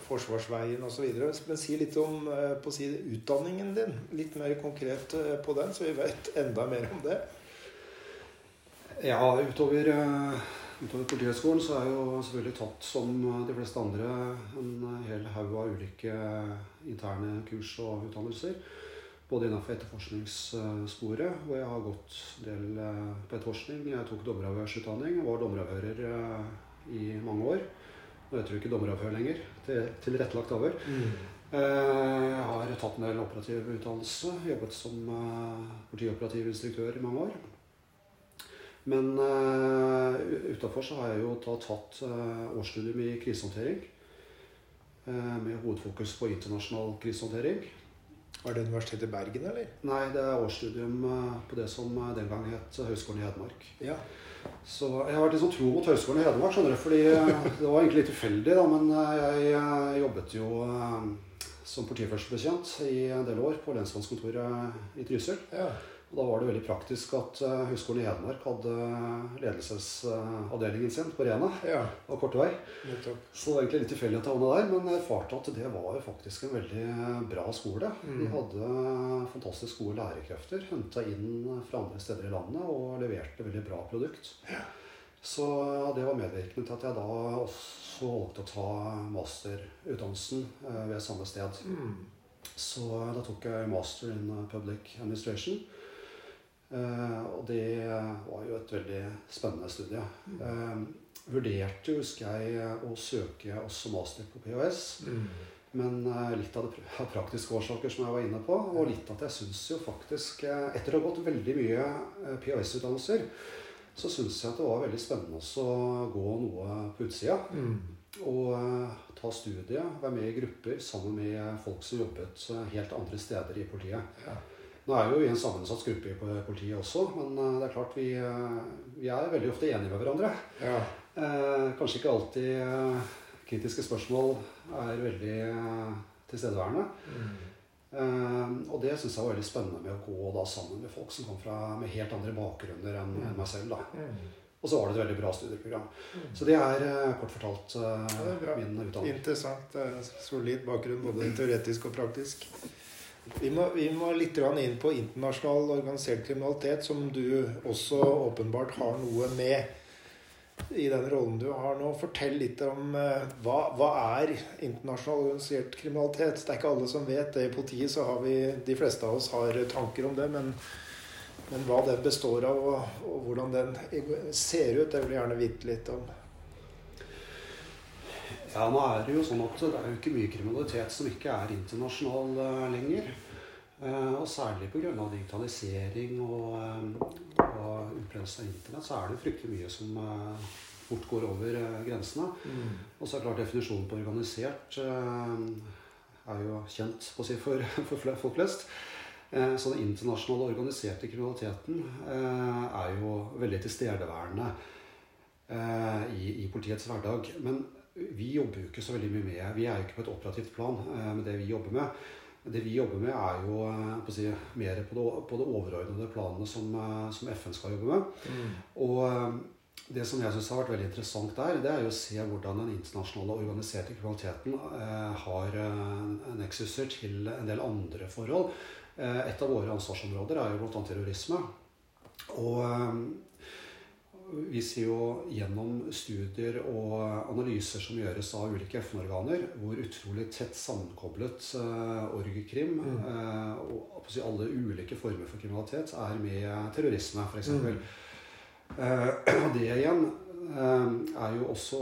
forsvarsveien 0.06 0.84
osv. 0.86 1.10
Men 1.48 1.58
si 1.58 1.78
litt 1.78 1.98
om 1.98 2.28
eh, 2.30 2.70
si, 2.72 2.92
utdanningen 3.18 3.74
din. 3.76 3.98
Litt 4.12 4.38
mer 4.38 4.54
konkret 4.62 5.14
eh, 5.18 5.36
på 5.42 5.58
den, 5.58 5.74
så 5.74 5.90
vi 5.90 5.98
vet 5.98 6.30
enda 6.38 6.68
mer 6.70 6.86
om 6.94 7.02
det. 7.04 7.18
Ja, 9.10 9.20
utover, 9.42 9.90
eh, 9.90 10.40
utover 10.80 11.08
Politihøgskolen 11.12 11.62
så 11.64 11.80
er 11.80 11.88
jeg 11.88 11.96
jo 11.96 12.20
selvfølgelig 12.24 12.56
tatt, 12.60 12.86
som 12.88 13.16
de 13.48 13.56
fleste 13.58 13.82
andre, 13.82 14.12
en 14.60 15.02
hel 15.08 15.26
haug 15.36 15.56
av 15.60 15.74
ulike 15.74 16.14
interne 16.88 17.42
kurs 17.50 17.74
og 17.84 18.06
utdannelser. 18.08 18.56
Både 19.30 19.46
innenfor 19.46 19.76
etterforskningssporet, 19.76 21.44
hvor 21.46 21.60
jeg 21.60 21.68
har 21.70 21.84
gått 21.86 22.16
en 22.40 22.46
del 22.48 22.80
eh, 22.82 23.02
på 23.30 23.36
etterforskning. 23.38 23.84
Jeg 23.92 24.08
tok 24.10 24.24
dommeravhørsutdanning 24.26 25.20
og 25.22 25.28
var 25.28 25.44
dommeravhører 25.44 26.02
eh, 26.10 26.48
i 26.98 27.10
mange 27.22 27.52
år. 27.52 27.62
Nå 28.30 28.40
heter 28.40 28.56
det 28.56 28.62
ikke 28.64 28.72
dommeravhør 28.74 29.14
lenger. 29.14 29.44
Tilrettelagt 29.68 30.56
avhør. 30.56 30.74
Mm. 30.88 31.14
Jeg 31.54 32.42
har 32.46 32.74
tatt 32.82 32.98
en 32.98 33.06
del 33.06 33.22
operativ 33.22 33.70
utdannelse. 33.76 34.34
Jobbet 34.50 34.74
som 34.74 35.14
eh, 35.14 35.70
politioperativ 35.94 36.50
instruktør 36.50 36.98
i 36.98 37.06
mange 37.06 37.28
år. 37.28 37.38
Men 38.90 39.12
uh, 39.20 40.16
utafor 40.50 40.86
så 40.86 41.00
har 41.02 41.14
jeg 41.14 41.24
jo 41.24 41.36
da 41.46 41.56
tatt 41.62 42.02
uh, 42.08 42.46
årsstudium 42.58 43.02
i 43.06 43.18
krisehåndtering. 43.22 43.84
Uh, 45.10 45.36
med 45.44 45.60
hovedfokus 45.64 46.16
på 46.20 46.32
internasjonal 46.34 46.96
krisehåndtering. 47.04 47.62
Var 48.44 48.54
det 48.54 48.62
Universitetet 48.62 49.04
i 49.04 49.12
Bergen, 49.12 49.46
eller? 49.52 49.66
Nei, 49.84 50.04
det 50.14 50.22
er 50.24 50.40
årsstudium 50.40 51.02
eh, 51.04 51.32
på 51.50 51.58
det 51.60 51.66
som 51.68 51.92
eh, 51.98 52.12
den 52.16 52.30
gang 52.32 52.46
het 52.48 52.78
Høgskolen 52.88 53.20
i 53.20 53.26
Hedmark. 53.26 53.66
Ja. 53.84 53.98
Så 54.64 54.88
jeg 55.10 55.18
har 55.18 55.26
vært 55.26 55.36
litt 55.36 55.44
sånn 55.44 55.52
tro 55.58 55.72
mot 55.74 55.90
Høgskolen 55.92 56.22
i 56.22 56.28
Hedmark, 56.28 56.56
skjønner 56.56 56.72
du. 56.72 56.80
Fordi 56.80 57.02
eh, 57.10 57.34
det 57.60 57.66
var 57.66 57.82
egentlig 57.82 58.00
litt 58.00 58.12
tilfeldig, 58.14 58.56
da. 58.56 58.64
Men 58.72 58.94
eh, 58.96 59.12
jeg 59.20 59.52
eh, 59.60 60.00
jobbet 60.06 60.38
jo 60.40 60.50
eh, 60.70 61.50
som 61.68 61.90
politiførstebetjent 61.90 62.74
i 62.88 63.10
en 63.18 63.28
del 63.28 63.44
år 63.44 63.60
på 63.66 63.76
lensmannskontoret 63.76 65.00
i 65.00 65.08
Trysil. 65.10 65.42
ja. 65.52 65.72
Og 66.10 66.18
da 66.18 66.24
var 66.26 66.42
det 66.42 66.48
veldig 66.50 66.64
praktisk 66.66 67.12
at 67.20 67.40
eh, 67.46 67.60
Høgskolen 67.70 68.02
i 68.02 68.08
Hedmark 68.08 68.42
hadde 68.48 68.72
ledelsesavdelingen 69.44 70.90
sin 70.94 71.12
på 71.14 71.28
Rena. 71.28 71.52
Ja, 71.68 71.84
Av 72.10 72.18
korte 72.18 72.40
vei. 72.42 72.48
Så 73.30 73.52
det 73.52 73.54
var 73.54 73.62
egentlig 73.62 73.82
litt 73.84 73.94
tilfeldig 73.94 74.18
at 74.18 74.30
jeg 74.30 74.34
havna 74.34 74.50
der, 74.56 74.72
men 74.72 74.90
jeg 74.90 75.04
erfarte 75.04 75.38
at 75.38 75.52
det 75.54 75.70
var 75.76 76.00
jo 76.00 76.02
faktisk 76.08 76.48
en 76.48 76.56
veldig 76.58 76.88
bra 77.30 77.46
skole. 77.54 77.94
De 78.24 78.32
hadde 78.34 78.72
fantastisk 79.36 79.84
gode 79.84 80.00
lærekrefter, 80.02 80.66
henta 80.72 81.06
inn 81.06 81.62
fra 81.70 81.84
andre 81.84 82.02
steder 82.02 82.26
i 82.26 82.34
landet 82.34 82.66
og 82.66 82.98
leverte 83.04 83.46
veldig 83.46 83.66
bra 83.70 83.84
produkt. 83.94 84.34
Så 85.22 85.46
det 85.94 86.06
var 86.08 86.18
medvirkende 86.18 86.66
til 86.66 86.78
at 86.78 86.86
jeg 86.88 86.96
da 86.96 87.08
også 87.44 88.10
valgte 88.16 88.46
å 88.46 88.50
ta 88.50 88.70
masterutdannelsen 89.14 90.46
eh, 90.66 90.86
ved 90.90 91.04
samme 91.04 91.28
sted. 91.28 91.62
Så 92.60 92.88
da 93.14 93.22
tok 93.24 93.46
jeg 93.46 93.70
master 93.72 94.10
in 94.16 94.32
public 94.52 94.96
administration. 94.98 95.60
Eh, 96.70 97.22
og 97.34 97.46
det 97.50 97.68
var 98.28 98.44
jo 98.48 98.58
et 98.60 98.74
veldig 98.78 99.04
spennende 99.30 99.70
studie. 99.70 100.04
Mm. 100.40 100.88
vurderte, 101.30 101.94
husker 102.00 102.42
jeg, 102.42 102.68
å 102.86 102.96
søke 102.98 103.58
også 103.62 103.92
master 103.94 104.28
på 104.32 104.42
PHS. 104.46 104.84
Men 105.72 106.02
eh, 106.08 106.38
litt 106.38 106.56
av 106.58 106.66
det 106.66 106.82
av 107.02 107.10
praktiske 107.14 107.54
årsaker 107.54 107.94
som 107.94 108.08
jeg 108.08 108.16
var 108.16 108.26
inne 108.26 108.42
på, 108.46 108.58
og 108.74 108.90
litt 108.90 109.10
at 109.14 109.26
jeg 109.28 109.36
syns 109.36 109.62
jo 109.74 109.80
faktisk 109.84 110.46
eh, 110.50 110.70
Etter 110.78 110.98
å 110.98 111.02
ha 111.02 111.10
gått 111.10 111.22
veldig 111.28 111.56
mye 111.60 111.86
eh, 111.86 112.36
PHS-utdannelser, 112.42 113.26
så 114.00 114.10
syns 114.10 114.40
jeg 114.42 114.54
at 114.54 114.60
det 114.62 114.66
var 114.66 114.84
veldig 114.86 115.02
spennende 115.02 115.38
også 115.42 115.66
å 115.70 116.10
gå 116.14 116.36
noe 116.46 116.82
på 116.98 117.06
utsida. 117.10 117.38
Og 118.26 118.54
eh, 118.58 119.02
ta 119.20 119.32
studiet, 119.34 120.00
være 120.02 120.16
med 120.16 120.30
i 120.32 120.38
grupper 120.40 120.80
sammen 120.82 121.20
med 121.20 121.60
folk 121.66 121.84
som 121.86 122.02
jobbet 122.02 122.48
eh, 122.56 122.72
helt 122.74 122.96
andre 122.98 123.22
steder 123.22 123.62
i 123.62 123.68
politiet. 123.70 124.24
Ja. 124.26 124.38
Nå 124.90 124.96
er 124.98 125.10
vi 125.12 125.20
jo 125.20 125.26
i 125.28 125.30
en 125.30 125.38
sammensatt 125.38 125.84
gruppe 125.86 126.10
i 126.10 126.44
politiet 126.48 126.80
også, 126.80 127.04
men 127.14 127.36
eh, 127.38 127.58
det 127.60 127.68
er 127.68 127.74
klart 127.76 127.92
vi, 127.94 128.08
eh, 128.18 128.56
vi 128.98 129.12
er 129.14 129.28
veldig 129.30 129.52
ofte 129.52 129.70
enige 129.70 129.92
med 129.92 130.02
hverandre. 130.02 130.32
Ja. 130.64 130.80
Eh, 131.14 131.66
kanskje 131.78 132.00
ikke 132.00 132.14
alltid 132.16 133.12
kritiske 133.50 133.86
spørsmål 133.86 134.34
er 134.80 135.04
veldig 135.04 135.38
tilstedeværende. 136.32 136.88
Eh, 137.90 138.56
og 138.70 138.82
det 138.82 138.96
syns 138.98 139.20
jeg 139.20 139.28
var 139.28 139.36
veldig 139.36 139.46
spennende 139.46 139.84
med 139.86 139.94
å 139.94 140.02
gå 140.08 140.34
da 140.40 140.48
sammen 140.50 140.82
med 140.82 140.94
folk 140.96 141.14
som 141.14 141.30
kom 141.30 141.40
fra, 141.44 141.60
med 141.78 141.94
helt 141.94 142.18
andre 142.18 142.34
bakgrunner 142.42 143.00
enn 143.04 143.16
mm. 143.20 143.32
meg 143.38 143.54
selv. 143.54 143.76
da. 143.76 144.10
Og 144.60 144.68
så 144.68 144.82
var 144.82 144.90
det 144.90 144.98
et 144.98 145.04
veldig 145.04 145.20
bra 145.22 145.30
studieprogram. 145.38 145.86
Så 146.34 146.50
det 146.50 146.58
er 146.58 147.14
kort 147.22 147.32
fortalt 147.38 147.78
Ja, 147.78 147.94
er 148.10 148.58
min 148.58 148.74
utdanning. 148.74 149.14
Interessant. 149.14 149.78
Er 149.78 150.02
Solid 150.26 150.66
bakgrunn, 150.66 151.06
både 151.06 151.30
teoretisk 151.38 151.88
og 151.88 151.96
praktisk. 152.02 152.50
Vi 153.38 153.50
må, 153.54 153.68
vi 153.76 153.90
må 153.94 154.12
litt 154.18 154.38
inn 154.38 154.78
på 154.82 154.92
internasjonal 154.96 155.76
organisert 155.78 156.26
kriminalitet, 156.28 156.86
som 156.86 157.06
du 157.14 157.46
også 157.64 158.00
åpenbart 158.02 158.76
har 158.80 158.98
noe 159.02 159.30
med 159.38 159.76
i 160.76 160.90
den 160.90 161.10
rollen 161.10 161.40
du 161.40 161.52
har 161.52 161.80
nå. 161.80 161.94
Fortell 162.00 162.38
litt 162.40 162.62
om 162.66 162.94
uh, 162.96 163.24
hva, 163.44 163.60
hva, 163.80 163.90
er 164.20 164.34
internasjonal 164.66 165.26
organisert 165.30 165.78
kriminalitet? 165.80 166.44
Det 166.44 166.54
er 166.54 166.62
ikke 166.62 166.74
alle 166.74 166.92
som 166.92 167.08
vet 167.08 167.34
det. 167.36 167.48
I 167.48 167.56
politiet 167.56 167.92
så 167.94 168.06
har 168.10 168.22
vi, 168.26 168.36
de 168.66 168.78
fleste 168.78 169.08
av 169.08 169.20
oss 169.20 169.32
har 169.34 169.60
tanker 169.72 170.10
om 170.10 170.16
det. 170.18 170.30
Men, 170.36 170.54
men 171.50 171.68
hva 171.68 171.82
den 171.88 172.04
består 172.06 172.48
av, 172.50 172.64
og, 172.74 173.04
og, 173.08 173.20
hvordan 173.28 173.56
den 173.56 173.76
ser 174.36 174.82
ut, 174.82 174.92
det 174.92 175.04
vil 175.06 175.16
jeg 175.16 175.22
gjerne 175.22 175.40
vite 175.40 175.72
litt 175.72 175.94
om. 175.96 176.04
Ja, 178.50 178.66
nå 178.74 178.80
er 178.82 179.04
det 179.06 179.14
jo 179.14 179.24
sånn 179.26 179.44
at 179.46 179.60
det 179.62 179.78
er 179.78 179.92
jo 179.92 179.98
ikke 180.00 180.14
mye 180.16 180.30
kriminalitet 180.34 180.94
som 180.94 181.08
ikke 181.10 181.30
er 181.30 181.52
internasjonal 181.54 182.40
uh, 182.40 182.64
lenger. 182.74 183.12
Uh, 183.80 184.16
og 184.20 184.26
særlig 184.28 184.72
pga. 184.74 184.92
digitalisering 184.92 186.18
og, 186.20 186.58
uh, 186.58 187.46
og 187.46 187.94
utbredelse 187.94 188.42
av 188.42 188.50
Internett, 188.50 188.88
så 188.88 188.98
er 188.98 189.12
det 189.12 189.22
fryktelig 189.24 189.54
mye 189.54 189.70
som 189.72 190.00
uh, 190.02 190.50
fort 190.90 191.06
går 191.12 191.28
over 191.30 191.60
grensene. 191.86 192.32
Mm. 192.44 192.74
Og 193.00 193.06
så 193.06 193.16
er 193.16 193.22
det 193.22 193.28
klart 193.28 193.42
definisjonen 193.44 193.88
på 193.88 194.00
organisert 194.02 194.80
er 196.30 196.42
jo 196.46 196.60
kjent 196.70 197.12
på 197.16 197.24
å 197.24 197.28
si, 197.28 197.38
for, 197.42 197.62
for 197.90 198.18
folk 198.18 198.36
flest. 198.38 198.66
Så 199.30 199.76
den 199.76 199.84
internasjonale 199.84 200.56
organiserte 200.56 201.06
kriminaliteten 201.06 201.84
er 202.10 202.96
jo 202.98 203.12
veldig 203.38 203.60
tilstedeværende 203.62 204.48
i, 206.18 206.32
i 206.42 206.48
politiets 206.50 206.88
hverdag. 206.90 207.30
Men 207.46 207.62
vi 208.16 208.32
jobber 208.36 208.62
jo 208.62 208.70
ikke 208.70 208.84
så 208.84 208.96
veldig 208.96 209.12
mye 209.14 209.28
med 209.28 209.54
Vi 209.58 209.68
er 209.68 209.78
jo 209.78 209.86
ikke 209.86 210.00
på 210.00 210.06
et 210.06 210.14
operativt 210.14 210.56
plan 210.56 210.80
eh, 210.96 211.12
med 211.18 211.24
det 211.28 211.38
vi 211.42 211.52
jobber 211.52 211.76
med. 211.80 212.02
Det 212.50 212.64
vi 212.64 212.74
jobber 212.78 213.02
med, 213.04 213.14
er 213.14 213.46
jo 213.46 213.62
eh, 213.68 213.94
på 214.06 214.16
si, 214.16 214.26
mer 214.62 214.82
på 214.90 214.98
det, 214.98 215.06
på 215.30 215.40
det 215.40 215.48
overordnede 215.48 216.10
planene 216.14 216.48
som, 216.48 216.74
eh, 216.76 217.06
som, 217.16 217.32
FN 217.36 217.56
skal 217.56 217.76
jobbe 217.76 217.94
med. 217.94 218.26
Mm. 218.32 218.52
Og 218.88 219.40
det 219.90 220.06
som 220.06 220.22
jeg 220.22 220.34
syns 220.36 220.50
har 220.52 220.62
vært 220.62 220.74
veldig 220.76 220.90
interessant 220.90 221.38
der, 221.38 221.62
det 221.64 221.72
er 221.72 221.86
jo 221.86 221.90
å 221.90 222.00
se 222.00 222.20
hvordan 222.20 222.60
den 222.62 222.74
internasjonale 222.76 223.40
organiserte 223.40 223.96
kriminaliteten 223.96 224.58
har 225.24 225.56
nexuser 226.38 226.92
til 226.94 227.30
en 227.32 227.48
del 227.48 227.62
andre 227.64 228.10
forhold. 228.12 228.52
Et 229.00 229.42
av 229.42 229.50
våre 229.50 229.72
ansvarsområder 229.74 230.38
er 230.38 230.52
jo 230.54 230.60
bl.a. 230.62 230.84
terrorisme. 230.86 231.40
Og 232.38 232.60
vi 234.50 234.62
ser 234.62 234.88
jo 234.88 235.00
gjennom 235.34 235.82
studier 235.94 236.60
og 236.70 236.94
analyser 237.32 237.82
som 237.84 238.00
gjøres 238.00 238.32
av 238.38 238.54
ulike 238.54 238.82
FN-organer, 238.82 239.46
hvor 239.62 239.80
utrolig 239.80 240.28
tett 240.34 240.56
sammenkoblet 240.58 241.52
uh, 241.60 242.10
orgkrim 242.18 242.78
mm. 242.80 243.02
uh, 243.06 243.62
og 243.76 244.10
si, 244.10 244.22
alle 244.24 244.50
ulike 244.50 244.98
former 245.00 245.30
for 245.30 245.42
kriminalitet 245.42 245.94
er 245.98 246.16
med 246.22 246.72
terrorisme, 246.76 247.26
f.eks. 247.30 247.52
Mm. 247.56 247.82
Uh, 248.78 249.12
det 249.58 249.68
igjen 249.68 250.10
er 250.50 251.34
jo 251.36 251.50
også 251.52 251.80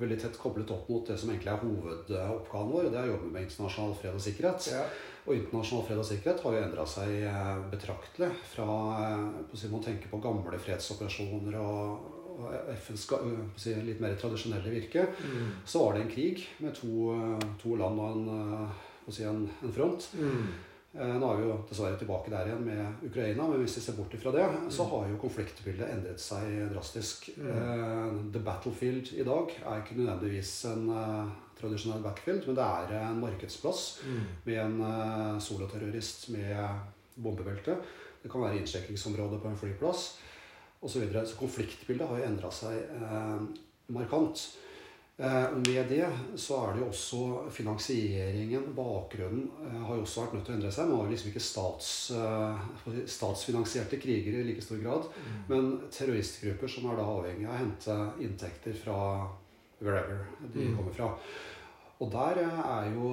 veldig 0.00 0.16
tett 0.22 0.36
koblet 0.40 0.70
opp 0.72 0.86
mot 0.88 1.08
det 1.08 1.16
som 1.20 1.32
egentlig 1.32 1.50
er 1.52 1.62
hovedoppgaven 1.64 2.70
vår, 2.72 2.86
og 2.86 2.92
det 2.94 3.00
er 3.00 3.08
å 3.08 3.14
jobbe 3.14 3.32
med 3.34 3.44
internasjonal 3.44 3.96
fred 3.98 4.16
og 4.16 4.22
sikkerhet. 4.24 4.68
Ja. 4.72 4.84
Og 5.30 5.36
internasjonal 5.38 5.84
fred 5.86 6.00
og 6.02 6.06
sikkerhet 6.08 6.40
har 6.42 6.54
jo 6.56 6.60
endra 6.64 6.84
seg 6.90 7.12
eh, 7.22 7.58
betraktelig 7.70 8.30
fra 8.50 8.70
eh, 8.98 9.26
på 9.46 9.78
å 9.78 9.84
tenke 9.84 10.10
på 10.10 10.18
gamle 10.24 10.58
fredsoperasjoner 10.58 11.54
og, 11.60 12.08
og 12.32 12.72
FNs 12.74 13.04
si, 13.54 13.76
litt 13.86 14.00
mer 14.02 14.16
tradisjonelle 14.18 14.72
virke. 14.72 15.04
Mm. 15.22 15.52
Så 15.62 15.84
var 15.84 15.94
det 15.94 16.02
en 16.02 16.10
krig 16.10 16.42
med 16.58 16.74
to, 16.74 17.14
to 17.62 17.76
land 17.78 18.02
og 18.02 18.10
en, 18.10 18.72
si, 19.06 19.22
en, 19.22 19.44
en 19.62 19.76
front. 19.76 20.08
Mm. 20.18 20.48
Eh, 20.98 21.12
nå 21.22 21.28
er 21.30 21.38
vi 21.38 21.46
jo 21.46 21.58
dessverre 21.70 22.00
tilbake 22.00 22.32
der 22.34 22.50
igjen 22.50 22.66
med 22.66 23.04
Ukraina, 23.06 23.46
men 23.46 23.62
hvis 23.62 23.76
vi 23.78 23.84
ser 23.84 24.00
bort 24.00 24.16
fra 24.18 24.32
det, 24.34 24.48
så 24.74 24.88
har 24.90 25.06
jo 25.12 25.20
konfliktbildet 25.22 25.94
endret 25.94 26.24
seg 26.24 26.58
drastisk. 26.72 27.30
Mm. 27.38 28.32
The 28.34 28.42
battlefield 28.50 29.14
i 29.14 29.28
dag 29.30 29.54
er 29.62 29.84
ikke 29.84 30.00
nødvendigvis 30.00 30.56
en 30.72 30.90
tradisjonell 31.60 32.02
backfield, 32.04 32.46
men 32.48 32.58
det 32.58 32.66
er 32.66 32.94
en 33.00 33.20
markedsplass 33.22 33.84
mm. 34.06 34.22
med 34.48 34.62
en 34.64 34.80
uh, 34.82 35.38
soloterrorist 35.42 36.28
med 36.34 36.56
bombebelte. 37.20 37.76
Det 38.22 38.30
kan 38.32 38.44
være 38.44 38.60
innsjekkingsområde 38.60 39.40
på 39.40 39.50
en 39.50 39.60
flyplass 39.60 40.08
osv. 40.80 40.94
Så, 40.94 40.98
videre. 41.02 41.26
så 41.28 41.36
konfliktbildet 41.36 42.08
har 42.08 42.20
jo 42.20 42.28
endra 42.30 42.50
seg 42.54 42.80
uh, 43.00 43.44
markant. 43.92 44.48
Eh, 45.20 45.46
og 45.52 45.58
med 45.66 45.90
det 45.90 46.06
så 46.40 46.56
er 46.64 46.70
det 46.72 46.80
jo 46.80 46.86
også 46.88 47.24
finansieringen, 47.52 48.70
bakgrunnen, 48.76 49.50
eh, 49.66 49.80
har 49.84 49.98
jo 49.98 50.06
også 50.06 50.22
vært 50.22 50.34
nødt 50.34 50.46
til 50.46 50.54
å 50.54 50.56
endre 50.56 50.70
seg. 50.72 50.88
Man 50.88 51.02
har 51.02 51.10
liksom 51.10 51.28
ikke 51.28 51.42
stats, 51.44 51.90
eh, 52.16 53.02
statsfinansierte 53.04 54.00
krigere 54.00 54.40
i 54.40 54.46
like 54.48 54.64
stor 54.64 54.80
grad, 54.80 55.10
mm. 55.12 55.42
men 55.48 55.68
terroristgrupper 55.92 56.72
som 56.72 56.88
er 56.88 56.96
da 56.96 57.04
avhengig 57.04 57.46
av 57.46 57.52
å 57.52 57.60
hente 57.60 57.98
inntekter 58.24 58.72
fra 58.72 58.96
wherever 59.80 60.24
de 60.40 60.70
mm. 60.70 60.76
kommer 60.78 60.96
fra. 60.96 61.12
Og 62.00 62.08
der 62.08 62.38
er 62.40 62.86
jo 62.94 63.10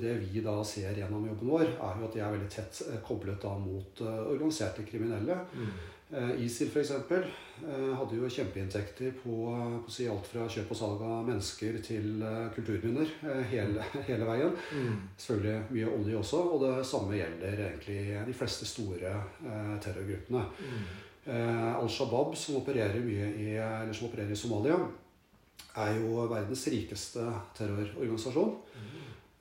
det 0.00 0.16
vi 0.20 0.42
da 0.44 0.58
ser 0.68 0.92
gjennom 0.98 1.24
jobben 1.30 1.48
vår, 1.48 1.64
er 1.64 1.96
jo 1.96 2.08
at 2.08 2.12
de 2.12 2.20
er 2.20 2.34
veldig 2.34 2.50
tett 2.52 2.82
koblet 3.06 3.40
da 3.40 3.54
mot 3.56 4.02
organiserte 4.04 4.84
kriminelle. 4.84 5.38
Mm. 5.56 5.72
Eh, 6.12 6.44
ISIL 6.44 6.68
f.eks. 6.68 6.90
Eh, 6.90 7.92
hadde 7.96 8.16
jo 8.18 8.28
kjempeinntekter 8.28 9.14
på, 9.22 9.36
på 9.84 9.92
si 9.92 10.04
alt 10.10 10.26
fra 10.28 10.44
kjøp 10.50 10.74
og 10.74 10.76
salg 10.76 11.04
av 11.06 11.22
mennesker 11.24 11.78
til 11.84 12.20
eh, 12.20 12.50
kulturminner 12.52 13.14
hele, 13.48 13.86
hele 14.08 14.26
veien. 14.28 14.52
Mm. 14.76 14.98
Selvfølgelig 15.16 15.62
mye 15.78 15.94
olje 15.94 16.18
også, 16.20 16.42
og 16.52 16.66
det 16.66 16.74
samme 16.88 17.16
gjelder 17.16 17.64
egentlig 17.70 18.02
de 18.28 18.36
fleste 18.36 18.68
store 18.68 19.14
eh, 19.14 19.72
terrorgruppene. 19.80 20.44
Mm. 20.60 20.84
Eh, 21.32 21.70
Al 21.78 21.88
Shabaab, 21.88 22.36
som 22.36 22.60
opererer 22.60 23.00
mye 23.00 23.30
i, 23.32 23.48
eller 23.56 23.96
som 23.96 24.10
opererer 24.10 24.36
i 24.36 24.42
Somalia, 24.42 24.76
er 25.82 25.94
jo 25.98 26.26
verdens 26.30 26.66
rikeste 26.72 27.26
terrororganisasjon. 27.56 28.56
Mm. 28.76 28.88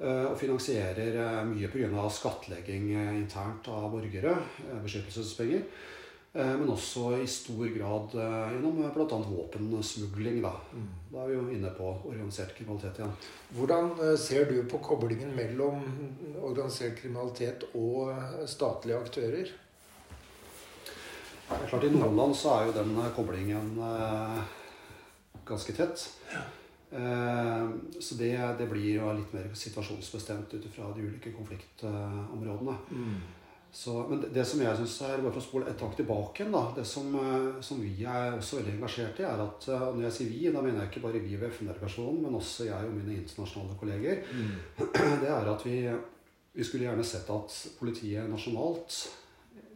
Eh, 0.01 0.25
og 0.31 0.37
finansierer 0.39 1.43
mye 1.49 1.71
pga. 1.71 2.05
skattlegging 2.09 2.91
internt 3.17 3.67
av 3.67 3.89
borgere, 3.93 4.37
beskyttelsespenger. 4.83 5.65
Eh, 6.33 6.51
men 6.55 6.69
også 6.71 7.09
i 7.19 7.25
stor 7.27 7.65
grad 7.75 8.13
eh, 8.15 8.53
gjennom 8.53 8.77
bl.a. 8.95 9.17
våpensmugling. 9.27 10.37
Da. 10.43 10.53
Mm. 10.71 10.85
da 11.11 11.25
er 11.25 11.27
vi 11.27 11.35
jo 11.35 11.47
inne 11.57 11.71
på 11.75 11.89
organisert 12.07 12.53
kriminalitet 12.55 13.01
igjen. 13.01 13.17
Hvordan 13.57 13.91
eh, 13.97 14.13
ser 14.19 14.47
du 14.47 14.61
på 14.71 14.79
koblingen 14.79 15.33
mellom 15.35 15.83
organisert 16.39 16.95
kriminalitet 17.01 17.67
og 17.75 18.47
statlige 18.47 19.01
aktører? 19.01 19.51
Det 21.51 21.59
er 21.59 21.67
klart 21.67 21.83
I 21.83 21.91
noen 21.91 22.15
land 22.15 22.37
så 22.39 22.55
er 22.55 22.69
jo 22.69 22.77
den 22.79 22.95
koblingen 23.11 23.73
ganske 25.51 25.75
tett. 25.77 26.07
Ja. 26.33 26.47
Så 28.03 28.17
det, 28.19 28.33
det, 28.59 28.65
blir 28.67 28.97
jo 28.97 29.11
litt 29.15 29.31
mer 29.31 29.45
situasjonsbestemt 29.55 30.51
ut 30.57 30.65
ifra 30.67 30.89
de 30.91 31.05
ulike 31.05 31.31
konfliktområdene. 31.31 32.73
Mm. 32.91 33.13
Så, 33.73 34.07
men 34.09 34.21
det, 34.21 34.27
det, 34.35 34.43
som 34.45 34.59
jeg 34.61 34.75
synes 34.75 34.97
er, 35.07 35.21
bare 35.23 35.31
for 35.31 35.39
å 35.39 35.45
spole 35.45 35.69
et 35.71 35.77
tak 35.79 35.93
tilbake 35.95 36.43
da, 36.51 36.65
det 36.75 36.83
som, 36.87 37.13
eh, 37.15 37.61
som, 37.63 37.79
vi 37.79 38.03
er 38.03 38.35
også 38.35 38.59
veldig 38.59 38.73
engasjert 38.73 39.21
i, 39.21 39.23
er 39.23 39.43
at 39.45 39.67
og 39.71 39.95
Når 39.95 40.09
jeg 40.09 40.15
sier 40.17 40.31
vi, 40.33 40.41
da 40.51 40.63
mener 40.65 40.81
jeg 40.81 40.91
ikke 40.91 41.03
bare 41.05 41.21
vi 41.23 41.37
ved 41.39 41.53
FN-delegasjonen, 41.53 42.19
men 42.25 42.35
også 42.35 42.67
jeg 42.67 42.89
og 42.89 42.97
mine 42.97 43.15
internasjonale 43.21 43.77
kolleger. 43.79 44.25
Mm. 44.27 44.83
Det 45.23 45.31
er 45.31 45.47
at 45.53 45.63
vi, 45.63 45.77
vi 46.51 46.67
skulle 46.67 46.89
gjerne 46.89 47.07
sett 47.07 47.31
at 47.31 47.55
politiet 47.79 48.27
nasjonalt 48.27 48.99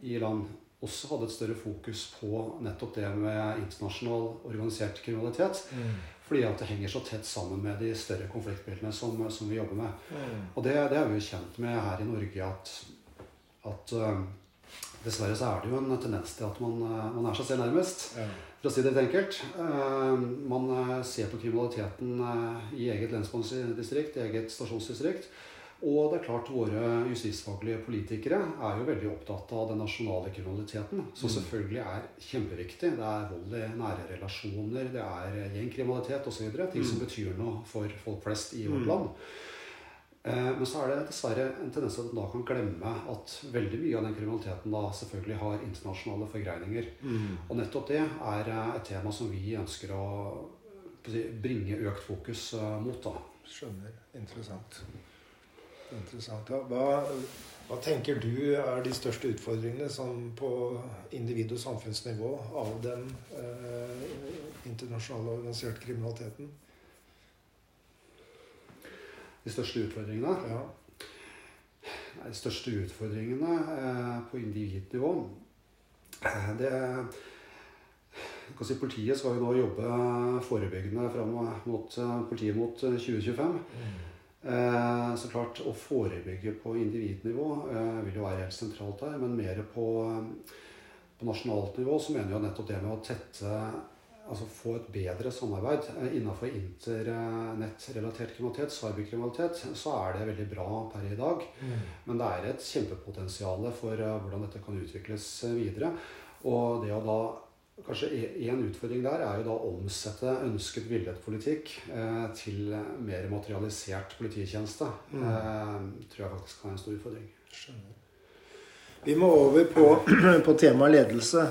i 0.04 0.20
land 0.20 0.44
også 0.84 1.08
hadde 1.12 1.28
et 1.28 1.32
større 1.32 1.56
fokus 1.56 2.02
på 2.18 2.42
nettopp 2.64 2.98
det 2.98 3.08
med 3.16 3.62
internasjonal 3.62 4.26
organisert 4.44 5.00
kriminalitet. 5.04 5.62
Mm. 5.72 5.94
Fordi 6.26 6.42
at 6.42 6.58
det 6.58 6.68
henger 6.68 6.90
så 6.90 7.00
tett 7.06 7.26
sammen 7.26 7.62
med 7.62 7.78
de 7.80 7.92
større 7.96 8.26
konfliktbildene 8.28 8.92
som, 8.92 9.18
som 9.30 9.48
vi 9.48 9.56
jobber 9.60 9.78
med. 9.78 10.06
Mm. 10.10 10.44
Og 10.54 10.64
det, 10.66 10.74
det, 10.90 10.98
er 10.98 11.08
vi 11.08 11.20
jo 11.20 11.28
kjent 11.28 11.58
med 11.62 11.78
her 11.78 12.02
i 12.02 12.08
Norge 12.08 12.50
at 12.50 12.74
at 13.66 13.94
uh, 13.98 14.20
dessverre 15.04 15.36
så 15.38 15.48
er 15.48 15.64
det 15.64 15.72
jo 15.72 15.80
en 15.80 15.96
tendens 15.98 16.36
til 16.38 16.46
at 16.46 16.60
man, 16.62 16.76
uh, 16.82 17.08
man 17.16 17.30
er 17.30 17.38
seg 17.38 17.50
selv 17.50 17.64
nærmest. 17.64 18.08
Ja. 18.18 18.26
For 18.60 18.70
å 18.70 18.74
si 18.74 18.82
det 18.82 18.92
litt 18.92 19.02
enkelt. 19.04 19.40
Uh, 19.58 20.14
man 20.50 20.70
ser 21.06 21.30
på 21.32 21.40
kriminaliteten 21.42 22.22
i 22.78 22.88
eget 22.94 23.14
lensmannsdistrikt, 23.14 24.18
eget 24.22 24.54
stasjonsdistrikt. 24.54 25.28
Og 25.84 26.12
det 26.12 26.20
er 26.20 26.24
klart 26.24 26.48
våre 26.48 26.82
justisfaglige 27.10 27.82
politikere 27.84 28.38
er 28.64 28.78
jo 28.78 28.86
veldig 28.88 29.10
opptatt 29.10 29.50
av 29.52 29.66
den 29.70 29.82
nasjonale 29.82 30.30
kriminaliteten, 30.32 31.02
som 31.12 31.28
mm. 31.28 31.34
selvfølgelig 31.34 31.82
er 31.82 32.06
kjempeviktig. 32.28 32.94
Det 32.96 33.10
er 33.10 33.26
vold 33.32 33.58
i 33.58 33.66
nære 33.76 34.06
relasjoner, 34.14 34.88
det 34.94 35.02
er 35.04 35.36
gjengkriminalitet 35.58 36.30
osv. 36.30 36.48
Ting 36.48 36.86
mm. 36.86 36.88
som 36.88 37.02
betyr 37.02 37.36
noe 37.36 37.60
for 37.68 38.00
folk 38.06 38.24
flest 38.24 38.56
i 38.56 38.64
vårt 38.70 38.86
mm. 38.86 38.88
land. 38.88 39.12
Eh, 40.26 40.48
men 40.58 40.66
så 40.66 40.80
er 40.82 40.90
det 40.90 41.02
dessverre 41.06 41.44
en 41.62 41.68
tendens 41.70 41.94
til 41.98 42.08
at 42.08 42.14
man 42.16 42.24
da 42.24 42.30
kan 42.32 42.46
glemme 42.48 42.92
at 43.12 43.34
veldig 43.52 43.78
mye 43.82 43.98
av 43.98 44.08
den 44.08 44.16
kriminaliteten 44.16 44.72
da 44.74 44.80
selvfølgelig 45.00 45.36
har 45.42 45.66
internasjonale 45.68 46.30
forgreininger. 46.32 46.88
Mm. 47.04 47.34
Og 47.46 47.60
nettopp 47.60 47.92
det 47.92 48.00
er 48.02 48.50
eh, 48.54 48.72
et 48.80 48.88
tema 48.94 49.12
som 49.14 49.28
vi 49.30 49.52
ønsker 49.60 49.92
å 49.94 50.06
bringe 51.44 51.78
økt 51.92 52.02
fokus 52.08 52.48
eh, 52.58 52.78
mot. 52.82 52.98
da. 53.04 53.14
Skjønner. 53.46 53.92
Interessant. 54.18 54.80
Interessant. 55.94 56.50
Hva, 56.70 57.04
Hva 57.66 57.76
tenker 57.82 58.20
du 58.22 58.54
er 58.54 58.82
de 58.82 58.92
største 58.94 59.32
utfordringene 59.34 59.88
sånn 59.90 60.30
på 60.38 60.48
individ- 61.18 61.54
og 61.56 61.58
samfunnsnivå 61.62 62.30
av 62.62 62.76
den 62.84 63.08
eh, 63.34 64.04
internasjonale 64.70 65.38
organiserte 65.40 65.82
kriminaliteten? 65.82 66.50
De 69.46 69.54
største 69.54 69.86
utfordringene? 69.86 70.34
Ja. 70.50 70.62
De 72.22 72.34
største 72.34 72.72
utfordringene 72.84 73.58
eh, 73.76 74.16
på 74.30 74.38
individnivå 74.42 75.12
eh, 76.22 76.50
det 76.58 76.72
si, 78.62 78.78
Politiet 78.78 79.18
skal 79.18 79.36
jo 79.36 79.44
nå 79.44 79.52
jobbe 79.58 79.90
forebyggende 80.46 81.10
fram 81.14 81.34
mot 81.66 81.98
eh, 81.98 82.18
politiet 82.30 82.58
mot 82.58 82.78
2025. 82.78 83.58
Mm. 83.74 83.96
Eh, 84.46 85.14
så 85.16 85.28
klart, 85.28 85.60
Å 85.66 85.72
forebygge 85.74 86.54
på 86.62 86.76
individnivå 86.78 87.48
eh, 87.72 87.98
vil 88.06 88.20
jo 88.20 88.26
være 88.28 88.44
helt 88.44 88.54
sentralt 88.54 89.02
her. 89.02 89.18
Men 89.18 89.34
mer 89.38 89.58
på, 89.74 89.88
på 91.18 91.28
nasjonalt 91.28 91.78
nivå 91.80 91.98
så 91.98 92.14
mener 92.14 92.36
jeg 92.36 92.46
nettopp 92.46 92.70
det 92.70 92.80
med 92.84 92.94
å 92.94 93.04
tette 93.04 93.60
altså 94.26 94.46
få 94.50 94.72
et 94.74 94.86
bedre 94.90 95.30
samarbeid 95.30 95.88
eh, 95.96 96.14
innenfor 96.18 96.50
internettrelatert 96.50 98.36
kriminalitet, 98.36 98.74
cyberkriminalitet, 98.74 99.64
så 99.78 99.96
er 100.02 100.14
det 100.14 100.28
veldig 100.30 100.46
bra 100.54 100.68
per 100.94 101.08
i 101.10 101.18
dag. 101.18 101.42
Mm. 101.62 101.74
Men 102.06 102.22
det 102.22 102.30
er 102.30 102.48
et 102.52 102.70
kjempepotensial 102.70 103.66
for 103.80 104.06
hvordan 104.06 104.46
dette 104.46 104.62
kan 104.62 104.78
utvikles 104.78 105.28
videre. 105.56 105.90
Og 106.46 106.84
det 106.84 106.94
å 106.94 107.02
da 107.02 107.20
Kanskje 107.84 108.08
én 108.40 108.62
utfordring 108.64 109.02
der 109.04 109.20
er 109.20 109.36
jo 109.36 109.44
da 109.50 109.52
å 109.52 109.74
omsette 109.74 110.32
ønsket 110.46 110.88
villet 110.88 111.18
politikk 111.24 111.74
eh, 111.92 112.24
til 112.38 112.72
mer 113.04 113.28
materialisert 113.28 114.16
polititjeneste. 114.16 114.88
Mm. 115.12 115.26
Eh, 115.28 115.76
tror 116.12 116.24
jeg 116.24 116.34
faktisk 116.38 116.62
kan 116.62 116.70
være 116.70 116.78
en 116.78 116.82
stor 116.82 116.96
utfordring. 116.96 117.28
Skjønner. 117.52 117.94
Vi 119.06 119.14
må 119.14 119.28
over 119.28 119.68
på, 119.70 119.86
på 120.46 120.56
temaet 120.58 120.96
ledelse. 120.96 121.44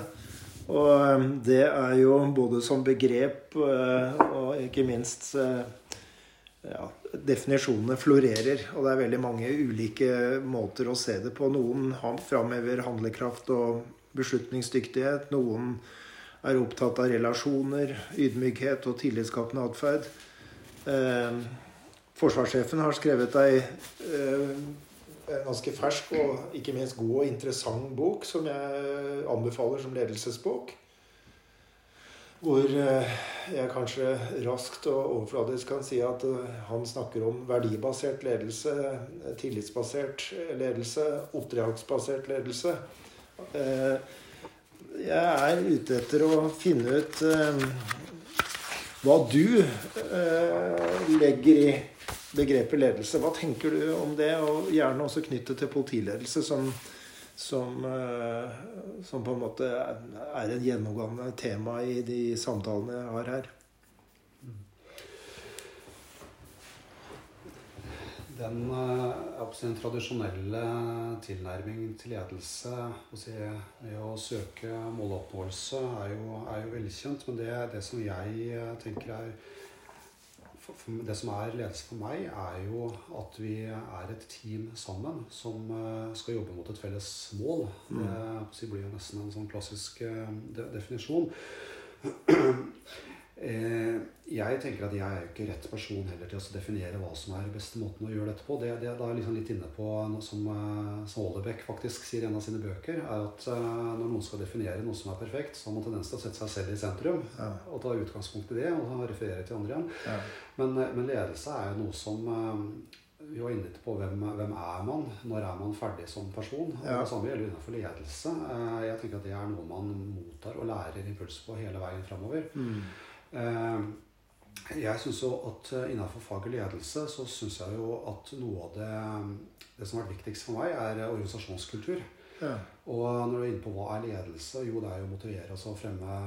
Og 0.66 0.90
eh, 0.92 1.26
det 1.46 1.64
er 1.70 1.96
jo 2.02 2.18
både 2.36 2.62
som 2.66 2.84
begrep 2.86 3.56
eh, 3.62 4.22
og 4.26 4.64
ikke 4.66 4.86
minst 4.88 5.34
eh, 5.40 5.62
ja, 6.66 6.88
Definisjonene 7.16 7.96
florerer, 8.02 8.66
og 8.74 8.84
det 8.84 8.92
er 8.92 9.04
veldig 9.04 9.20
mange 9.22 9.52
ulike 9.54 10.08
måter 10.44 10.90
å 10.90 10.98
se 10.98 11.20
det 11.24 11.32
på. 11.38 11.48
Noen 11.54 11.94
framhever 12.26 12.82
handlekraft 12.84 13.52
og 13.54 13.86
beslutningsdyktighet. 14.18 15.30
Noen 15.32 15.78
er 16.46 16.62
opptatt 16.62 17.02
av 17.02 17.12
relasjoner, 17.12 17.94
ydmykhet 18.22 18.88
og 18.90 18.98
tillitsskapende 19.02 19.66
atferd. 19.66 20.08
Eh, 20.86 21.40
forsvarssjefen 22.16 22.84
har 22.86 22.96
skrevet 22.96 23.38
ei 23.42 23.60
eh, 23.60 24.56
ganske 25.46 25.74
fersk 25.76 26.14
og 26.22 26.58
ikke 26.58 26.74
minst 26.76 26.98
god 27.00 27.14
og 27.20 27.28
interessant 27.28 27.94
bok 27.98 28.26
som 28.30 28.46
jeg 28.50 29.24
anbefaler 29.32 29.82
som 29.82 29.96
ledelsesbok. 29.98 30.76
Hvor 32.46 32.68
eh, 32.68 33.14
jeg 33.54 33.72
kanskje 33.72 34.12
raskt 34.46 34.86
og 34.92 35.00
overfladisk 35.16 35.72
kan 35.72 35.86
si 35.86 36.02
at 36.04 36.24
eh, 36.28 36.60
han 36.70 36.86
snakker 36.86 37.24
om 37.26 37.40
verdibasert 37.50 38.26
ledelse, 38.28 38.74
tillitsbasert 39.40 40.28
ledelse, 40.60 41.06
oppdragsbasert 41.34 42.30
ledelse. 42.30 42.76
Eh, 43.56 43.98
jeg 45.02 45.52
er 45.52 45.62
ute 45.66 46.00
etter 46.00 46.24
å 46.26 46.46
finne 46.56 47.00
ut 47.02 47.22
eh, 47.28 47.66
hva 49.06 49.18
du 49.30 49.60
eh, 49.62 50.86
legger 51.20 51.62
i 51.62 51.74
begrepet 52.36 52.80
ledelse. 52.80 53.22
Hva 53.22 53.32
tenker 53.36 53.76
du 53.76 53.94
om 53.96 54.16
det? 54.18 54.34
Og 54.42 54.72
gjerne 54.74 55.06
også 55.06 55.24
knyttet 55.26 55.62
til 55.62 55.72
politiledelse, 55.72 56.44
som, 56.46 56.72
som, 57.36 57.86
eh, 57.90 59.04
som 59.06 59.24
på 59.26 59.36
en 59.36 59.44
måte 59.46 59.70
er 59.70 60.56
en 60.56 60.66
gjennomgående 60.66 61.30
tema 61.40 61.82
i 61.84 62.02
de 62.08 62.22
samtalene 62.40 62.98
jeg 62.98 63.14
har 63.18 63.32
her. 63.36 63.52
Den, 68.38 68.70
eh, 68.70 69.52
den 69.62 69.76
tradisjonelle 69.76 70.62
tilnærming 71.22 72.00
til 72.00 72.12
ledelse 72.12 72.72
si, 73.16 73.32
ved 73.80 74.02
å 74.04 74.18
søke 74.20 74.72
måloppnåelse 74.98 75.80
er 76.02 76.12
jo, 76.12 76.42
er 76.52 76.66
jo 76.66 76.74
velkjent. 76.74 77.24
Men 77.30 77.40
det, 77.40 77.54
det, 77.72 77.84
som 77.84 78.02
jeg 78.04 78.50
eh, 78.58 78.74
tenker 78.84 79.14
er 79.20 79.32
Det 81.08 81.14
som 81.14 81.30
er 81.30 81.54
ledelse 81.54 81.86
for 81.86 82.02
meg, 82.02 82.26
er 82.26 82.56
jo 82.66 82.88
at 83.20 83.36
vi 83.38 83.54
er 83.70 84.12
et 84.12 84.28
team 84.28 84.72
sammen 84.76 85.24
som 85.30 85.70
eh, 85.72 86.16
skal 86.18 86.40
jobbe 86.42 86.58
mot 86.58 86.70
et 86.70 86.82
felles 86.82 87.10
mål. 87.40 87.68
Det 87.90 88.14
Det 88.60 88.72
blir 88.72 88.84
jo 88.84 88.94
nesten 88.98 89.22
en 89.22 89.32
sånn 89.32 89.48
klassisk 89.48 90.02
definisjon. 90.58 91.32
Eh, 93.36 93.96
jeg 94.32 94.60
tenker 94.64 94.86
at 94.88 94.94
jeg 94.96 95.04
er 95.04 95.18
jo 95.20 95.28
ikke 95.28 95.46
rett 95.50 95.66
person 95.68 96.06
heller 96.08 96.30
til 96.32 96.40
å 96.40 96.54
definere 96.54 97.00
hva 97.02 97.10
som 97.20 97.34
er 97.36 97.50
beste 97.52 97.82
måten 97.82 98.08
å 98.08 98.14
gjøre 98.14 98.30
dette 98.32 98.46
på. 98.48 98.56
Det, 98.62 98.70
det 98.80 98.94
da 98.96 99.10
er 99.10 99.18
liksom 99.20 99.36
litt 99.36 99.52
inne 99.52 99.68
på 99.76 99.90
noe 100.12 100.24
som, 100.24 100.46
eh, 100.54 101.02
som 101.12 101.26
Ollebeck 101.26 101.66
faktisk 101.68 102.08
sier 102.08 102.24
i 102.24 102.30
en 102.30 102.40
av 102.40 102.46
sine 102.46 102.64
bøker, 102.64 103.02
er 103.04 103.28
at 103.28 103.48
uh, 103.52 103.60
når 104.00 104.06
noen 104.08 104.24
skal 104.24 104.40
definere 104.42 104.84
noe 104.86 104.96
som 104.96 105.12
er 105.12 105.20
perfekt, 105.20 105.60
så 105.60 105.70
har 105.70 105.76
man 105.78 105.88
tendens 105.90 106.12
til 106.12 106.20
å 106.20 106.24
sette 106.24 106.40
seg 106.40 106.54
selv 106.54 106.74
i 106.74 106.80
sentrum 106.80 107.24
ja. 107.36 107.50
og 107.68 107.82
ta 107.84 107.96
utgangspunkt 108.00 108.54
i 108.56 108.62
det 108.62 108.70
og 108.72 109.04
referere 109.04 109.44
til 109.44 109.60
andre 109.60 109.74
igjen. 109.74 109.90
Ja. 110.08 110.20
Men, 110.62 110.78
men, 110.80 111.10
ledelse 111.10 111.58
er 111.60 111.74
jo 111.74 111.82
noe 111.84 111.96
som 111.96 112.24
vi 113.26 113.42
var 113.42 113.52
inne 113.52 113.72
på 113.84 113.96
hvem, 114.00 114.22
hvem, 114.38 114.54
er 114.54 114.86
man? 114.86 115.04
Når 115.28 115.44
er 115.44 115.58
man 115.60 115.76
ferdig 115.76 116.06
som 116.08 116.30
person? 116.32 116.72
Ja. 116.86 117.02
Det 117.02 117.10
samme 117.10 117.28
gjelder 117.28 117.50
innenfor 117.50 117.76
ledelse. 117.76 118.32
Jeg 118.86 119.00
tenker 119.02 119.20
at 119.20 119.28
det 119.28 119.34
er 119.36 119.50
noe 119.52 119.66
man 119.68 119.92
mottar 120.14 120.60
og 120.62 120.70
lærer 120.70 121.04
impuls 121.04 121.42
på 121.48 121.58
hele 121.60 121.82
veien 121.82 122.06
framover. 122.06 122.48
Mm. 122.54 122.80
Eh, 123.36 123.86
jeg 124.82 125.02
syns 125.02 125.20
jo 125.22 125.32
at 125.50 125.68
innenfor 125.76 125.92
innenfor 125.92 126.24
faget 126.24 126.56
ledelse 126.56 127.04
så 127.12 127.26
syns 127.30 127.60
jeg 127.62 127.76
jo 127.78 128.00
at 128.10 128.32
noe 128.40 128.64
av 128.66 128.78
det, 128.78 128.94
det 129.76 129.88
som 129.88 130.00
har 130.00 130.08
vært 130.08 130.16
viktigst 130.16 130.48
for 130.48 130.62
meg, 130.62 130.72
er 130.74 131.04
organisasjonskultur. 131.10 132.02
Ja. 132.42 132.56
Og 132.92 133.06
når 133.30 133.36
du 133.36 133.44
er 133.44 133.52
inne 133.52 133.64
på 133.64 133.76
hva 133.76 133.98
er 133.98 134.08
ledelse, 134.08 134.64
jo 134.66 134.82
det 134.84 134.90
er 134.92 135.04
jo 135.04 135.10
å 135.10 135.14
motivere 135.14 135.54
oss 135.56 135.68
å 135.70 135.76
fremme 135.78 136.18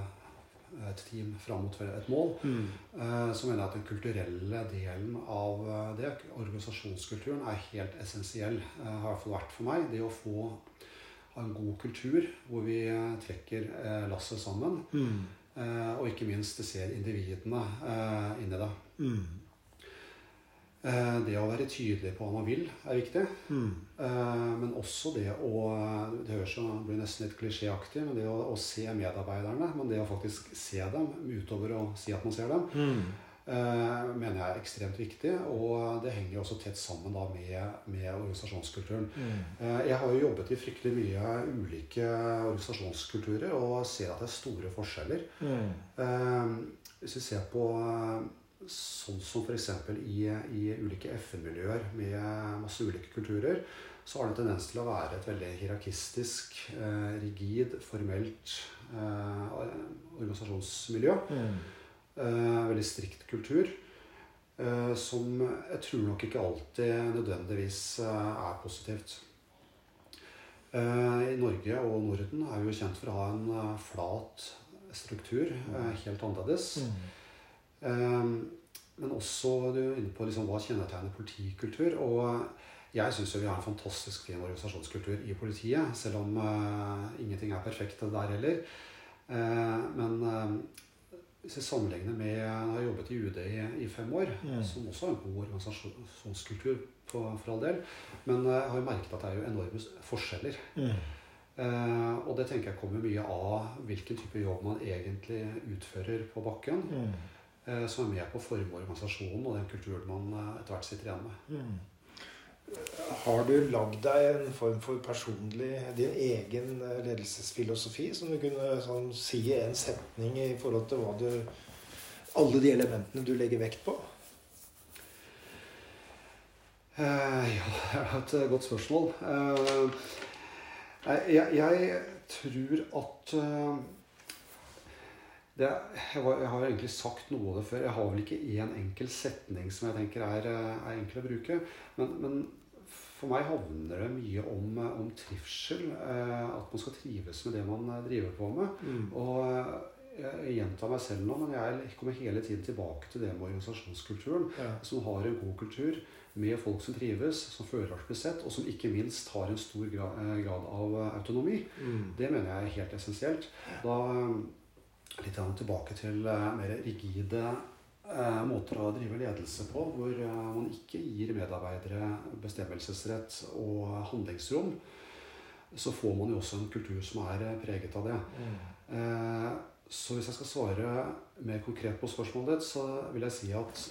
et 0.85 1.03
team 1.09 1.33
fram 1.41 1.65
mot 1.65 1.79
et 1.83 2.11
mål. 2.13 2.35
Mm. 2.45 2.67
Eh, 3.01 3.33
så 3.33 3.49
mener 3.49 3.63
jeg 3.63 3.67
at 3.67 3.79
den 3.79 3.89
kulturelle 3.89 4.63
delen 4.71 5.17
av 5.25 5.65
det, 5.99 6.13
organisasjonskulturen, 6.37 7.43
er 7.49 7.65
helt 7.73 7.97
essensiell. 8.05 8.61
Har 8.85 9.01
i 9.01 9.07
hvert 9.09 9.25
fall 9.25 9.37
vært 9.39 9.57
for 9.57 9.71
meg. 9.73 9.89
Det 9.91 10.05
å 10.05 10.13
få 10.13 10.51
en 11.39 11.51
god 11.55 11.75
kultur 11.81 12.23
hvor 12.49 12.65
vi 12.67 12.83
trekker 13.25 13.67
lasset 14.11 14.41
sammen. 14.43 14.83
Mm. 14.93 15.27
Eh, 15.59 15.93
og 15.99 16.07
ikke 16.07 16.29
minst 16.29 16.61
det 16.61 16.67
ser 16.69 16.95
individene 16.95 17.61
eh, 17.83 18.43
inni 18.45 18.59
det. 18.61 18.71
Mm. 19.03 19.23
Eh, 20.89 21.17
det 21.27 21.35
å 21.41 21.49
være 21.51 21.67
tydelig 21.67 22.13
på 22.15 22.27
hva 22.27 22.39
man 22.39 22.47
vil, 22.47 22.63
er 22.87 23.01
viktig. 23.01 23.25
Mm. 23.51 23.71
Men 24.63 24.77
også 24.79 25.17
det 25.17 25.33
å 25.35 25.65
Det 26.23 26.37
høres 26.37 26.53
jo 26.55 26.67
blir 26.87 27.01
nesten 27.01 27.27
litt 27.27 27.39
klisjéaktig, 27.41 28.05
men 28.07 28.21
det 28.21 28.29
å, 28.31 28.37
å, 28.53 28.57
se 28.57 28.87
medarbeiderne. 28.87 29.73
Men 29.75 29.91
det 29.91 29.99
å 30.03 30.07
faktisk 30.09 30.53
se 30.57 30.85
dem 30.95 31.11
utover 31.27 31.75
å 31.75 31.83
si 31.99 32.15
at 32.15 32.25
man 32.25 32.37
ser 32.37 32.53
dem. 32.53 32.69
Mm. 32.75 33.03
Uh, 33.49 34.11
mener 34.13 34.37
jeg 34.37 34.45
er 34.45 34.59
ekstremt 34.61 34.99
viktig. 35.01 35.31
Og 35.49 36.03
det 36.05 36.13
henger 36.13 36.37
jo 36.37 36.43
også 36.43 36.59
tett 36.61 36.77
sammen 36.77 37.15
da 37.17 37.23
med, 37.33 37.57
med 37.89 38.05
organisasjonskulturen. 38.13 39.09
Mm. 39.15 39.39
Uh, 39.63 39.81
jeg 39.89 39.97
har 40.03 40.09
jo 40.13 40.21
jobbet 40.27 40.53
i 40.53 40.59
fryktelig 40.61 40.93
mye 40.99 41.23
ulike 41.63 42.05
organisasjonskulturer 42.05 43.49
og 43.57 43.89
ser 43.89 44.13
at 44.13 44.21
det 44.21 44.29
er 44.29 44.35
store 44.35 44.69
forskjeller. 44.75 45.21
Mm. 45.41 45.73
Uh, 45.97 46.61
hvis 47.01 47.17
vi 47.17 47.23
ser 47.25 47.41
på 47.49 47.65
sånn 48.69 49.21
som 49.25 49.41
f.eks. 49.47 49.69
I, 49.97 50.29
i 50.29 50.77
ulike 50.83 51.09
FN-miljøer 51.17 51.83
med 51.97 52.21
masse 52.61 52.85
ulike 52.85 53.09
kulturer, 53.15 53.65
så 54.05 54.21
har 54.21 54.29
det 54.29 54.37
tendens 54.43 54.69
til 54.69 54.81
å 54.83 54.89
være 54.89 55.17
et 55.17 55.29
veldig 55.29 55.51
hierarkistisk, 55.61 56.73
rigid, 57.23 57.71
formelt 57.85 58.47
organisasjonsmiljø. 58.97 61.15
Mm. 61.29 61.57
Eh, 62.19 62.69
veldig 62.69 62.85
strikt 62.85 63.27
kultur. 63.31 63.69
Eh, 64.59 64.95
som 64.99 65.39
jeg 65.43 65.81
tror 65.87 66.05
nok 66.09 66.25
ikke 66.27 66.43
alltid 66.43 67.15
nødvendigvis 67.15 67.83
eh, 68.03 68.31
er 68.49 68.61
positivt. 68.63 69.23
I 70.69 71.37
Norge 71.41 71.79
og 71.81 72.03
Norden 72.05 72.43
er 72.45 72.59
vi 72.61 72.69
jo 72.69 72.77
kjent 72.77 72.99
for 73.01 73.09
å 73.09 73.13
ha 73.17 73.29
en 73.33 73.79
flat 73.81 74.43
struktur. 74.93 75.49
Helt 76.05 76.25
annerledes. 76.27 76.67
Mm. 77.81 78.35
Men 79.01 79.15
også 79.17 79.71
du 79.73 79.79
er 79.81 79.97
inne 79.97 80.13
på 80.13 80.27
liksom, 80.29 80.45
hva 80.45 80.61
kjennetegner 80.61 81.15
politikultur. 81.17 81.97
Og 82.05 82.45
jeg 82.93 83.17
syns 83.17 83.33
vi 83.39 83.49
har 83.49 83.57
en 83.57 83.65
fantastisk 83.65 84.29
fin 84.29 84.43
organisasjonskultur 84.43 85.25
i 85.25 85.39
politiet. 85.41 85.97
Selv 85.97 86.21
om 86.21 86.37
uh, 86.37 87.09
ingenting 87.17 87.57
er 87.57 87.65
perfekt 87.65 88.05
der 88.05 88.35
heller. 88.35 88.61
Uh, 89.29 89.89
men 89.97 90.21
uh, 90.21 90.53
hvis 91.49 91.57
jeg 91.57 91.65
sammenligner 91.65 92.13
med 92.13 92.29
Jeg 92.37 92.49
har 92.73 92.83
jobbet 92.85 93.11
i 93.11 93.19
UD 93.25 93.37
i, 93.41 93.85
i 93.85 93.89
fem 93.89 94.13
år, 94.13 94.29
Mm. 94.45 94.63
som 94.65 94.89
også 94.89 95.07
har 95.07 95.15
en 95.15 95.21
god 95.25 95.45
organisasjonskultur, 95.47 96.77
på, 97.09 97.23
for 97.41 97.53
all 97.55 97.63
del. 97.63 97.79
Men 98.27 98.45
eh, 98.47 98.53
jeg 98.53 98.71
har 98.71 98.77
jo 98.79 98.85
merket 98.85 99.13
at 99.17 99.23
det 99.23 99.31
er 99.31 99.39
jo 99.39 99.47
enorme 99.49 99.81
forskjeller. 100.05 100.59
Mm. 100.77 100.91
Eh, 101.59 102.29
og 102.29 102.37
det 102.37 102.47
tenker 102.51 102.69
jeg 102.71 102.79
kommer 102.81 103.01
mye 103.03 103.25
av 103.25 103.81
hvilken 103.89 104.17
type 104.21 104.43
jobb 104.45 104.63
man 104.67 104.83
egentlig 104.85 105.41
utfører 105.73 106.27
på 106.35 106.45
bakken. 106.45 106.83
Mm. 106.93 107.13
eh, 107.67 107.87
som 107.89 108.05
er 108.11 108.15
med 108.19 108.29
på 108.33 108.39
å 108.39 108.45
forme 108.51 108.77
organisasjonen 108.83 109.47
og 109.47 109.57
den 109.57 109.67
kulturen 109.73 110.05
man 110.09 110.29
eh, 110.37 110.61
etter 110.61 110.75
hvert 110.77 110.85
sitter 110.91 111.09
igjen 111.09 111.25
med. 111.31 111.65
Har 113.25 113.45
du 113.49 113.55
lagd 113.73 113.99
deg 114.05 114.27
en 114.29 114.53
form 114.57 114.79
for 114.85 115.01
personlig 115.05 115.73
din 115.97 116.13
egen 116.13 116.79
ledelsesfilosofi 117.07 118.11
som 118.17 118.31
du 118.33 118.39
kunne 118.41 118.77
sånn, 118.85 119.09
si 119.17 119.41
i 119.49 119.57
en 119.61 119.77
setning 119.77 120.37
i 120.41 120.53
forhold 120.61 120.89
til 120.91 121.03
hva 121.03 121.17
du 121.21 121.31
Alle 122.39 122.61
de 122.63 122.71
elementene 122.71 123.25
du 123.25 123.33
legger 123.35 123.59
vekt 123.59 123.81
på? 123.87 123.97
Uh, 126.99 127.47
ja, 127.47 127.69
det 128.27 128.35
er 128.35 128.45
et 128.45 128.51
godt 128.51 128.67
spørsmål. 128.67 129.13
Uh, 129.23 129.91
jeg, 131.31 131.49
jeg 131.55 132.01
tror 132.29 132.83
at 133.01 133.35
uh, 133.39 133.79
det, 135.59 135.69
jeg, 136.15 136.23
har, 136.23 136.41
jeg 136.41 136.49
har 136.49 136.65
egentlig 136.67 136.91
sagt 136.91 137.31
noe 137.35 137.53
av 137.53 137.61
det 137.61 137.67
før. 137.71 137.85
Jeg 137.87 137.95
har 137.97 138.11
vel 138.13 138.23
ikke 138.23 138.41
én 138.55 138.75
enkel 138.79 139.11
setning 139.11 139.73
som 139.75 139.89
jeg 139.89 139.97
tenker 139.97 140.27
er, 140.27 140.51
er 140.53 140.93
enkel 140.93 141.23
å 141.23 141.27
bruke. 141.29 141.61
Men, 141.97 142.13
men 142.23 142.37
for 143.19 143.31
meg 143.33 143.47
handler 143.49 144.05
det 144.05 144.11
mye 144.15 144.43
om, 144.47 144.79
eh, 144.79 145.01
om 145.03 145.11
trivsel. 145.19 145.91
eh, 145.93 146.45
At 146.49 146.73
man 146.73 146.83
skal 146.83 146.95
trives 146.95 147.45
med 147.47 147.55
det 147.55 147.65
man 147.67 147.89
eh, 147.91 148.05
driver 148.09 148.31
på 148.39 148.51
med. 148.55 148.69
Og 149.13 149.41
eh, 149.53 149.73
jeg 150.19 150.55
gjentar 150.59 150.91
meg 150.91 151.01
selv 151.01 151.27
nå, 151.27 151.37
men 151.39 151.53
jeg 151.55 151.91
kommer 151.99 152.13
hele 152.19 152.41
tiden 152.43 152.65
tilbake 152.67 153.11
til 153.11 153.23
det 153.23 153.33
med 153.35 153.49
organisasjonskulturen. 153.49 154.49
Ja. 154.59 154.71
Som 154.83 155.05
har 155.05 155.27
en 155.27 155.39
god 155.43 155.57
kultur 155.61 156.01
med 156.39 156.59
folk 156.59 156.83
som 156.83 156.95
trives, 156.95 157.37
som 157.55 157.67
føler 157.67 157.91
blir 158.07 158.19
sett, 158.19 158.43
og 158.47 158.53
som 158.55 158.67
ikke 158.71 158.91
minst 158.93 159.31
har 159.35 159.51
en 159.51 159.59
stor 159.59 159.87
grad 159.91 160.67
av 160.71 160.95
autonomi. 161.19 161.65
Mm. 161.81 162.15
Det 162.19 162.31
mener 162.31 162.47
jeg 162.51 162.65
er 162.65 162.77
helt 162.79 162.95
essensielt. 162.95 163.49
Da 163.83 163.97
litt 165.25 165.39
tilbake 165.59 165.97
til 165.99 166.21
mer 166.23 166.77
rigide 166.85 167.57
eh, 168.09 168.43
måter 168.49 168.81
å 168.81 168.93
drive 168.97 169.19
ledelse 169.21 169.69
på, 169.73 169.85
hvor 169.97 170.13
eh, 170.13 170.43
man 170.57 170.69
ikke 170.73 171.01
gir 171.01 171.35
medarbeidere 171.37 172.13
bestemmelsesrett 172.43 173.43
og 173.55 173.95
handlingsrom. 174.13 174.75
Så 175.77 175.93
får 175.93 176.15
man 176.17 176.31
jo 176.33 176.39
også 176.41 176.63
en 176.63 176.71
kultur 176.73 177.01
som 177.05 177.27
er 177.29 177.45
eh, 177.51 177.59
preget 177.65 177.97
av 177.97 178.09
det. 178.09 178.21
Mm. 178.39 178.55
Eh, 178.99 179.51
Så 179.89 180.15
hvis 180.15 180.27
jeg 180.29 180.35
skal 180.37 180.47
svare 180.47 180.89
mer 181.49 181.63
konkret 181.65 181.95
på 181.97 182.09
spørsmålet 182.13 182.59
ditt, 182.59 182.65
så 182.67 182.83
vil 183.15 183.23
jeg 183.25 183.33
si 183.33 183.53
at 183.57 183.87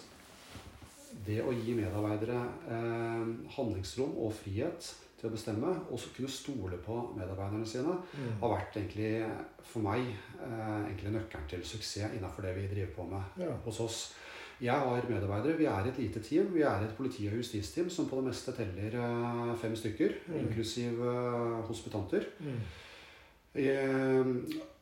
det 1.25 1.39
å 1.41 1.49
gi 1.57 1.73
medarbeidere 1.73 2.37
eh, 2.69 3.23
handlingsrom 3.55 4.13
og 4.21 4.35
frihet 4.37 4.91
til 5.19 5.29
å 5.29 5.31
bestemme, 5.33 5.71
og 5.91 5.99
så 5.99 6.09
kunne 6.15 6.29
stole 6.29 6.77
på 6.77 7.13
medarbeiderne 7.17 7.65
sine, 7.65 7.95
Mm. 8.13 8.39
har 8.39 8.49
vært 8.49 8.75
egentlig 8.77 9.25
for 9.63 9.79
meg 9.81 9.99
eh, 9.99 10.85
egentlig 10.87 11.11
nøkkelen 11.13 11.47
til 11.49 11.63
suksess 11.63 12.13
innenfor 12.13 12.41
det 12.43 12.55
vi 12.55 12.67
driver 12.67 12.93
på 12.95 13.03
med 13.09 13.23
Ja. 13.47 13.51
hos 13.65 13.79
oss. 13.79 14.15
Jeg 14.61 14.73
har 14.73 15.01
medarbeidere. 15.09 15.57
Vi 15.57 15.65
er 15.65 15.85
et 15.87 15.97
lite 15.99 16.19
team. 16.19 16.53
Vi 16.53 16.61
er 16.61 16.81
et 16.83 16.95
politi- 16.97 17.27
og 17.27 17.33
justisteam 17.37 17.89
som 17.89 18.07
på 18.09 18.15
det 18.15 18.25
meste 18.25 18.51
teller 18.51 18.93
eh, 18.95 19.55
fem 19.57 19.75
stykker, 19.75 20.13
Mm. 20.27 20.39
inklusiv 20.47 20.99
eh, 21.01 21.61
hospitanter. 21.67 22.23
Mm. 22.39 22.59
Eh, 23.57 24.33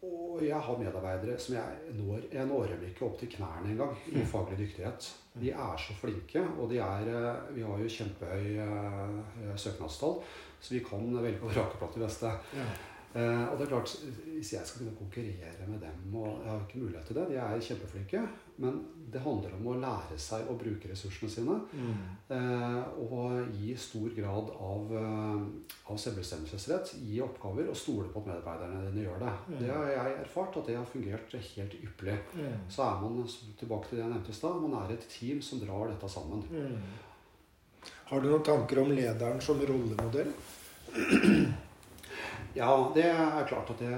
og 0.06 0.42
jeg 0.44 0.60
har 0.68 0.80
medarbeidere 0.80 1.38
som 1.40 1.56
jeg 1.56 1.94
når 1.96 2.26
Jeg 2.34 2.48
når 2.50 2.66
dem 2.74 2.82
ikke 2.90 3.06
opp 3.08 3.16
til 3.20 3.30
knærne 3.32 3.72
engang 3.72 3.94
i 4.12 4.26
faglig 4.28 4.58
dyktighet. 4.60 5.08
De 5.40 5.52
er 5.52 5.78
så 5.80 5.96
flinke, 6.00 6.44
og 6.60 6.70
de 6.72 6.82
er 6.84 7.08
eh, 7.12 7.56
Vi 7.56 7.64
har 7.64 7.80
jo 7.80 7.94
kjempehøy 7.98 8.60
eh, 8.66 9.56
søknadstall, 9.56 10.20
så 10.60 10.76
vi 10.76 10.84
kan 10.84 11.08
velge 11.24 11.42
og 11.42 11.56
vrake 11.56 11.80
blant 11.80 11.96
de 11.96 12.04
beste. 12.04 12.34
Ja. 12.60 12.68
Eh, 13.16 13.44
og 13.48 13.56
det 13.56 13.64
er 13.64 13.70
klart, 13.72 13.92
Hvis 14.36 14.54
jeg 14.54 14.68
skal 14.68 14.82
kunne 14.82 14.98
konkurrere 14.98 15.68
med 15.68 15.80
dem 15.80 16.16
og 16.20 16.42
Jeg 16.44 16.52
har 16.52 16.60
ikke 16.66 16.80
mulighet 16.80 17.06
til 17.08 17.16
det. 17.16 17.30
De 17.30 17.38
er 17.40 17.62
kjempeflinke. 17.62 18.28
Men 18.58 18.82
det 19.12 19.22
handler 19.22 19.56
om 19.56 19.68
å 19.68 19.76
lære 19.80 20.18
seg 20.20 20.48
å 20.52 20.58
bruke 20.60 20.90
ressursene 20.92 21.32
sine. 21.32 21.56
Mm. 21.72 21.96
Eh, 22.36 22.84
og 23.00 23.56
gi 23.56 23.76
stor 23.80 24.10
grad 24.18 24.52
av, 24.52 24.92
eh, 25.00 25.42
av 25.92 25.98
selvbestemmelsesrett 25.98 26.96
i 27.08 27.22
oppgaver. 27.24 27.70
Og 27.70 27.80
stole 27.80 28.12
på 28.12 28.20
at 28.20 28.28
medarbeiderne 28.34 28.92
dine 28.92 29.08
gjør 29.08 29.20
det. 29.24 29.34
Mm. 29.48 29.60
Det 29.60 29.72
har 29.72 29.88
jeg 29.88 30.20
erfart 30.20 30.58
at 30.58 30.68
det 30.68 30.78
har 30.78 30.86
fungert 30.86 31.40
helt 31.56 31.76
ypperlig. 31.82 32.20
Mm. 32.36 32.70
Så 32.70 32.84
er 32.84 33.02
man 33.02 33.28
tilbake 33.60 33.90
til 33.90 33.98
det 33.98 34.04
jeg 34.04 34.14
nevnte 34.14 34.36
i 34.36 34.40
stad, 34.42 34.62
man 34.62 34.80
er 34.84 34.94
et 34.94 35.10
team 35.10 35.42
som 35.42 35.60
drar 35.60 35.88
dette 35.88 36.10
sammen. 36.10 36.44
Mm. 36.52 36.82
Har 38.06 38.22
du 38.22 38.28
noen 38.30 38.44
tanker 38.44 38.80
om 38.82 38.92
lederen 38.92 39.40
som 39.42 39.60
rollemodell? 39.60 40.34
Ja, 42.56 42.92
det 42.96 43.04
er 43.12 43.48
klart 43.50 43.70
at 43.74 43.82
det 43.84 43.96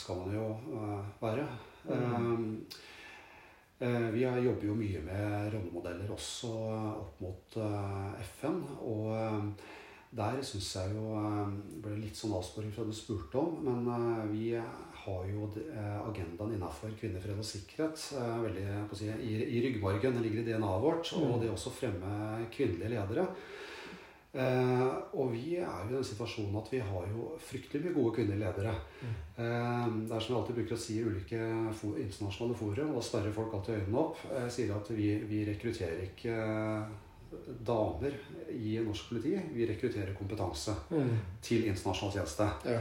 skal 0.00 0.22
man 0.22 0.32
jo 0.34 0.46
eh, 0.72 1.10
være. 1.20 1.44
Mm. 1.90 2.54
Eh, 3.80 3.88
eh, 3.88 4.06
vi 4.14 4.22
er- 4.24 4.40
jobber 4.44 4.66
jo 4.70 4.74
mye 4.78 5.02
med 5.04 5.52
rollemodeller 5.54 6.08
også 6.14 6.52
opp 7.02 7.20
mot 7.20 7.58
FN. 8.24 8.62
Og 8.80 9.52
der 10.16 10.40
syns 10.42 10.72
jeg 10.76 10.94
jo 10.96 11.12
ble 11.84 11.98
litt 12.00 12.16
sånn 12.18 12.32
avsporing 12.34 12.72
fra 12.74 12.84
det 12.84 12.94
du 12.94 12.98
spurte 12.98 13.38
om. 13.38 13.60
Men 13.68 14.32
vi 14.32 14.54
har 14.56 15.24
jo 15.30 15.50
agendaen 16.08 16.56
innafor 16.56 16.90
kvinner, 16.98 17.20
fred 17.20 17.36
og 17.38 17.44
sikkerhet 17.46 18.00
veldig 18.16 18.96
si, 18.96 19.06
i, 19.12 19.36
i 19.58 19.62
ryggmargen. 19.68 20.16
Det 20.16 20.24
ligger 20.24 20.40
i 20.42 20.48
DNA-et 20.52 20.82
vårt. 20.88 21.12
Og 21.20 21.36
Mm. 21.36 21.40
det 21.44 21.50
også 21.52 21.70
fremme 21.70 22.46
kvinnelige 22.50 22.96
ledere. 22.96 23.28
Eh, 24.32 24.90
og 25.18 25.32
vi 25.32 25.56
er 25.58 25.66
jo 25.66 25.88
i 25.90 25.94
den 25.96 26.04
situasjonen 26.06 26.54
at 26.60 26.68
vi 26.70 26.78
har 26.78 27.06
jo 27.10 27.32
fryktelig 27.42 27.82
mye 27.88 27.94
gode 27.96 28.12
kvinnelige 28.14 28.44
ledere. 28.44 28.74
Eh, 29.02 29.86
det 30.06 30.14
er 30.14 30.22
som 30.22 30.34
vi 30.34 30.38
alltid 30.40 30.58
bruker 30.60 30.76
å 30.76 30.78
si 30.78 31.00
i 31.00 31.04
ulike 31.04 31.40
for, 31.74 31.98
internasjonale 31.98 32.54
forum, 32.60 32.92
og 32.94 33.00
da 33.00 33.06
sperrer 33.08 33.34
folk 33.34 33.54
alltid 33.58 33.80
øynene 33.80 33.98
opp. 34.04 34.18
eh, 34.30 34.48
sier 34.48 34.70
at 34.76 34.90
vi, 34.94 35.08
vi 35.26 35.40
rekrutterer 35.48 36.04
ikke 36.06 36.30
eh, 36.30 36.92
damer 37.66 38.14
i 38.54 38.76
norsk 38.86 39.08
politi. 39.10 39.34
Vi 39.54 39.66
rekrutterer 39.66 40.14
kompetanse 40.14 40.76
Mm. 40.90 41.16
til 41.42 41.66
internasjonal 41.66 42.12
tjeneste. 42.14 42.46
Ja. 42.70 42.80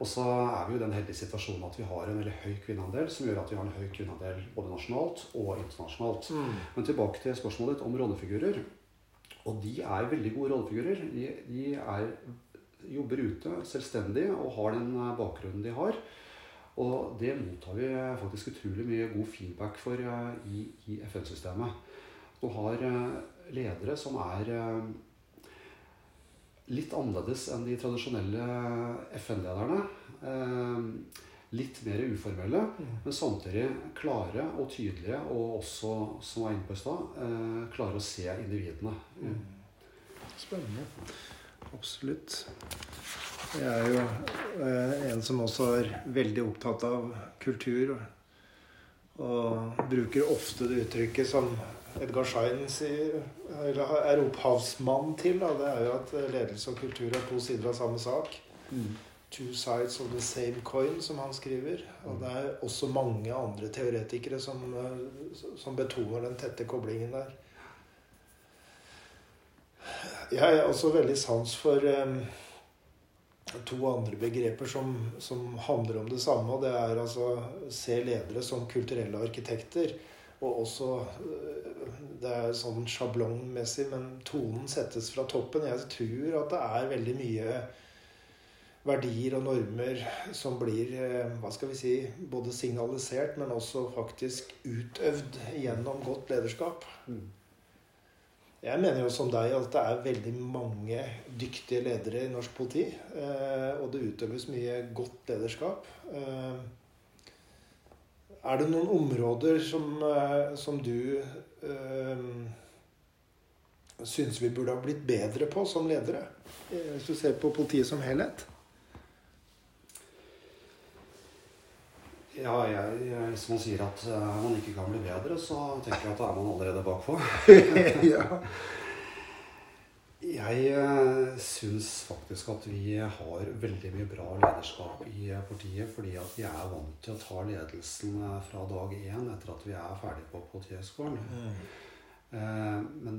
Og 0.00 0.06
så 0.06 0.22
er 0.26 0.66
vi 0.66 0.74
jo 0.74 0.80
i 0.80 0.84
den 0.84 0.92
heldige 0.92 1.14
situasjonen 1.14 1.64
at 1.70 1.76
vi 1.78 1.84
har 1.86 2.08
en 2.08 2.16
veldig 2.18 2.32
høy 2.44 2.54
kvinneandel, 2.66 3.08
som 3.10 3.26
gjør 3.26 3.42
at 3.44 3.50
vi 3.52 3.56
har 3.56 3.64
en 3.64 3.76
høy 3.78 3.88
kvinneandel 3.94 4.40
både 4.56 4.70
nasjonalt 4.72 5.26
og 5.38 5.58
internasjonalt. 5.62 6.30
Mm. 6.34 6.54
Men 6.76 6.84
tilbake 6.84 7.20
til 7.22 7.36
spørsmålet 7.36 7.76
ditt 7.78 7.86
om 7.86 7.96
rollefigurer. 7.96 8.58
Og 9.48 9.58
de 9.62 9.76
er 9.82 10.10
veldig 10.10 10.34
gode 10.36 10.54
rollefigurer. 10.54 11.04
De, 11.12 11.28
de 11.48 11.74
er, 11.74 12.10
jobber 12.92 13.22
ute 13.22 13.54
selvstendig 13.66 14.28
og 14.34 14.52
har 14.58 14.76
den 14.76 14.92
eh, 14.96 15.14
bakgrunnen 15.18 15.64
de 15.64 15.74
har. 15.76 15.98
Og 16.80 17.16
det 17.20 17.34
mottar 17.36 17.76
vi 17.76 17.88
faktisk 18.22 18.52
utrolig 18.54 18.86
mye 18.88 19.08
god 19.12 19.26
feedback 19.28 19.80
for 19.80 20.00
eh, 20.00 20.30
i, 20.48 20.66
i 20.88 21.00
FN-systemet. 21.04 21.74
Du 22.40 22.48
har 22.54 22.80
eh, 22.80 23.16
ledere 23.52 23.96
som 23.98 24.16
er 24.24 24.48
eh, 24.56 25.50
litt 26.72 26.94
annerledes 26.96 27.50
enn 27.52 27.66
de 27.66 27.76
tradisjonelle 27.76 28.46
FN-lederne. 29.20 29.82
Litt 31.52 31.82
mer 31.84 32.00
uformelle, 32.08 32.62
men 33.04 33.12
samtidig 33.12 33.66
klare 33.98 34.46
og 34.56 34.70
tydelige, 34.72 35.18
og 35.34 35.58
også, 35.58 35.90
som 36.24 36.46
var 36.46 36.54
inne 36.54 36.64
på 36.68 36.72
i 36.72 36.80
stad, 36.80 37.18
eh, 37.20 37.58
klare 37.74 38.00
å 38.00 38.06
se 38.06 38.24
individene. 38.32 38.94
Mm. 39.20 39.36
Spennende. 40.40 40.86
Absolutt. 41.72 42.38
Jeg 43.52 43.68
er 43.68 43.90
jo 43.92 44.00
eh, 44.64 45.04
en 45.12 45.22
som 45.24 45.44
også 45.44 45.68
er 45.76 45.92
veldig 46.08 46.46
opptatt 46.46 46.88
av 46.88 47.12
kultur. 47.42 47.94
Og 49.20 49.84
bruker 49.92 50.32
ofte 50.32 50.70
det 50.70 50.86
uttrykket 50.86 51.28
som 51.28 51.50
Edgar 52.00 52.24
Schein 52.24 52.64
sier, 52.72 53.20
eller 53.60 53.92
er 54.08 54.22
opphavsmann 54.24 55.12
til. 55.20 55.36
Da. 55.42 55.52
Det 55.58 55.68
er 55.68 55.84
jo 55.84 55.94
at 55.98 56.14
ledelse 56.32 56.72
og 56.72 56.80
kultur 56.80 57.12
er 57.12 57.26
to 57.28 57.40
sider 57.44 57.68
av 57.68 57.76
samme 57.76 58.00
sak. 58.00 58.38
Two 59.32 59.54
sides 59.54 60.00
of 60.00 60.10
the 60.12 60.20
same 60.20 60.60
coin, 60.64 61.02
som 61.02 61.18
han 61.18 61.32
skriver. 61.34 61.80
Og 62.04 62.18
det 62.20 62.32
er 62.36 62.50
også 62.60 62.90
mange 62.92 63.32
andre 63.32 63.68
teoretikere 63.72 64.40
som, 64.40 64.60
eh, 64.76 65.38
som 65.56 65.76
betoner 65.76 66.26
den 66.26 66.36
tette 66.36 66.66
koblingen 66.68 67.14
der. 67.16 67.30
Jeg 70.32 70.58
er 70.58 70.64
også 70.64 70.92
veldig 70.92 71.16
sans 71.18 71.56
for 71.56 71.80
um, 72.02 72.20
to 73.68 73.76
andre 73.88 74.16
begreper 74.16 74.66
som, 74.66 74.94
som 75.18 75.58
handler 75.58 76.00
om 76.00 76.08
det 76.08 76.20
samme. 76.20 76.52
Og 76.52 76.62
det 76.62 76.70
er 76.76 77.00
altså 77.00 77.34
se 77.70 77.98
ledere 78.04 78.42
som 78.42 78.68
kulturelle 78.68 79.18
arkitekter. 79.18 79.96
Og 80.42 80.62
også 80.64 80.94
eh, 81.00 81.68
Det 82.22 82.30
er 82.30 82.52
sånn 82.54 82.84
sjablongmessig, 82.86 83.88
men 83.90 84.04
tonen 84.28 84.68
settes 84.70 85.08
fra 85.10 85.24
toppen. 85.26 85.64
Jeg 85.66 85.88
tror 85.90 86.36
at 86.42 86.52
det 86.52 86.60
er 86.62 86.92
veldig 86.92 87.14
mye 87.18 87.54
verdier 88.82 89.36
og 89.38 89.44
normer 89.46 90.00
som 90.34 90.56
blir 90.58 90.90
eh, 90.98 91.30
hva 91.42 91.52
skal 91.54 91.70
vi 91.70 91.76
si, 91.78 91.92
både 92.30 92.50
signalisert, 92.54 93.36
men 93.38 93.54
også 93.54 93.84
faktisk 93.94 94.50
utøvd 94.66 95.38
gjennom 95.54 96.02
godt 96.02 96.32
lederskap. 96.34 96.84
Mm. 97.06 97.28
Jeg 98.62 98.78
mener 98.78 99.00
jo 99.02 99.10
som 99.10 99.30
deg 99.30 99.54
at 99.56 99.68
det 99.74 99.80
er 99.82 100.02
veldig 100.04 100.32
mange 100.38 101.00
dyktige 101.38 101.82
ledere 101.82 102.24
i 102.26 102.30
norsk 102.30 102.54
politi. 102.58 102.84
eh, 103.14 103.82
Og 103.82 103.90
det 103.92 104.04
utøves 104.12 104.48
mye 104.50 104.80
godt 104.94 105.30
lederskap. 105.30 105.86
Eh, 106.12 106.62
Er 108.42 108.58
det 108.58 108.70
noen 108.72 108.88
områder 108.90 109.60
som, 109.62 110.00
som 110.58 110.80
du 110.82 111.22
øh, 111.62 112.22
syns 114.02 114.40
vi 114.42 114.48
burde 114.50 114.74
ha 114.74 114.82
blitt 114.82 115.06
bedre 115.06 115.46
på 115.46 115.62
som 115.64 115.86
ledere? 115.86 116.24
Hvis 116.72 117.06
du 117.06 117.14
ser 117.14 117.36
på 117.38 117.52
politiet 117.54 117.86
som 117.86 118.02
helhet? 118.02 118.42
Ja, 122.36 122.54
jeg, 122.64 123.08
jeg, 123.10 123.24
Hvis 123.34 123.48
man 123.52 123.58
sier 123.60 123.82
at 123.84 124.04
eh, 124.08 124.28
man 124.44 124.54
ikke 124.56 124.72
kan 124.76 124.88
bli 124.88 125.00
bedre, 125.04 125.36
så 125.38 125.58
tenker 125.84 126.06
jeg 126.06 126.14
at 126.14 126.22
da 126.22 126.30
er 126.30 126.38
man 126.38 126.54
allerede 126.54 126.84
bakpå. 126.86 127.18
ja. 128.14 128.38
Jeg 130.22 130.74
uh, 130.78 131.38
syns 131.42 131.88
faktisk 132.06 132.48
at 132.52 132.66
vi 132.70 132.94
har 132.94 133.46
veldig 133.64 133.90
mye 133.96 134.06
bra 134.06 134.28
lederskap 134.38 135.02
i 135.10 135.32
eh, 135.34 135.42
partiet, 135.48 135.90
fordi 135.94 136.14
at 136.16 136.36
vi 136.36 136.46
er 136.46 136.68
vant 136.70 137.00
til 137.02 137.16
å 137.16 137.20
ta 137.20 137.42
ledelsen 137.48 138.20
eh, 138.22 138.36
fra 138.46 138.62
dag 138.70 138.94
én 139.00 139.26
etter 139.34 139.50
at 139.56 139.66
vi 139.66 139.74
er 139.74 139.98
ferdig 140.00 140.24
på 140.30 140.44
Politihøgskolen. 140.52 141.18
Mm. 142.32 142.86
men 143.04 143.16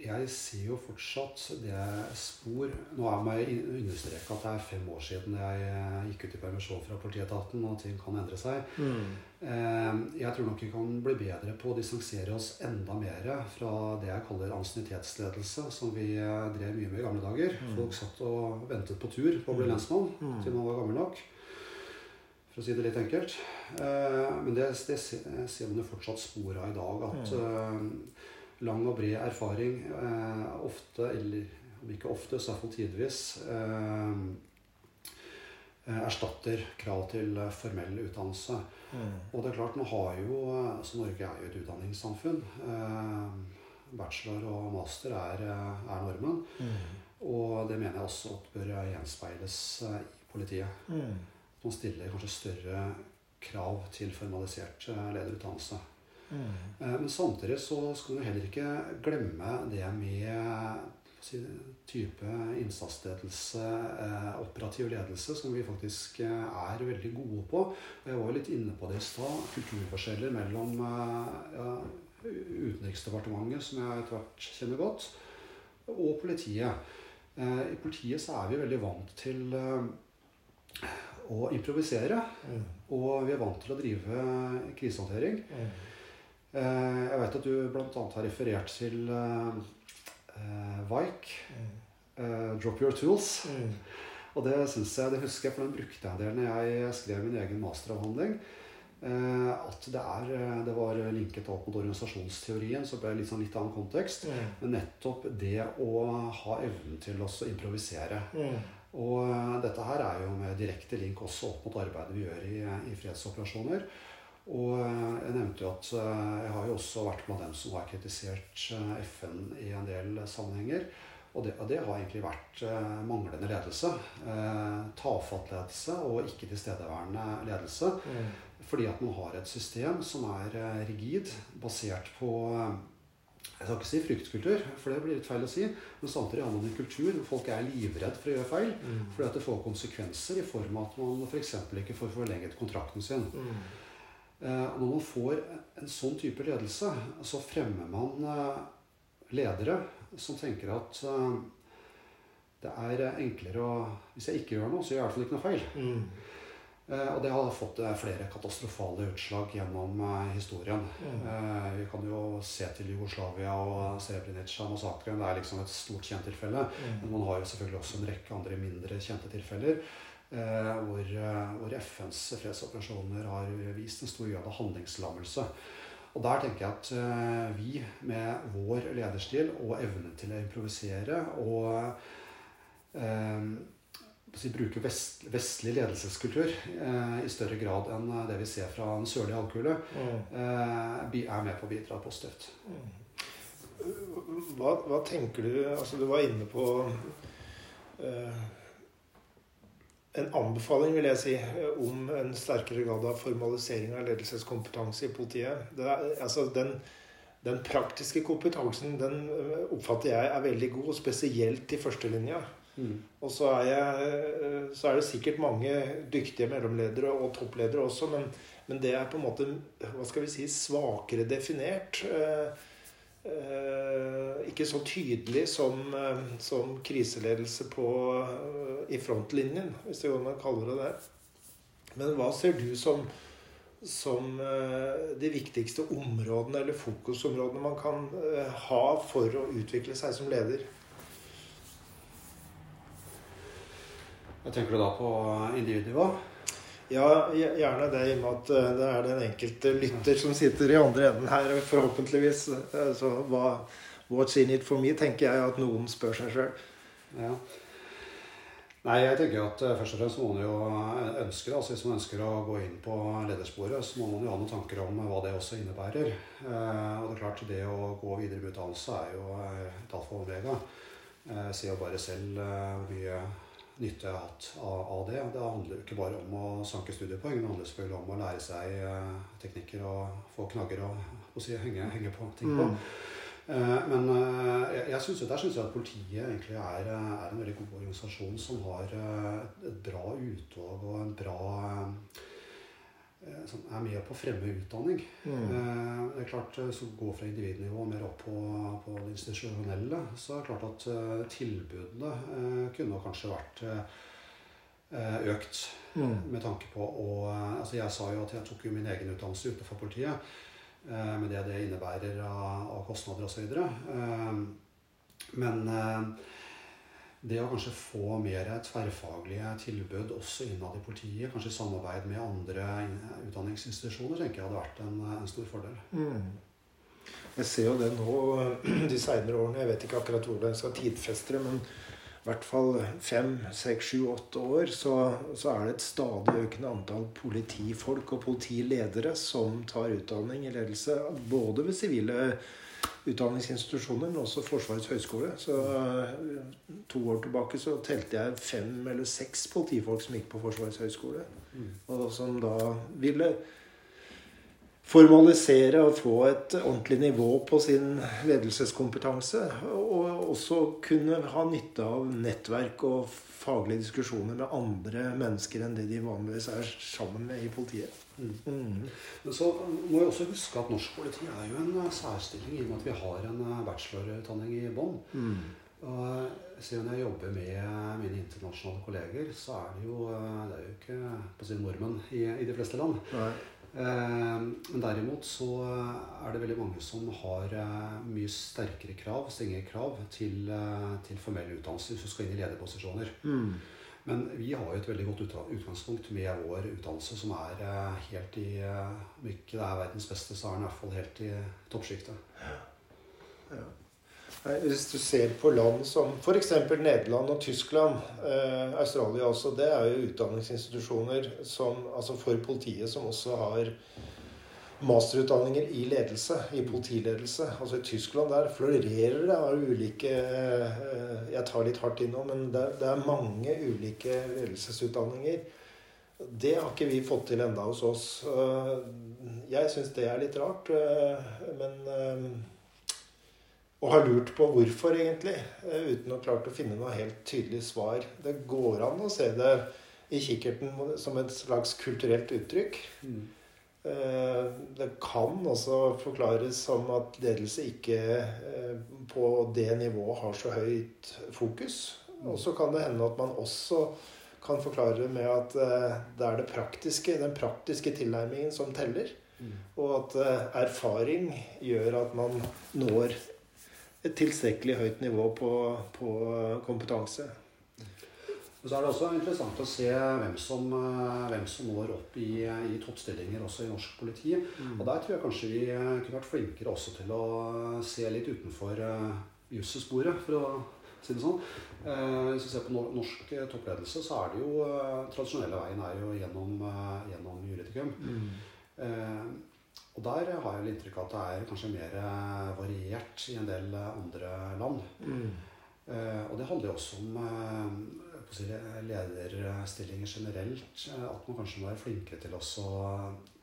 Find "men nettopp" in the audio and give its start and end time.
104.60-105.26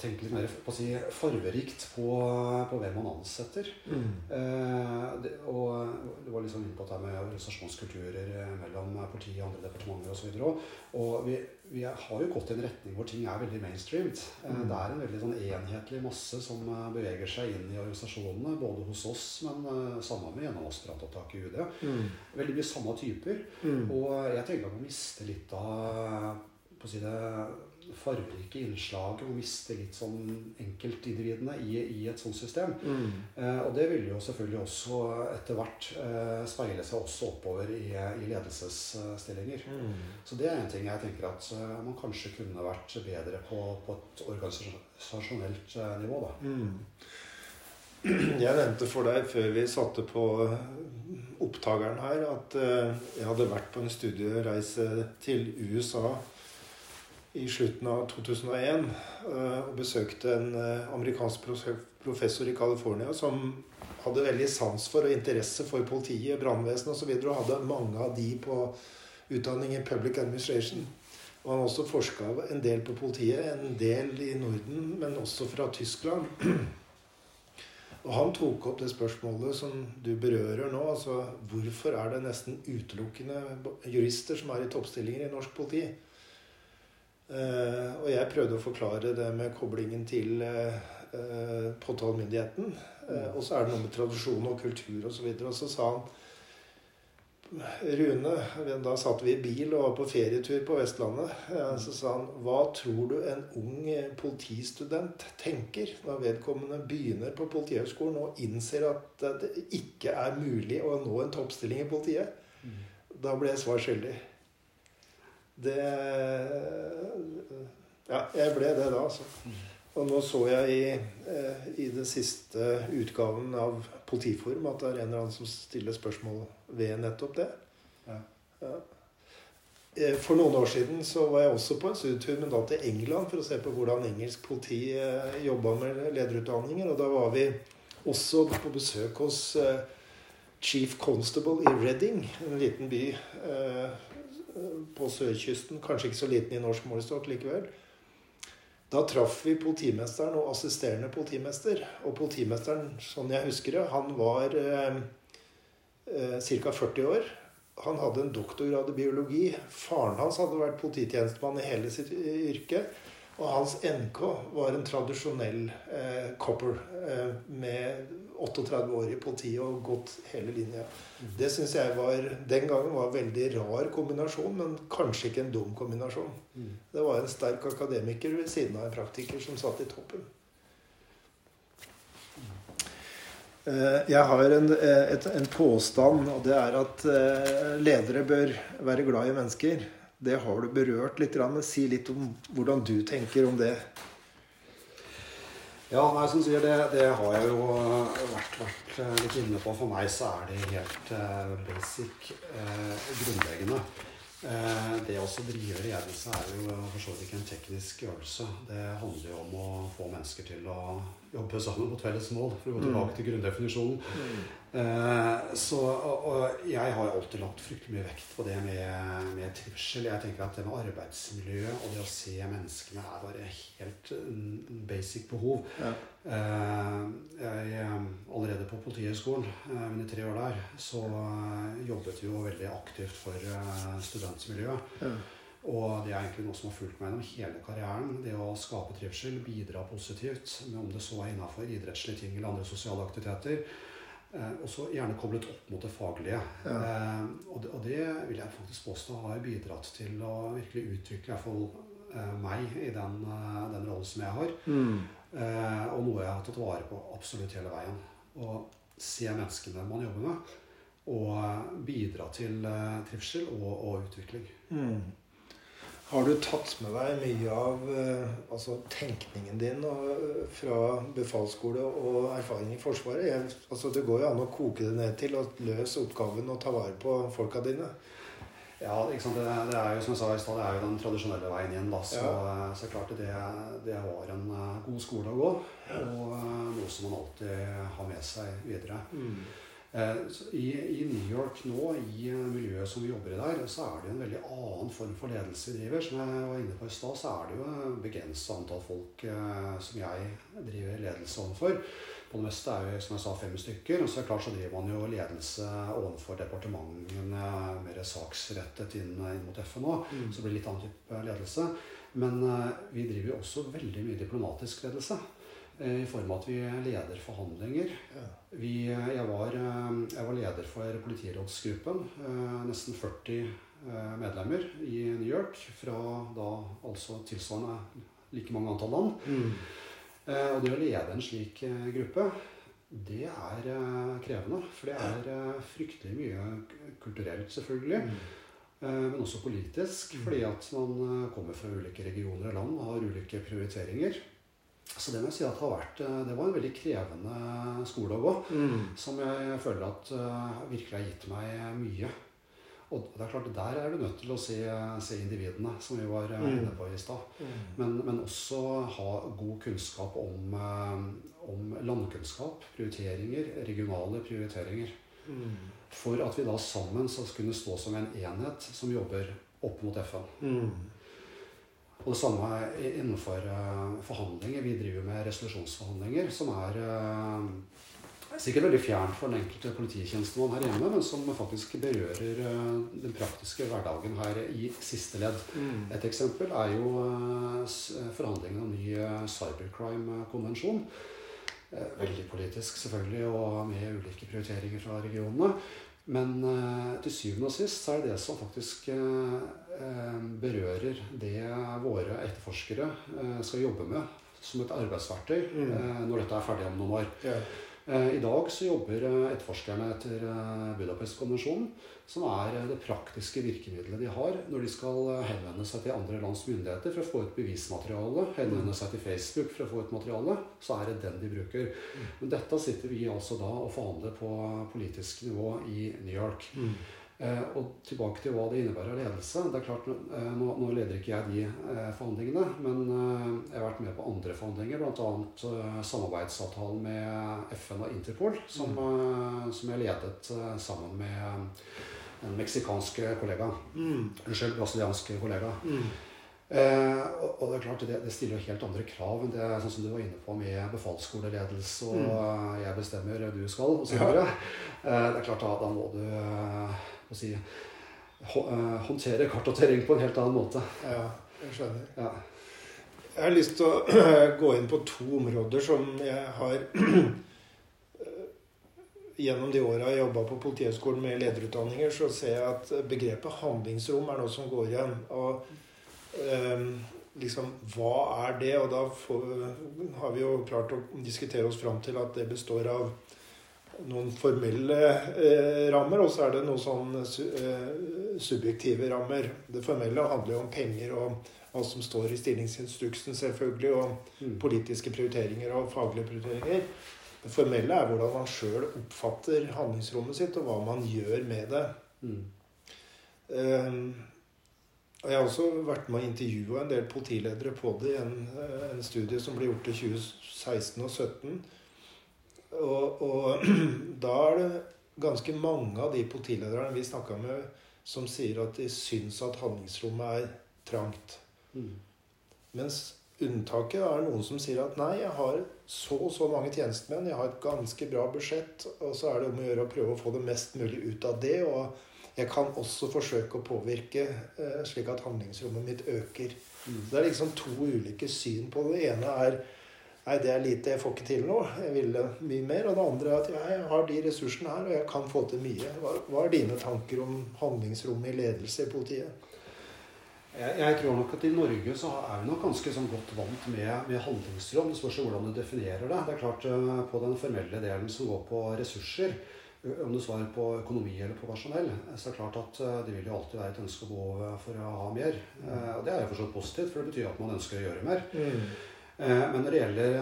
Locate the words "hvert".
35.58-35.88, 251.34-251.44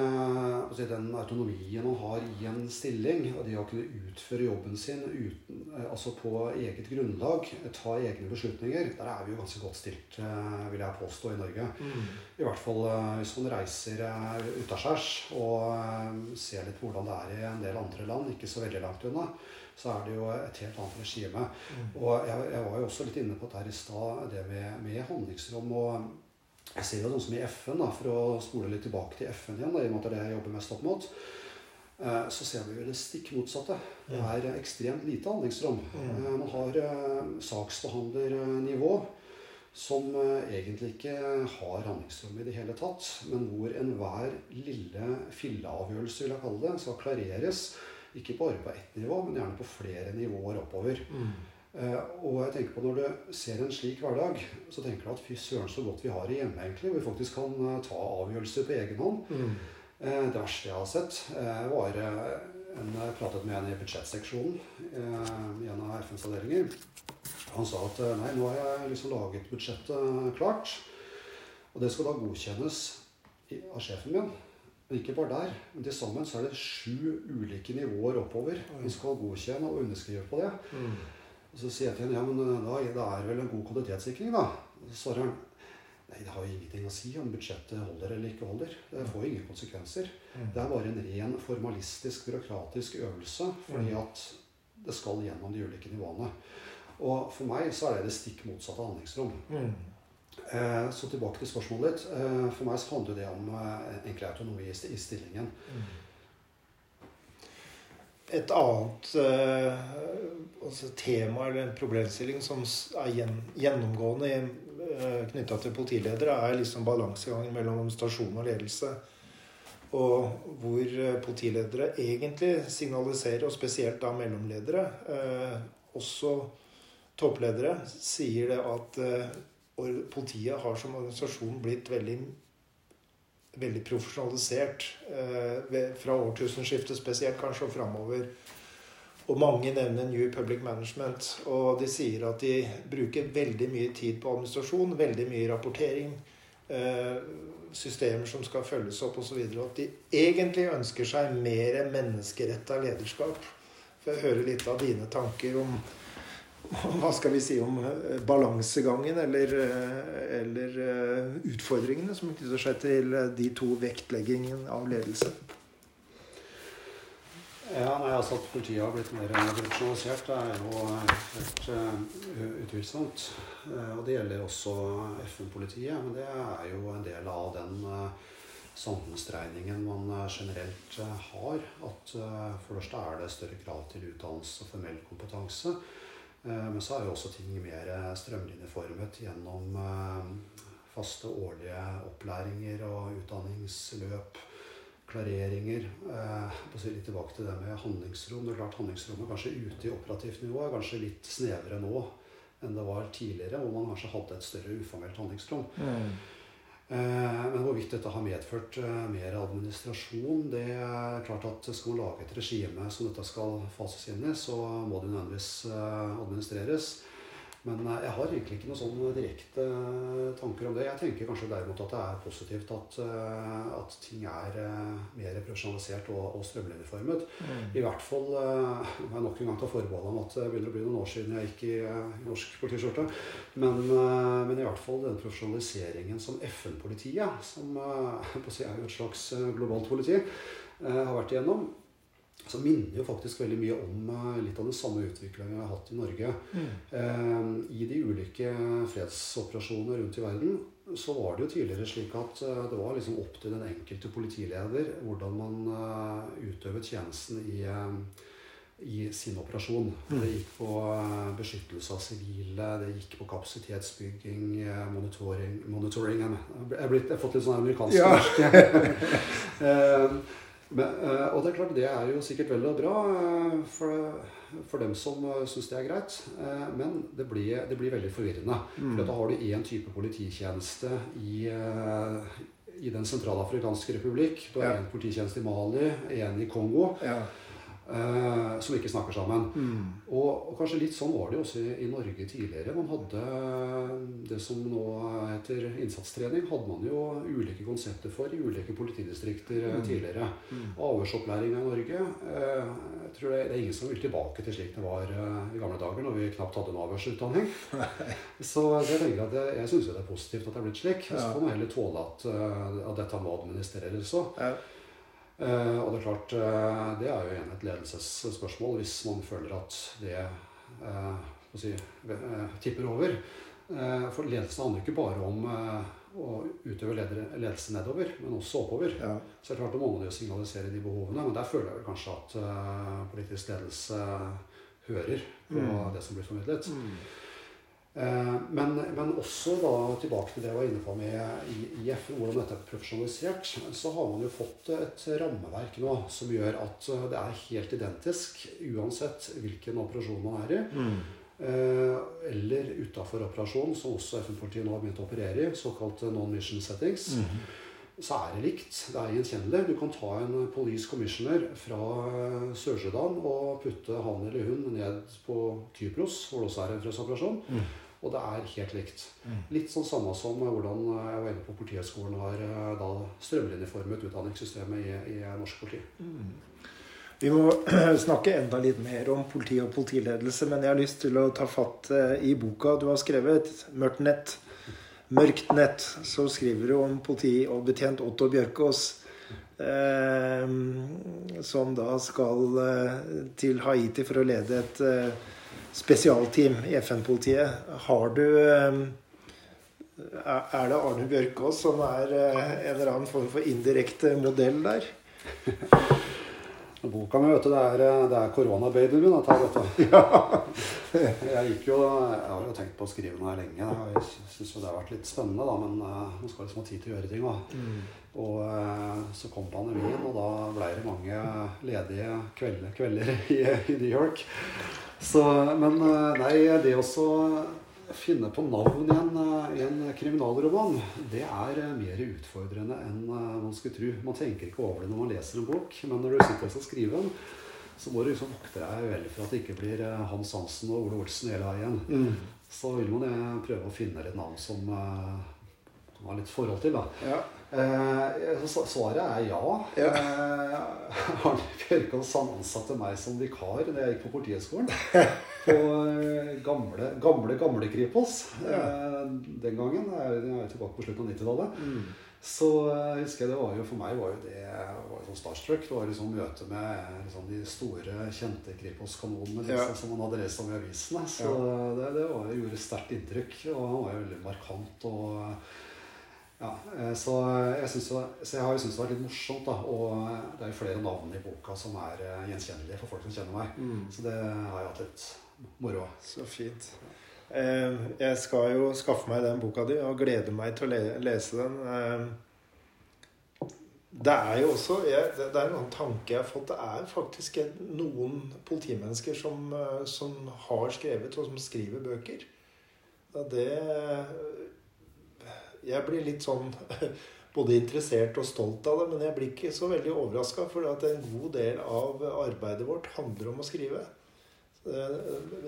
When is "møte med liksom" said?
466.17-467.29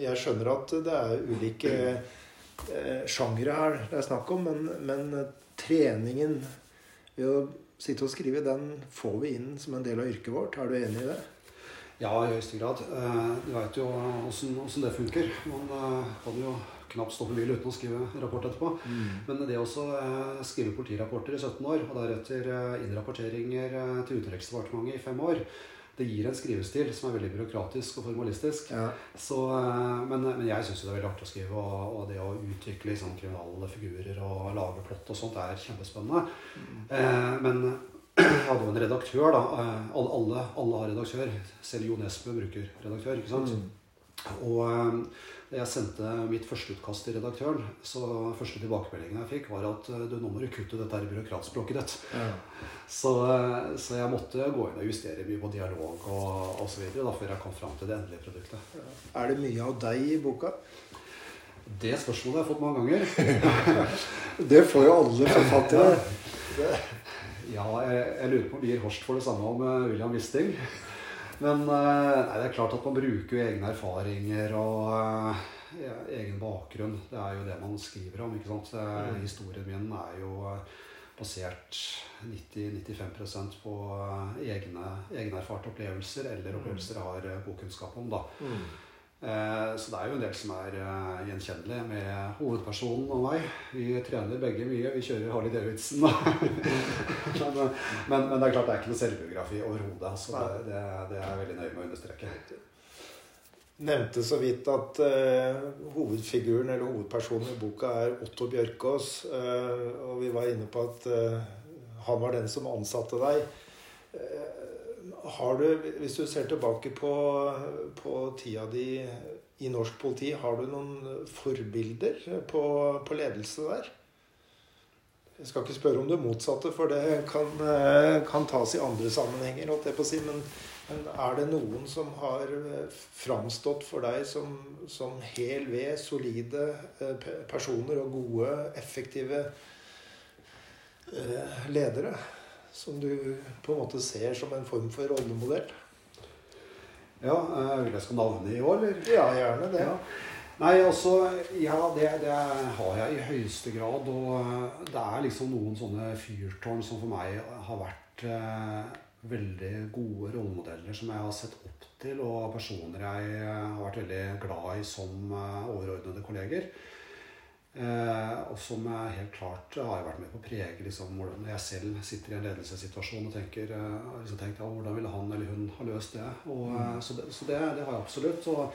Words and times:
Jeg 0.00 0.18
skjønner 0.18 0.52
at 0.54 0.74
det 0.86 0.96
er 0.96 1.24
ulike 1.28 1.74
eh, 1.90 3.02
sjangre 3.10 3.56
her 3.56 3.78
det 3.90 4.00
er 4.00 4.06
snakk 4.06 4.30
om, 4.34 4.48
men, 4.48 4.70
men 4.86 5.12
treningen 5.60 6.38
ved 7.16 7.26
å 7.28 7.36
sitte 7.80 8.04
og 8.04 8.12
skrive, 8.12 8.44
den 8.44 8.74
får 8.92 9.20
vi 9.22 9.34
inn 9.38 9.54
som 9.60 9.76
en 9.76 9.84
del 9.84 10.00
av 10.02 10.10
yrket 10.10 10.32
vårt. 10.34 10.58
Er 10.60 10.68
du 10.68 10.76
enig 10.76 11.04
i 11.04 11.08
det? 11.08 11.20
Ja, 12.00 12.12
i 12.24 12.32
høyeste 12.32 12.60
grad. 12.60 12.80
Eh, 12.96 13.32
du 13.44 13.54
veit 13.56 13.76
jo 13.76 13.86
åssen 14.28 14.84
det 14.84 14.92
funker. 14.96 15.32
Man 15.48 15.72
eh, 15.76 16.12
kan 16.24 16.38
jo 16.40 16.54
knapt 16.90 17.14
stå 17.14 17.26
for 17.28 17.38
bil 17.38 17.52
uten 17.52 17.70
å 17.70 17.74
skrive 17.74 18.06
rapport 18.22 18.46
etterpå. 18.48 18.70
Mm. 18.84 19.10
Men 19.28 19.42
det 19.48 19.58
å 19.60 19.66
eh, 19.66 20.40
skrive 20.46 20.74
politirapporter 20.78 21.36
i 21.36 21.40
17 21.40 21.60
år, 21.66 21.84
og 21.88 21.98
deretter 22.00 22.48
eh, 22.48 22.86
innrapporteringer 22.86 23.76
eh, 23.82 24.00
til 24.08 24.22
Utenriksdepartementet 24.22 24.98
i 24.98 25.04
fem 25.04 25.20
år, 25.26 25.42
det 26.00 26.08
gir 26.08 26.26
en 26.28 26.36
skrivestil 26.36 26.90
som 26.96 27.10
er 27.10 27.18
veldig 27.18 27.30
byråkratisk 27.34 28.00
og 28.00 28.06
formalistisk. 28.08 28.70
Ja. 28.72 28.88
Så, 29.12 29.38
eh, 29.56 30.02
men, 30.08 30.24
men, 30.24 30.46
jeg 30.48 30.66
syns 30.66 30.84
det 30.84 30.90
er 30.90 30.96
veldig 30.96 31.10
artig 31.10 31.26
å 31.26 31.30
skrive, 31.30 31.60
og, 31.60 31.98
og 31.98 32.06
det 32.10 32.20
å 32.22 32.30
utvikle 32.38 32.94
liksom, 32.94 33.16
kriminelle 33.20 33.68
figurer 33.70 34.20
og 34.24 34.54
lage 34.56 34.84
plott 34.88 35.12
og 35.12 35.20
sånt 35.20 35.36
er 35.42 35.58
kjempespennende. 35.60 36.24
Mm. 36.56 36.78
Eh, 36.96 37.34
men 37.44 37.60
jeg 38.20 38.46
hadde 38.48 38.64
jo 38.64 38.72
en 38.72 38.80
redaktør, 38.84 39.28
da. 39.36 39.42
Eh, 39.60 39.92
alle, 40.00 40.14
alle, 40.20 40.46
alle 40.64 40.80
har 40.80 40.94
redaktør. 40.94 41.36
Selv 41.72 41.90
Jo 41.90 42.00
Nesbø 42.00 42.38
bruker 42.38 42.72
redaktør. 42.86 43.20
ikke 43.20 43.34
sant? 43.34 43.54
Mm. 43.54 43.76
Og 44.46 44.60
da 44.60 45.39
jeg 45.50 45.66
sendte 45.66 46.10
mitt 46.30 46.44
første 46.46 46.76
utkast 46.76 47.06
til 47.06 47.16
redaktøren, 47.16 47.64
så 47.82 48.04
første 48.38 48.60
tilbakemeldingen 48.62 49.18
jeg 49.24 49.30
fikk, 49.32 49.48
var 49.50 49.64
at 49.66 49.88
du, 49.90 50.14
nå 50.22 50.28
må 50.30 50.38
du 50.38 50.46
kutte 50.52 50.78
dette 50.78 50.94
her 50.94 51.08
byråkratspråket 51.10 51.80
ditt. 51.80 51.94
Ja. 52.14 52.28
Så, 52.86 53.10
så, 53.74 53.96
jeg 53.98 54.12
måtte 54.12 54.46
gå 54.54 54.68
inn 54.68 54.78
og 54.78 54.86
justere 54.86 55.26
mye 55.26 55.40
på 55.42 55.50
dialog 55.50 56.06
og 56.06 56.62
osv. 56.62 56.86
før 56.94 57.32
jeg 57.32 57.42
kom 57.42 57.56
fram 57.58 57.74
til 57.80 57.90
det 57.90 57.96
endelige 57.98 58.22
produktet. 58.28 58.76
Ja. 58.78 58.86
Er 59.22 59.32
det 59.32 59.40
mye 59.42 59.66
av 59.66 59.74
deg 59.82 60.06
i 60.06 60.20
boka? 60.22 60.52
Det 61.82 61.96
spørsmålet 61.98 62.38
har 62.38 62.44
jeg 62.44 62.50
fått 62.52 62.62
mange 62.62 62.84
ganger. 62.84 63.02
det 64.52 64.62
får 64.70 64.86
jo 64.86 64.94
alle 65.00 65.34
forfattere. 65.34 65.90
Ja, 66.60 66.70
ja 67.56 67.66
jeg, 67.88 68.06
jeg, 68.20 68.30
lurer 68.36 68.46
på 68.52 68.60
om 68.60 68.64
Lier 68.68 68.86
Horst 68.86 69.06
får 69.06 69.18
det 69.18 69.26
samme 69.26 69.50
om 69.50 69.66
eh, 69.66 69.90
William 69.90 70.14
Wisting. 70.14 70.54
Men 71.40 71.64
eh, 71.64 72.20
nei, 72.26 72.36
det 72.36 72.50
er 72.50 72.54
klart 72.56 72.76
at 72.76 72.84
man 72.84 72.98
bruker 72.98 73.36
jo 73.36 73.46
egne 73.46 73.72
erfaringer 73.72 74.54
og 74.60 74.90
uh, 74.92 75.48
ja, 75.80 75.96
egen 76.18 76.36
bakgrunn. 76.40 76.98
Det 77.08 77.16
er 77.16 77.38
jo 77.38 77.48
det 77.48 77.56
man 77.62 77.80
skriver 77.80 78.26
om. 78.26 78.36
ikke 78.36 78.52
sant? 78.52 78.74
Mm. 78.76 79.20
Historien 79.24 79.66
min 79.68 79.88
er 79.96 80.20
jo 80.20 80.34
basert 81.20 81.80
90-95% 82.24 83.58
på 83.62 83.74
egne, 84.40 84.92
egne 85.12 85.40
erfarte 85.40 85.72
opplevelser 85.72 86.30
eller 86.34 86.54
mm. 86.54 86.60
opplevelser 86.60 87.00
jeg 87.00 87.08
har 87.08 87.42
god 87.48 87.58
kunnskap 87.64 87.98
om. 88.00 88.12
da. 88.12 88.22
Mm. 88.40 88.64
Eh, 89.20 89.76
så 89.76 89.90
det 89.92 89.98
er 89.98 90.08
jo 90.08 90.14
en 90.16 90.22
del 90.22 90.32
som 90.32 90.52
er 90.54 90.76
uh, 90.80 91.18
gjenkjennelig 91.28 91.80
med 91.90 92.38
hovedpersonen 92.38 93.10
og 93.12 93.26
meg. 93.26 93.42
Vi 93.74 93.92
trener 94.06 94.40
begge 94.40 94.64
mye. 94.64 94.94
Vi 94.94 95.02
kjører 95.04 95.34
Harley 95.34 95.52
Davidson. 95.52 96.06
men, 97.40 97.58
men, 98.08 98.24
men, 98.30 98.38
det 98.40 98.48
er 98.48 98.54
klart 98.54 98.70
det 98.70 98.72
er 98.72 98.80
ikke 98.80 98.94
noe 98.94 99.02
selvbiografi 99.02 99.60
overhodet. 99.60 100.08
Altså, 100.08 100.40
det, 100.40 100.64
det, 100.70 100.80
det, 101.12 101.20
er 101.20 101.26
jeg 101.26 101.40
veldig 101.42 101.58
nøye 101.58 101.72
med 101.74 101.82
å 101.82 101.86
understreke. 101.90 102.32
Nevnte 103.90 104.24
så 104.24 104.40
vidt 104.40 104.72
at 104.72 105.02
uh, 105.04 105.68
hovedfiguren 105.98 106.72
eller 106.72 106.88
hovedpersonen 106.88 107.52
i 107.52 107.60
boka 107.60 107.92
er 108.06 108.16
Otto 108.24 108.48
Bjørkås. 108.54 109.10
Uh, 109.28 109.88
og 110.08 110.24
vi 110.24 110.32
var 110.32 110.48
inne 110.48 110.68
på 110.72 110.88
at 110.88 111.10
han 112.08 112.24
var 112.24 112.32
den 112.32 112.48
som 112.48 112.72
ansatte 112.72 113.20
deg 113.20 113.44
har 115.36 115.60
du, 115.60 115.92
hvis 116.00 116.16
du 116.18 116.26
ser 116.26 116.48
tilbake 116.50 116.92
på, 116.96 117.12
på 118.00 118.16
tida 118.40 118.66
di 118.70 118.88
i 119.60 119.68
norsk 119.68 119.98
politi. 120.00 120.32
Har 120.32 120.56
du 120.56 120.68
noen 120.70 121.24
forbilder 121.28 122.22
på, 122.48 122.62
på 123.06 123.16
ledelse 123.18 123.66
der? 123.68 123.90
Jeg 125.40 125.48
skal 125.48 125.64
ikke 125.64 125.76
spørre 125.76 126.00
om 126.02 126.08
det 126.08 126.20
motsatte, 126.20 126.72
for 126.72 126.92
det 126.92 127.22
kan, 127.28 127.48
eh, 127.64 128.18
kan 128.28 128.44
tas 128.48 128.74
i 128.76 128.82
andre 128.84 129.10
sammenhenger. 129.12 129.68
holdt 129.72 129.88
jeg 129.88 129.96
på 129.96 130.04
å 130.04 130.08
si, 130.08 130.20
men, 130.24 130.42
men, 130.88 131.06
er 131.12 131.38
det 131.38 131.46
noen 131.48 131.86
som 131.88 132.10
har 132.20 132.48
eh, 132.56 132.98
framstått 133.22 133.86
for 133.88 134.04
deg 134.04 134.24
som, 134.28 134.58
som 134.88 135.16
hel 135.36 135.64
ved, 135.72 135.94
solide 136.00 136.66
eh, 137.00 137.30
personer 137.48 138.02
og 138.02 138.12
gode, 138.16 138.52
effektive 138.80 139.46
ledere? 141.72 142.12
Som 142.72 143.00
du 143.02 143.36
på 143.64 143.74
en 143.74 143.80
måte 143.82 144.00
ser 144.02 144.34
som 144.34 144.52
en 144.54 144.66
form 144.66 144.90
for 144.92 145.10
rollemodell? 145.10 145.70
Ja, 147.20 147.36
Vil 147.82 147.92
jeg 147.92 148.02
skal 148.02 148.16
navne 148.16 148.52
i 148.56 148.60
år, 148.60 148.78
eller? 148.78 149.00
Ja, 149.12 149.26
gjerne 149.36 149.72
det. 149.72 149.80
Ja. 149.84 149.96
Nei, 150.60 150.74
altså 150.84 151.14
Ja, 151.56 151.76
det, 151.96 152.08
det, 152.20 152.32
har 152.76 152.96
jeg 152.96 153.16
i 153.16 153.26
høyeste 153.30 153.72
grad. 153.72 154.08
Og 154.08 154.86
det 154.88 155.02
er 155.02 155.22
liksom 155.24 155.52
noen 155.54 155.76
sånne 155.76 156.10
fyrtårn 156.20 156.82
som 156.84 157.00
for 157.02 157.12
meg 157.12 157.38
har 157.68 157.80
vært 157.80 158.24
eh, 158.28 158.98
veldig 159.30 159.74
gode 159.92 160.32
rollemodeller 160.34 160.96
som 160.96 161.12
jeg 161.12 161.24
har 161.24 161.36
sett 161.36 161.56
opp 161.64 161.86
til, 162.00 162.20
og 162.24 162.52
personer 162.54 163.04
jeg 163.04 163.40
har 163.44 163.80
vært 163.82 164.00
veldig 164.02 164.22
glad 164.44 164.80
i 164.80 164.86
som 164.86 165.32
eh, 165.32 165.70
overordnede 165.74 166.24
kolleger. 166.24 166.68
Eh, 167.70 168.38
og 168.50 168.56
som 168.58 168.86
jeg 168.90 169.18
helt 169.18 169.36
klart 169.36 169.76
har 169.78 170.02
vært 170.02 170.18
med 170.22 170.32
på 170.32 170.40
å 170.40 170.42
prege 170.42 170.82
liksom, 170.82 171.12
hvordan 171.20 171.44
jeg 171.52 171.62
selv 171.62 172.00
sitter 172.02 172.32
i 172.32 172.38
en 172.40 172.48
ledelsessituasjon 172.48 173.28
og 173.28 173.36
tenker 173.36 173.70
eh, 173.76 174.08
liksom 174.22 174.40
tenkt, 174.40 174.58
ja, 174.58 174.66
hvordan 174.66 174.96
ville 174.98 175.12
han 175.12 175.30
eller 175.36 175.52
hun 175.52 175.70
ha 175.76 175.86
løst 175.86 176.18
det. 176.18 176.26
Og, 176.50 176.66
mm. 176.74 176.98
Så, 177.04 177.20
det, 177.20 177.28
så 177.34 177.46
det, 177.46 177.60
det 177.78 177.86
har 177.86 177.94
jeg 177.94 178.02
absolutt. 178.08 178.50
og 178.50 178.74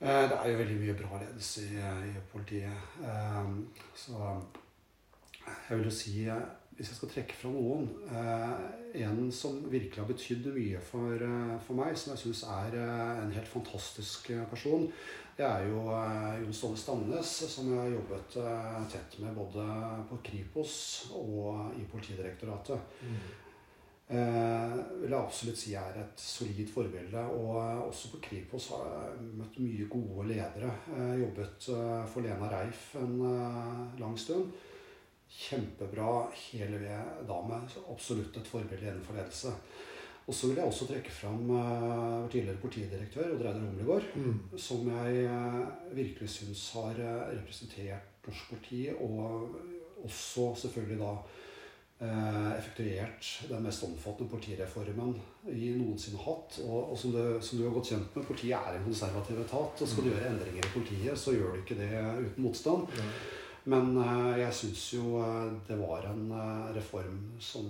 Eh, 0.00 0.22
det 0.30 0.36
er 0.36 0.48
jo 0.48 0.60
veldig 0.62 0.78
mye 0.80 0.96
bra 0.96 1.18
ledelse 1.20 1.66
i, 1.66 1.76
i 2.08 2.20
politiet. 2.32 2.84
Eh, 3.04 3.50
så 3.94 4.16
jeg 5.44 5.76
vil 5.76 5.90
jo 5.90 5.92
si, 5.92 6.14
eh, 6.24 6.46
hvis 6.78 6.88
jeg 6.88 6.96
skal 6.96 7.10
trekke 7.12 7.36
fra 7.36 7.50
noen 7.52 7.90
En 8.96 9.26
som 9.32 9.58
virkelig 9.70 10.00
har 10.00 10.08
betydd 10.08 10.46
mye 10.54 10.80
for, 10.82 11.20
for 11.66 11.78
meg, 11.78 11.98
som 11.98 12.14
jeg 12.14 12.22
syns 12.22 12.40
er 12.48 12.78
en 12.80 13.34
helt 13.34 13.48
fantastisk 13.48 14.30
person, 14.50 14.88
det 15.40 15.48
er 15.48 15.66
jo 15.70 15.82
Jon 16.44 16.52
Ståle 16.52 16.76
Stamnes, 16.76 17.34
som 17.48 17.70
jeg 17.72 17.80
har 17.80 17.94
jobbet 17.94 18.34
tett 18.92 19.20
med 19.24 19.32
både 19.38 19.64
på 20.10 20.20
Kripos 20.26 20.74
og 21.16 21.72
i 21.80 21.86
Politidirektoratet. 21.88 22.98
Mm 23.00 23.20
eh, 24.10 24.74
vil 25.02 25.12
jeg 25.12 25.18
absolutt 25.18 25.60
si 25.60 25.74
er 25.78 26.00
et 26.00 26.22
solid 26.22 26.70
forbilde. 26.72 27.22
Og 27.36 27.60
eh, 27.62 27.82
også 27.84 28.12
på 28.14 28.22
Kripos 28.28 28.70
har 28.74 28.88
jeg 28.90 29.28
møtt 29.40 29.60
mye 29.62 29.86
gode 29.92 30.26
ledere. 30.32 30.72
Jeg 30.96 31.22
jobbet 31.24 31.70
eh, 31.76 32.02
for 32.12 32.26
Lena 32.26 32.50
Reif 32.52 32.90
en 33.00 33.16
eh, 33.30 34.02
lang 34.02 34.18
stund. 34.18 34.50
Kjempebra, 35.30 36.26
hele 36.50 36.82
ved 36.82 37.24
dame. 37.28 37.62
Absolutt 37.92 38.40
et 38.40 38.50
forbilde 38.50 38.88
innenfor 38.88 39.18
ledelse. 39.18 39.54
Og 40.30 40.36
så 40.36 40.46
vil 40.46 40.60
jeg 40.60 40.70
også 40.70 40.86
trekke 40.86 41.10
fram 41.10 41.50
uh, 41.50 42.30
tidligere 42.30 42.62
politidirektør 42.62 43.32
Odd 43.34 43.42
Reidar 43.42 43.64
Humlegård, 43.64 44.06
mm. 44.14 44.58
som 44.62 44.86
jeg 44.92 45.24
uh, 45.26 45.96
virkelig 45.96 46.30
syns 46.30 46.68
har 46.78 47.00
representert 47.34 48.26
norsk 48.28 48.52
politi, 48.52 48.84
og 48.94 49.56
også 50.06 50.52
selvfølgelig 50.62 51.00
da 51.02 51.14
Eh, 52.00 52.52
effektuert 52.58 53.26
den 53.48 53.60
mest 53.62 53.82
omfattende 53.84 54.30
politireformen 54.32 55.10
vi 55.44 55.66
noensinne 55.76 56.22
hatt. 56.24 56.56
Og, 56.64 56.94
og 56.94 56.96
som, 56.96 57.12
du, 57.12 57.20
som, 57.44 57.58
du, 57.58 57.66
har 57.66 57.74
godt 57.74 57.90
kjent 57.90 58.14
med, 58.16 58.24
politiet 58.24 58.56
er 58.56 58.78
en 58.78 58.86
konservativ 58.86 59.42
etat. 59.42 59.82
og 59.84 59.90
Skal 59.90 60.06
du 60.06 60.08
mm. 60.08 60.14
gjøre 60.14 60.30
endringer 60.30 60.64
i 60.64 60.72
politiet, 60.72 61.20
så 61.20 61.34
gjør 61.36 61.52
du 61.52 61.60
ikke 61.60 61.76
det 61.76 61.90
uten 62.24 62.46
motstand. 62.46 62.88
Mm. 62.88 63.12
Men 63.74 63.90
jeg 64.40 64.54
syns 64.56 64.86
jo 64.94 65.20
det 65.68 65.76
var 65.76 66.06
en 66.08 66.32
reform 66.72 67.18
som 67.44 67.66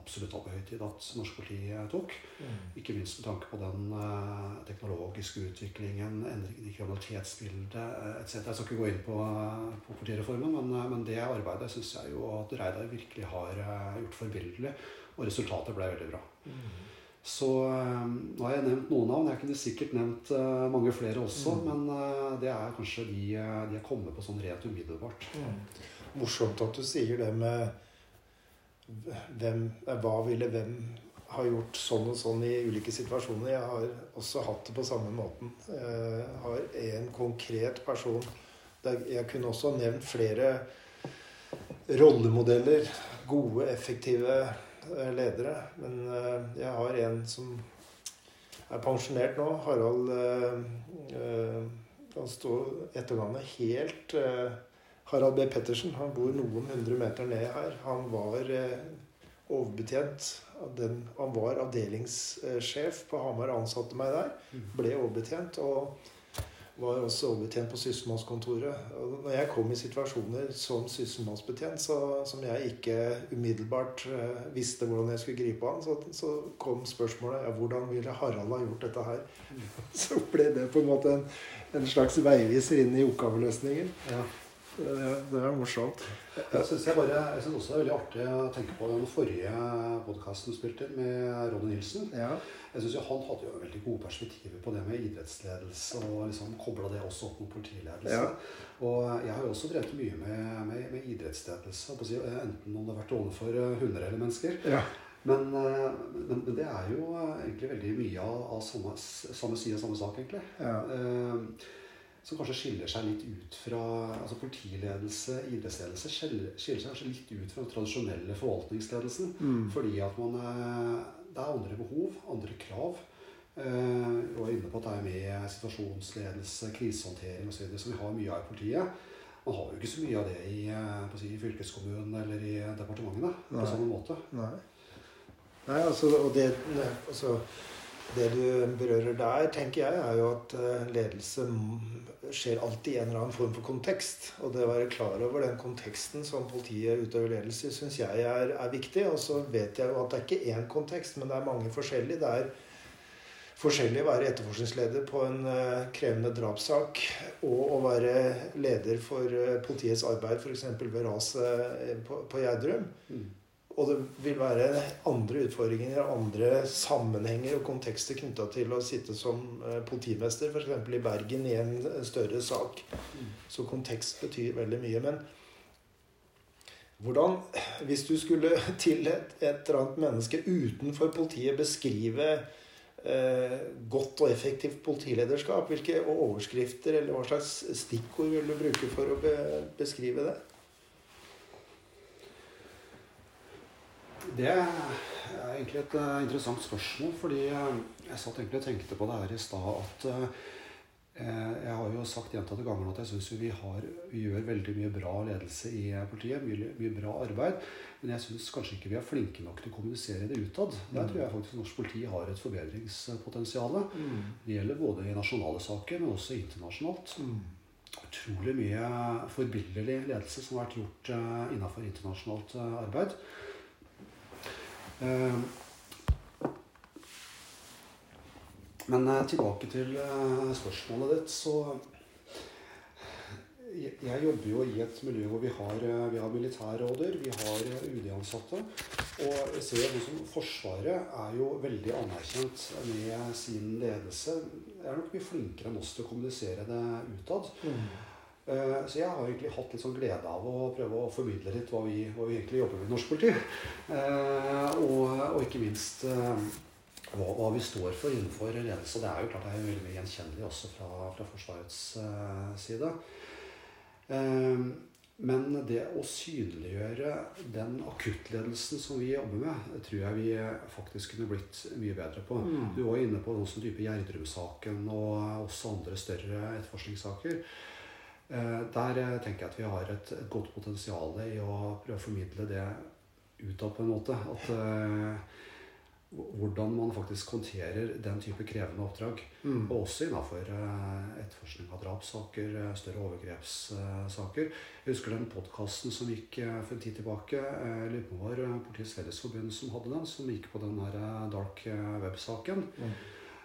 absolutt 0.00 0.34
var 0.34 0.46
høytid 0.48 0.60
høy 0.60 0.66
tid 0.70 0.82
at 0.86 1.08
norsk 1.18 1.38
politi 1.38 1.58
tok. 1.92 2.14
Mm. 2.40 2.58
Ikke 2.80 2.96
minst 2.96 3.20
med 3.20 3.26
tanke 3.28 3.48
på 3.50 3.60
den 3.60 3.88
uh, 3.94 4.58
teknologiske 4.68 5.44
utviklingen, 5.50 6.20
endringene 6.24 6.68
i 6.68 6.74
kriminalitetsbildet 6.76 7.76
uh, 7.80 8.12
etc. 8.20 8.40
Jeg 8.40 8.58
skal 8.58 8.66
ikke 8.66 8.80
gå 8.80 8.90
inn 8.90 9.02
på, 9.06 9.18
på 9.86 9.98
politireformen, 10.02 10.54
men, 10.56 10.72
uh, 10.76 10.86
men, 10.92 11.04
det 11.06 11.18
arbeidet 11.24 11.70
syns 11.72 11.94
jeg 11.98 12.14
jo 12.14 12.28
at 12.38 12.54
Reidar 12.60 12.88
virkelig 12.90 13.26
har 13.32 13.64
gjort 14.00 14.22
forbilledlig. 14.22 14.72
Og 15.16 15.26
resultatet 15.28 15.76
ble 15.76 15.90
veldig 15.90 16.08
bra. 16.14 16.20
Mm. 16.46 16.70
Så 17.30 17.48
nå 17.52 18.44
har 18.46 18.54
jeg 18.54 18.64
nevnt 18.64 18.88
noen 18.88 19.10
navn. 19.10 19.26
Jeg 19.28 19.40
kunne 19.42 19.56
sikkert 19.58 19.90
nevnt 19.92 20.30
mange 20.72 20.92
flere 20.96 21.20
også. 21.20 21.58
Mm. 21.58 21.66
Men 21.66 22.38
det 22.40 22.48
er 22.48 22.72
kanskje 22.78 23.04
de, 23.10 23.26
de 23.68 23.76
jeg 23.76 23.84
kommer 23.84 24.14
på 24.16 24.24
sånn 24.24 24.40
rent 24.40 24.64
umiddelbart. 24.64 25.26
Mm. 25.36 25.58
Morsomt 26.22 26.62
at 26.64 26.80
du 26.80 26.86
sier 26.86 27.20
det 27.20 27.28
med 27.36 27.68
hvem, 29.38 29.68
hva 29.86 30.16
ville 30.26 30.48
hvem 30.50 30.74
ha 31.30 31.44
gjort 31.46 31.78
sånn 31.78 32.08
og 32.10 32.18
sånn 32.18 32.42
i 32.46 32.54
ulike 32.66 32.92
situasjoner. 32.94 33.52
Jeg 33.52 33.66
har 33.72 33.86
også 34.18 34.42
hatt 34.46 34.66
det 34.66 34.74
på 34.76 34.86
samme 34.86 35.12
måten. 35.14 35.52
Jeg 35.70 36.38
har 36.44 36.64
en 36.84 37.10
konkret 37.14 37.84
person 37.86 38.22
Jeg 38.82 39.26
kunne 39.28 39.50
også 39.50 39.74
nevnt 39.76 40.06
flere 40.08 40.54
rollemodeller. 42.00 42.88
Gode, 43.28 43.66
effektive 43.68 44.38
eh, 44.40 45.10
ledere. 45.12 45.52
Men 45.76 45.98
eh, 46.08 46.46
jeg 46.62 46.72
har 46.78 46.96
en 47.04 47.20
som 47.28 47.50
er 48.70 48.80
pensjonert 48.80 49.36
nå. 49.36 49.50
Harald 49.66 50.08
eh, 50.16 51.60
Han 52.16 52.32
står 52.32 52.88
ettergående 52.96 53.44
helt 53.52 54.16
Harald 55.10 55.36
B. 55.38 55.46
Pettersen 55.50 55.96
han 55.98 56.12
bor 56.14 56.30
noen 56.34 56.68
hundre 56.70 56.98
meter 57.00 57.26
ned 57.30 57.48
her. 57.54 57.74
Han 57.86 58.06
var 58.12 58.50
eh, 58.54 58.78
overbetjent. 59.50 60.30
Den, 60.76 61.02
han 61.16 61.34
var 61.34 61.58
avdelingssjef 61.64 63.04
på 63.10 63.20
Hamar 63.24 63.50
og 63.50 63.64
ansatte 63.64 63.98
meg 63.98 64.12
der. 64.14 64.32
Mm. 64.52 64.66
Ble 64.78 64.96
overbetjent. 65.00 65.58
Og 65.64 65.96
var 66.80 67.00
også 67.04 67.28
overbetjent 67.28 67.70
på 67.70 67.76
sysselmannskontoret. 67.76 68.74
Når 69.24 69.30
jeg 69.34 69.48
kom 69.52 69.72
i 69.72 69.76
situasjoner 69.76 70.52
som 70.56 70.86
sysselmannsbetjent 70.88 71.82
som 71.82 72.44
jeg 72.44 72.70
ikke 72.72 72.96
umiddelbart 73.32 74.06
eh, 74.08 74.38
visste 74.54 74.88
hvordan 74.88 75.10
jeg 75.12 75.22
skulle 75.24 75.42
gripe 75.42 75.68
an, 75.68 75.82
så, 75.84 75.96
så 76.12 76.32
kom 76.58 76.84
spørsmålet 76.88 77.44
ja, 77.44 77.52
hvordan 77.58 77.88
ville 77.90 78.14
Harald 78.22 78.54
ha 78.54 78.60
gjort 78.62 78.86
dette 78.86 79.08
her. 79.10 79.24
Mm. 79.50 79.66
Så 80.04 80.20
ble 80.32 80.52
det 80.54 80.70
på 80.72 80.80
en 80.80 80.88
måte 80.88 81.12
en, 81.18 81.26
en 81.74 81.86
slags 81.86 82.20
veiviser 82.24 82.84
inn 82.84 82.96
i 82.96 83.04
oppgaveløsningen. 83.04 83.92
Ja. 84.10 84.22
Det 84.80 85.40
er 85.40 85.56
morsomt. 85.56 86.02
Jeg 86.36 86.64
syns 86.64 86.86
også 86.88 87.04
det 87.04 87.74
er 87.74 87.80
veldig 87.80 87.92
artig 87.94 88.24
å 88.24 88.46
tenke 88.54 88.76
på 88.78 88.88
den 88.88 89.02
forrige 89.08 89.50
podkasten 90.06 90.56
spilte 90.56 90.88
med 90.94 91.52
Ronny 91.52 91.74
Nilsen. 91.74 92.08
Ja. 92.16 92.30
Jeg 92.70 92.84
synes 92.84 92.94
jo 92.94 93.02
Han 93.08 93.22
hadde 93.26 93.48
jo 93.48 93.60
veldig 93.60 93.82
gode 93.84 94.02
perspektiver 94.04 94.62
på 94.64 94.72
det 94.74 94.84
med 94.86 95.04
idrettsledelse 95.08 96.00
og 96.06 96.30
liksom 96.30 96.54
kobla 96.64 96.88
det 96.92 97.02
også 97.04 97.28
opp 97.32 97.42
mot 97.42 97.52
politiledelse. 97.58 98.14
Ja. 98.14 98.30
Og 98.80 99.26
jeg 99.26 99.34
har 99.34 99.44
jo 99.44 99.52
også 99.52 99.72
drevet 99.72 99.92
mye 99.98 100.16
med, 100.22 100.46
med, 100.70 100.86
med 100.94 101.12
idrettsledelse, 101.12 101.98
enten 102.00 102.76
om 102.76 102.86
det 102.86 102.94
har 102.94 103.02
vært 103.02 103.16
overfor 103.18 103.60
hunder 103.82 104.06
eller 104.06 104.22
mennesker. 104.22 104.56
Ja. 104.64 104.80
Men, 105.28 105.50
men, 105.52 106.40
men, 106.46 106.56
det 106.56 106.64
er 106.64 106.86
jo 106.94 107.10
egentlig 107.18 107.68
veldig 107.74 107.92
mye 107.98 108.22
av, 108.24 108.38
av 108.56 108.62
samme, 108.64 108.94
samme 108.96 109.58
side 109.60 109.76
av 109.76 109.82
samme 109.84 109.98
sak, 110.00 110.22
egentlig. 110.22 110.40
Ja. 110.62 110.78
Uh, 110.88 111.68
som 112.22 112.38
kanskje 112.38 112.56
skiller 112.56 112.90
seg 112.90 113.06
litt 113.06 113.22
ut 113.24 113.56
fra 113.64 113.80
altså 114.14 114.36
Politiledelse, 114.40 115.38
idrettsledelse 115.50 116.10
skiller, 116.12 116.50
seg 116.60 116.82
kanskje 116.84 117.08
litt 117.08 117.30
ut 117.32 117.52
fra 117.52 117.64
den 117.64 117.70
tradisjonelle 117.72 118.36
forvaltningsledelsen. 118.36 119.32
Mm. 119.40 119.62
Fordi 119.74 120.02
at 120.04 120.18
man 120.20 120.36
eh, 120.40 120.98
Det 121.30 121.38
er 121.38 121.52
andre 121.54 121.76
behov, 121.78 122.16
andre 122.32 122.56
krav. 122.58 122.98
Eh, 123.56 124.16
og 124.36 124.42
er 124.46 124.52
inne 124.56 124.70
på 124.70 124.80
at 124.80 124.88
det 124.88 124.96
er 124.96 125.06
med 125.06 125.50
situasjonsledelse, 125.54 126.72
krisehåndtering 126.74 127.48
osv. 127.48 127.78
som 127.78 127.92
vi 127.92 127.98
har 128.02 128.12
mye 128.18 128.34
av 128.34 128.42
i 128.42 128.48
politiet. 128.48 129.06
Man 129.46 129.56
har 129.56 129.70
jo 129.70 129.78
ikke 129.78 129.92
så 129.94 130.02
mye 130.04 130.18
av 130.20 130.28
det 130.28 130.40
i, 130.50 130.58
eh, 130.68 131.16
si, 131.16 131.32
i 131.34 131.40
fylkeskommunen 131.40 132.14
eller 132.22 132.44
i 132.44 132.56
departementene 132.78 133.32
Nei. 133.32 133.60
på 133.60 133.66
sånn 133.72 133.88
måte. 133.88 134.18
Nei, 134.36 134.52
Nei 135.70 135.80
altså, 135.86 136.10
og 136.20 136.34
det 136.34 136.50
altså 137.08 137.38
det 138.14 138.28
du 138.34 138.44
berører 138.78 139.14
der, 139.14 139.48
tenker 139.54 139.84
jeg, 139.84 139.98
er 140.02 140.16
jo 140.18 140.30
at 140.34 140.54
eh, 140.58 140.88
ledelse 140.94 141.44
skjer 142.34 142.62
alltid 142.62 142.94
i 142.94 142.98
en 143.00 143.10
eller 143.10 143.24
annen 143.24 143.34
form 143.34 143.52
for 143.54 143.66
kontekst. 143.66 144.32
Og 144.44 144.54
det 144.54 144.64
å 144.64 144.70
være 144.70 144.88
klar 144.90 145.22
over 145.26 145.44
den 145.44 145.58
konteksten 145.60 146.24
som 146.26 146.48
politiet 146.50 147.04
utøver 147.04 147.36
ledelse 147.36 147.70
i, 147.70 147.74
syns 147.74 148.00
jeg 148.00 148.24
er, 148.24 148.54
er, 148.56 148.72
viktig. 148.72 149.06
Og 149.10 149.18
så 149.22 149.40
vet 149.52 149.78
jeg 149.78 149.90
jo 149.90 150.02
at 150.02 150.10
det 150.10 150.20
er 150.20 150.26
ikke 150.26 150.56
én 150.56 150.66
kontekst, 150.70 151.20
men 151.20 151.30
det 151.30 151.38
er 151.38 151.46
mange 151.46 151.72
forskjellige. 151.74 152.20
Det 152.22 152.34
er 152.42 152.50
forskjellig 153.60 154.02
å 154.02 154.08
være 154.08 154.30
etterforskningsleder 154.30 155.04
på 155.08 155.24
en 155.26 155.42
uh, 155.44 155.88
krevende 155.94 156.30
drapssak 156.32 157.02
og 157.44 157.74
å 157.76 157.82
være 157.84 158.14
leder 158.56 159.02
for 159.04 159.26
uh, 159.26 159.58
politiets 159.66 160.06
arbeid 160.08 160.40
f.eks. 160.40 160.64
ved 160.80 161.04
raset 161.04 162.00
på, 162.06 162.22
på 162.30 162.40
Gjerdrum. 162.40 162.88
Mm. 163.10 163.28
Og 163.80 163.88
det 163.88 163.96
vil 164.20 164.36
være 164.36 164.66
andre 165.08 165.46
utfordringer, 165.46 166.02
andre 166.04 166.66
sammenhenger 166.68 167.56
og 167.56 167.62
kontekster 167.64 168.18
knytta 168.18 168.44
til 168.52 168.74
å 168.76 168.80
sitte 168.84 169.14
som 169.16 169.62
eh, 169.64 169.78
politimester, 169.88 170.52
f.eks. 170.52 170.68
i 170.92 171.00
Bergen, 171.00 171.46
i 171.48 171.56
en 171.56 172.04
større 172.04 172.42
sak. 172.44 172.82
Så 173.48 173.64
kontekst 173.70 174.20
betyr 174.20 174.58
veldig 174.58 174.82
mye. 174.82 175.00
Men 175.06 175.22
hvordan, 177.00 177.38
hvis 177.88 178.04
du 178.10 178.18
skulle 178.20 178.52
til 178.84 179.08
et 179.08 179.40
eller 179.48 179.80
annet 179.80 180.04
menneske 180.04 180.42
utenfor 180.44 181.14
politiet 181.16 181.56
beskrive 181.56 182.28
eh, 182.36 183.58
godt 183.88 184.26
og 184.26 184.34
effektivt 184.34 184.82
politilederskap, 184.84 185.72
hvilke 185.72 186.02
overskrifter 186.04 187.00
eller 187.00 187.16
hva 187.16 187.24
slags 187.32 187.62
stikkord 187.86 188.36
vil 188.36 188.52
du 188.52 188.58
bruke 188.60 188.92
for 188.92 189.16
å 189.16 189.20
be, 189.24 189.34
beskrive 189.80 190.28
det? 190.28 190.36
Det 194.36 194.48
er 194.50 195.54
egentlig 195.56 195.80
et 195.80 195.98
uh, 195.98 196.22
interessant 196.22 196.62
spørsmål, 196.64 197.12
fordi 197.20 197.44
uh, 197.48 197.76
jeg 198.08 198.22
satt 198.22 198.40
egentlig 198.40 198.60
og 198.60 198.64
tenkte 198.66 198.98
på 198.98 199.06
det 199.08 199.20
her 199.22 199.36
i 199.36 199.38
stad 199.40 199.68
at 199.74 200.08
uh, 200.10 200.48
jeg 201.20 201.74
har 201.76 201.92
jo 201.92 202.02
sagt 202.08 202.32
gjentatte 202.32 202.64
ganger 202.64 202.92
at 202.92 203.00
jeg 203.02 203.10
syns 203.10 203.26
vi, 203.34 203.50
vi, 204.08 204.20
gjør 204.22 204.44
veldig 204.46 204.74
mye 204.78 204.90
bra 204.94 205.10
ledelse 205.26 205.68
i 205.76 205.82
politiet. 206.08 206.46
Mye, 206.46 206.70
mye 206.78 206.92
bra 206.96 207.16
arbeid. 207.26 207.58
Men 208.00 208.14
jeg 208.14 208.24
syns 208.24 208.46
kanskje 208.54 208.78
ikke 208.78 208.92
vi 208.94 208.96
er 208.96 209.04
flinke 209.04 209.44
nok 209.44 209.60
til 209.60 209.68
å 209.68 209.74
kommunisere 209.74 210.30
det 210.30 210.38
utad. 210.40 210.78
Der 210.94 211.10
tror 211.10 211.20
jeg 211.20 211.34
faktisk 211.34 211.58
norsk 211.58 211.76
politi 211.76 212.06
har 212.08 212.30
et 212.30 212.40
forbedringspotensial. 212.40 213.76
Mm. 213.92 214.22
Det 214.46 214.56
gjelder 214.56 214.80
både 214.80 215.04
i 215.10 215.18
nasjonale 215.18 215.60
saker, 215.60 216.00
men 216.00 216.14
også 216.14 216.38
internasjonalt. 216.38 217.14
Mm. 217.20 217.36
Utrolig 218.00 218.56
mye 218.62 218.88
forbilledlig 219.34 220.00
ledelse 220.06 220.46
som 220.46 220.56
har 220.56 220.70
vært 220.70 220.80
gjort 220.80 221.12
innenfor 221.12 221.84
internasjonalt 221.84 222.56
arbeid. 222.86 223.18
Eh, 225.00 225.34
men 228.86 229.08
eh, 229.08 229.22
tilbake 229.26 229.70
til 229.72 229.94
eh, 229.96 230.50
spørsmålet 230.56 231.14
ditt, 231.14 231.32
så 231.32 231.78
Jeg 233.80 234.18
jobber 234.24 234.48
jo 234.50 234.64
i 234.66 234.80
et 234.82 234.98
miljø 235.06 235.28
hvor 235.30 235.38
vi 235.38 235.50
har, 235.54 235.76
vi 236.10 236.18
har 236.18 236.32
militærråder, 236.32 237.14
vi 237.22 237.30
har 237.30 237.60
UD-ansatte. 237.86 238.58
Og 239.22 239.54
jeg 239.54 239.62
ser 239.62 239.94
jo 239.94 240.00
som 240.04 240.18
Forsvaret 240.32 241.14
er 241.22 241.36
jo 241.38 241.52
veldig 241.62 241.92
anerkjent 241.94 242.64
med 242.88 243.30
sin 243.38 243.78
ledelse. 243.78 244.34
De 244.50 244.74
er 244.82 244.98
nok 244.98 245.14
mye 245.14 245.28
flinkere 245.28 245.70
enn 245.70 245.78
oss 245.78 245.94
til 245.94 246.04
å 246.04 246.08
kommunisere 246.10 246.66
det 246.66 246.82
utad. 247.14 247.52
Mm. 247.62 247.86
Eh, 248.50 248.86
så 248.86 248.98
jeg 248.98 249.10
har 249.10 249.28
egentlig 249.28 249.52
hatt 249.54 249.74
litt 249.74 249.82
sånn 249.82 249.94
glede 249.94 250.26
av 250.26 250.46
å 250.46 250.72
prøve 250.74 251.04
å 251.04 251.12
formidle 251.14 251.54
litt 251.54 251.70
hva 251.70 251.84
vi, 251.86 252.02
hva 252.16 252.26
vi 252.26 252.40
egentlig 252.40 252.64
jobber 252.64 252.80
med 252.80 252.90
i 252.90 252.94
norsk 252.96 253.12
politi. 253.12 253.30
Eh, 253.94 254.80
og, 254.82 255.06
og 255.36 255.40
ikke 255.44 255.62
minst 255.62 256.04
eh, 256.10 256.44
hva, 257.12 257.28
hva, 257.28 257.52
vi 257.54 257.62
står 257.62 257.94
for 257.94 258.10
innenfor 258.10 258.54
ledelse. 258.56 258.98
Og 258.98 259.06
det 259.06 259.12
er 259.12 259.22
jo 259.22 259.32
klart 259.32 259.46
det 259.46 259.54
er 259.54 259.66
veldig 259.70 259.86
mye 259.86 259.96
gjenkjennelig 260.00 260.46
også 260.50 260.74
fra, 260.74 260.90
fra 261.16 261.30
Forsvarets 261.30 261.80
side. 262.60 262.94
Men 265.20 265.42
det 265.68 265.82
å 265.94 266.02
synliggjøre 266.06 267.10
den 267.54 267.74
akuttledelsen 267.86 268.80
som 268.80 269.02
vi 269.02 269.12
jobber 269.12 269.42
med, 269.44 269.74
tror 269.84 270.00
jeg 270.00 270.16
vi 270.16 270.30
faktisk 270.74 271.14
kunne 271.14 271.28
blitt 271.34 271.60
mye 271.78 271.98
bedre 271.98 272.22
på. 272.26 272.38
Mm. 272.40 272.70
Du 272.74 272.80
var 272.88 273.02
inne 273.02 273.20
på 273.22 273.34
noe 273.36 273.46
som 273.46 273.62
type 273.62 273.84
Gjerdrum-saken 273.84 274.80
og 274.88 275.44
også 275.44 275.76
andre 275.76 275.98
større 276.00 276.40
etterforskningssaker. 276.56 277.44
Eh, 278.30 278.60
der 278.74 278.98
eh, 279.02 279.18
tenker 279.18 279.46
jeg 279.46 279.50
at 279.50 279.58
vi 279.58 279.66
har 279.66 279.88
et, 279.90 280.12
et 280.14 280.30
godt 280.30 280.52
potensial 280.54 281.16
i 281.24 281.40
å 281.42 281.80
prøve 281.82 281.98
å 281.98 282.02
formidle 282.04 282.46
det 282.46 282.64
utad 283.42 283.72
på 283.74 283.82
en 283.82 283.90
måte. 283.90 284.14
At 284.14 284.50
uh, 284.54 285.16
hvordan 286.10 286.74
man 286.76 286.92
faktisk 286.94 287.32
håndterer 287.32 287.94
den 288.04 288.20
type 288.22 288.44
krevende 288.46 288.84
oppdrag. 288.84 289.22
Mm. 289.42 289.64
Og 289.64 289.80
også 289.80 290.06
innafor 290.06 290.46
uh, 290.46 291.10
etterforskning 291.18 291.70
av 291.74 291.82
drapssaker, 291.82 292.58
større 292.78 293.06
overgrepssaker. 293.08 294.50
Jeg 294.84 294.92
husker 294.92 295.16
den 295.16 295.30
podkasten 295.32 295.94
som 295.94 296.12
gikk 296.12 296.42
for 296.44 296.76
en 296.76 296.84
tid 296.84 297.00
tilbake. 297.00 297.40
Lurer 297.90 298.04
på 298.10 298.20
var 298.20 298.44
Politiets 298.68 298.98
Fellesforbund 298.98 299.50
som 299.56 299.72
hadde 299.74 299.94
den, 299.96 300.06
som 300.06 300.30
gikk 300.30 300.52
på 300.52 300.62
den 300.62 300.78
der 300.78 301.00
dark 301.32 301.64
web-saken. 302.04 302.68
Mm. 302.78 302.94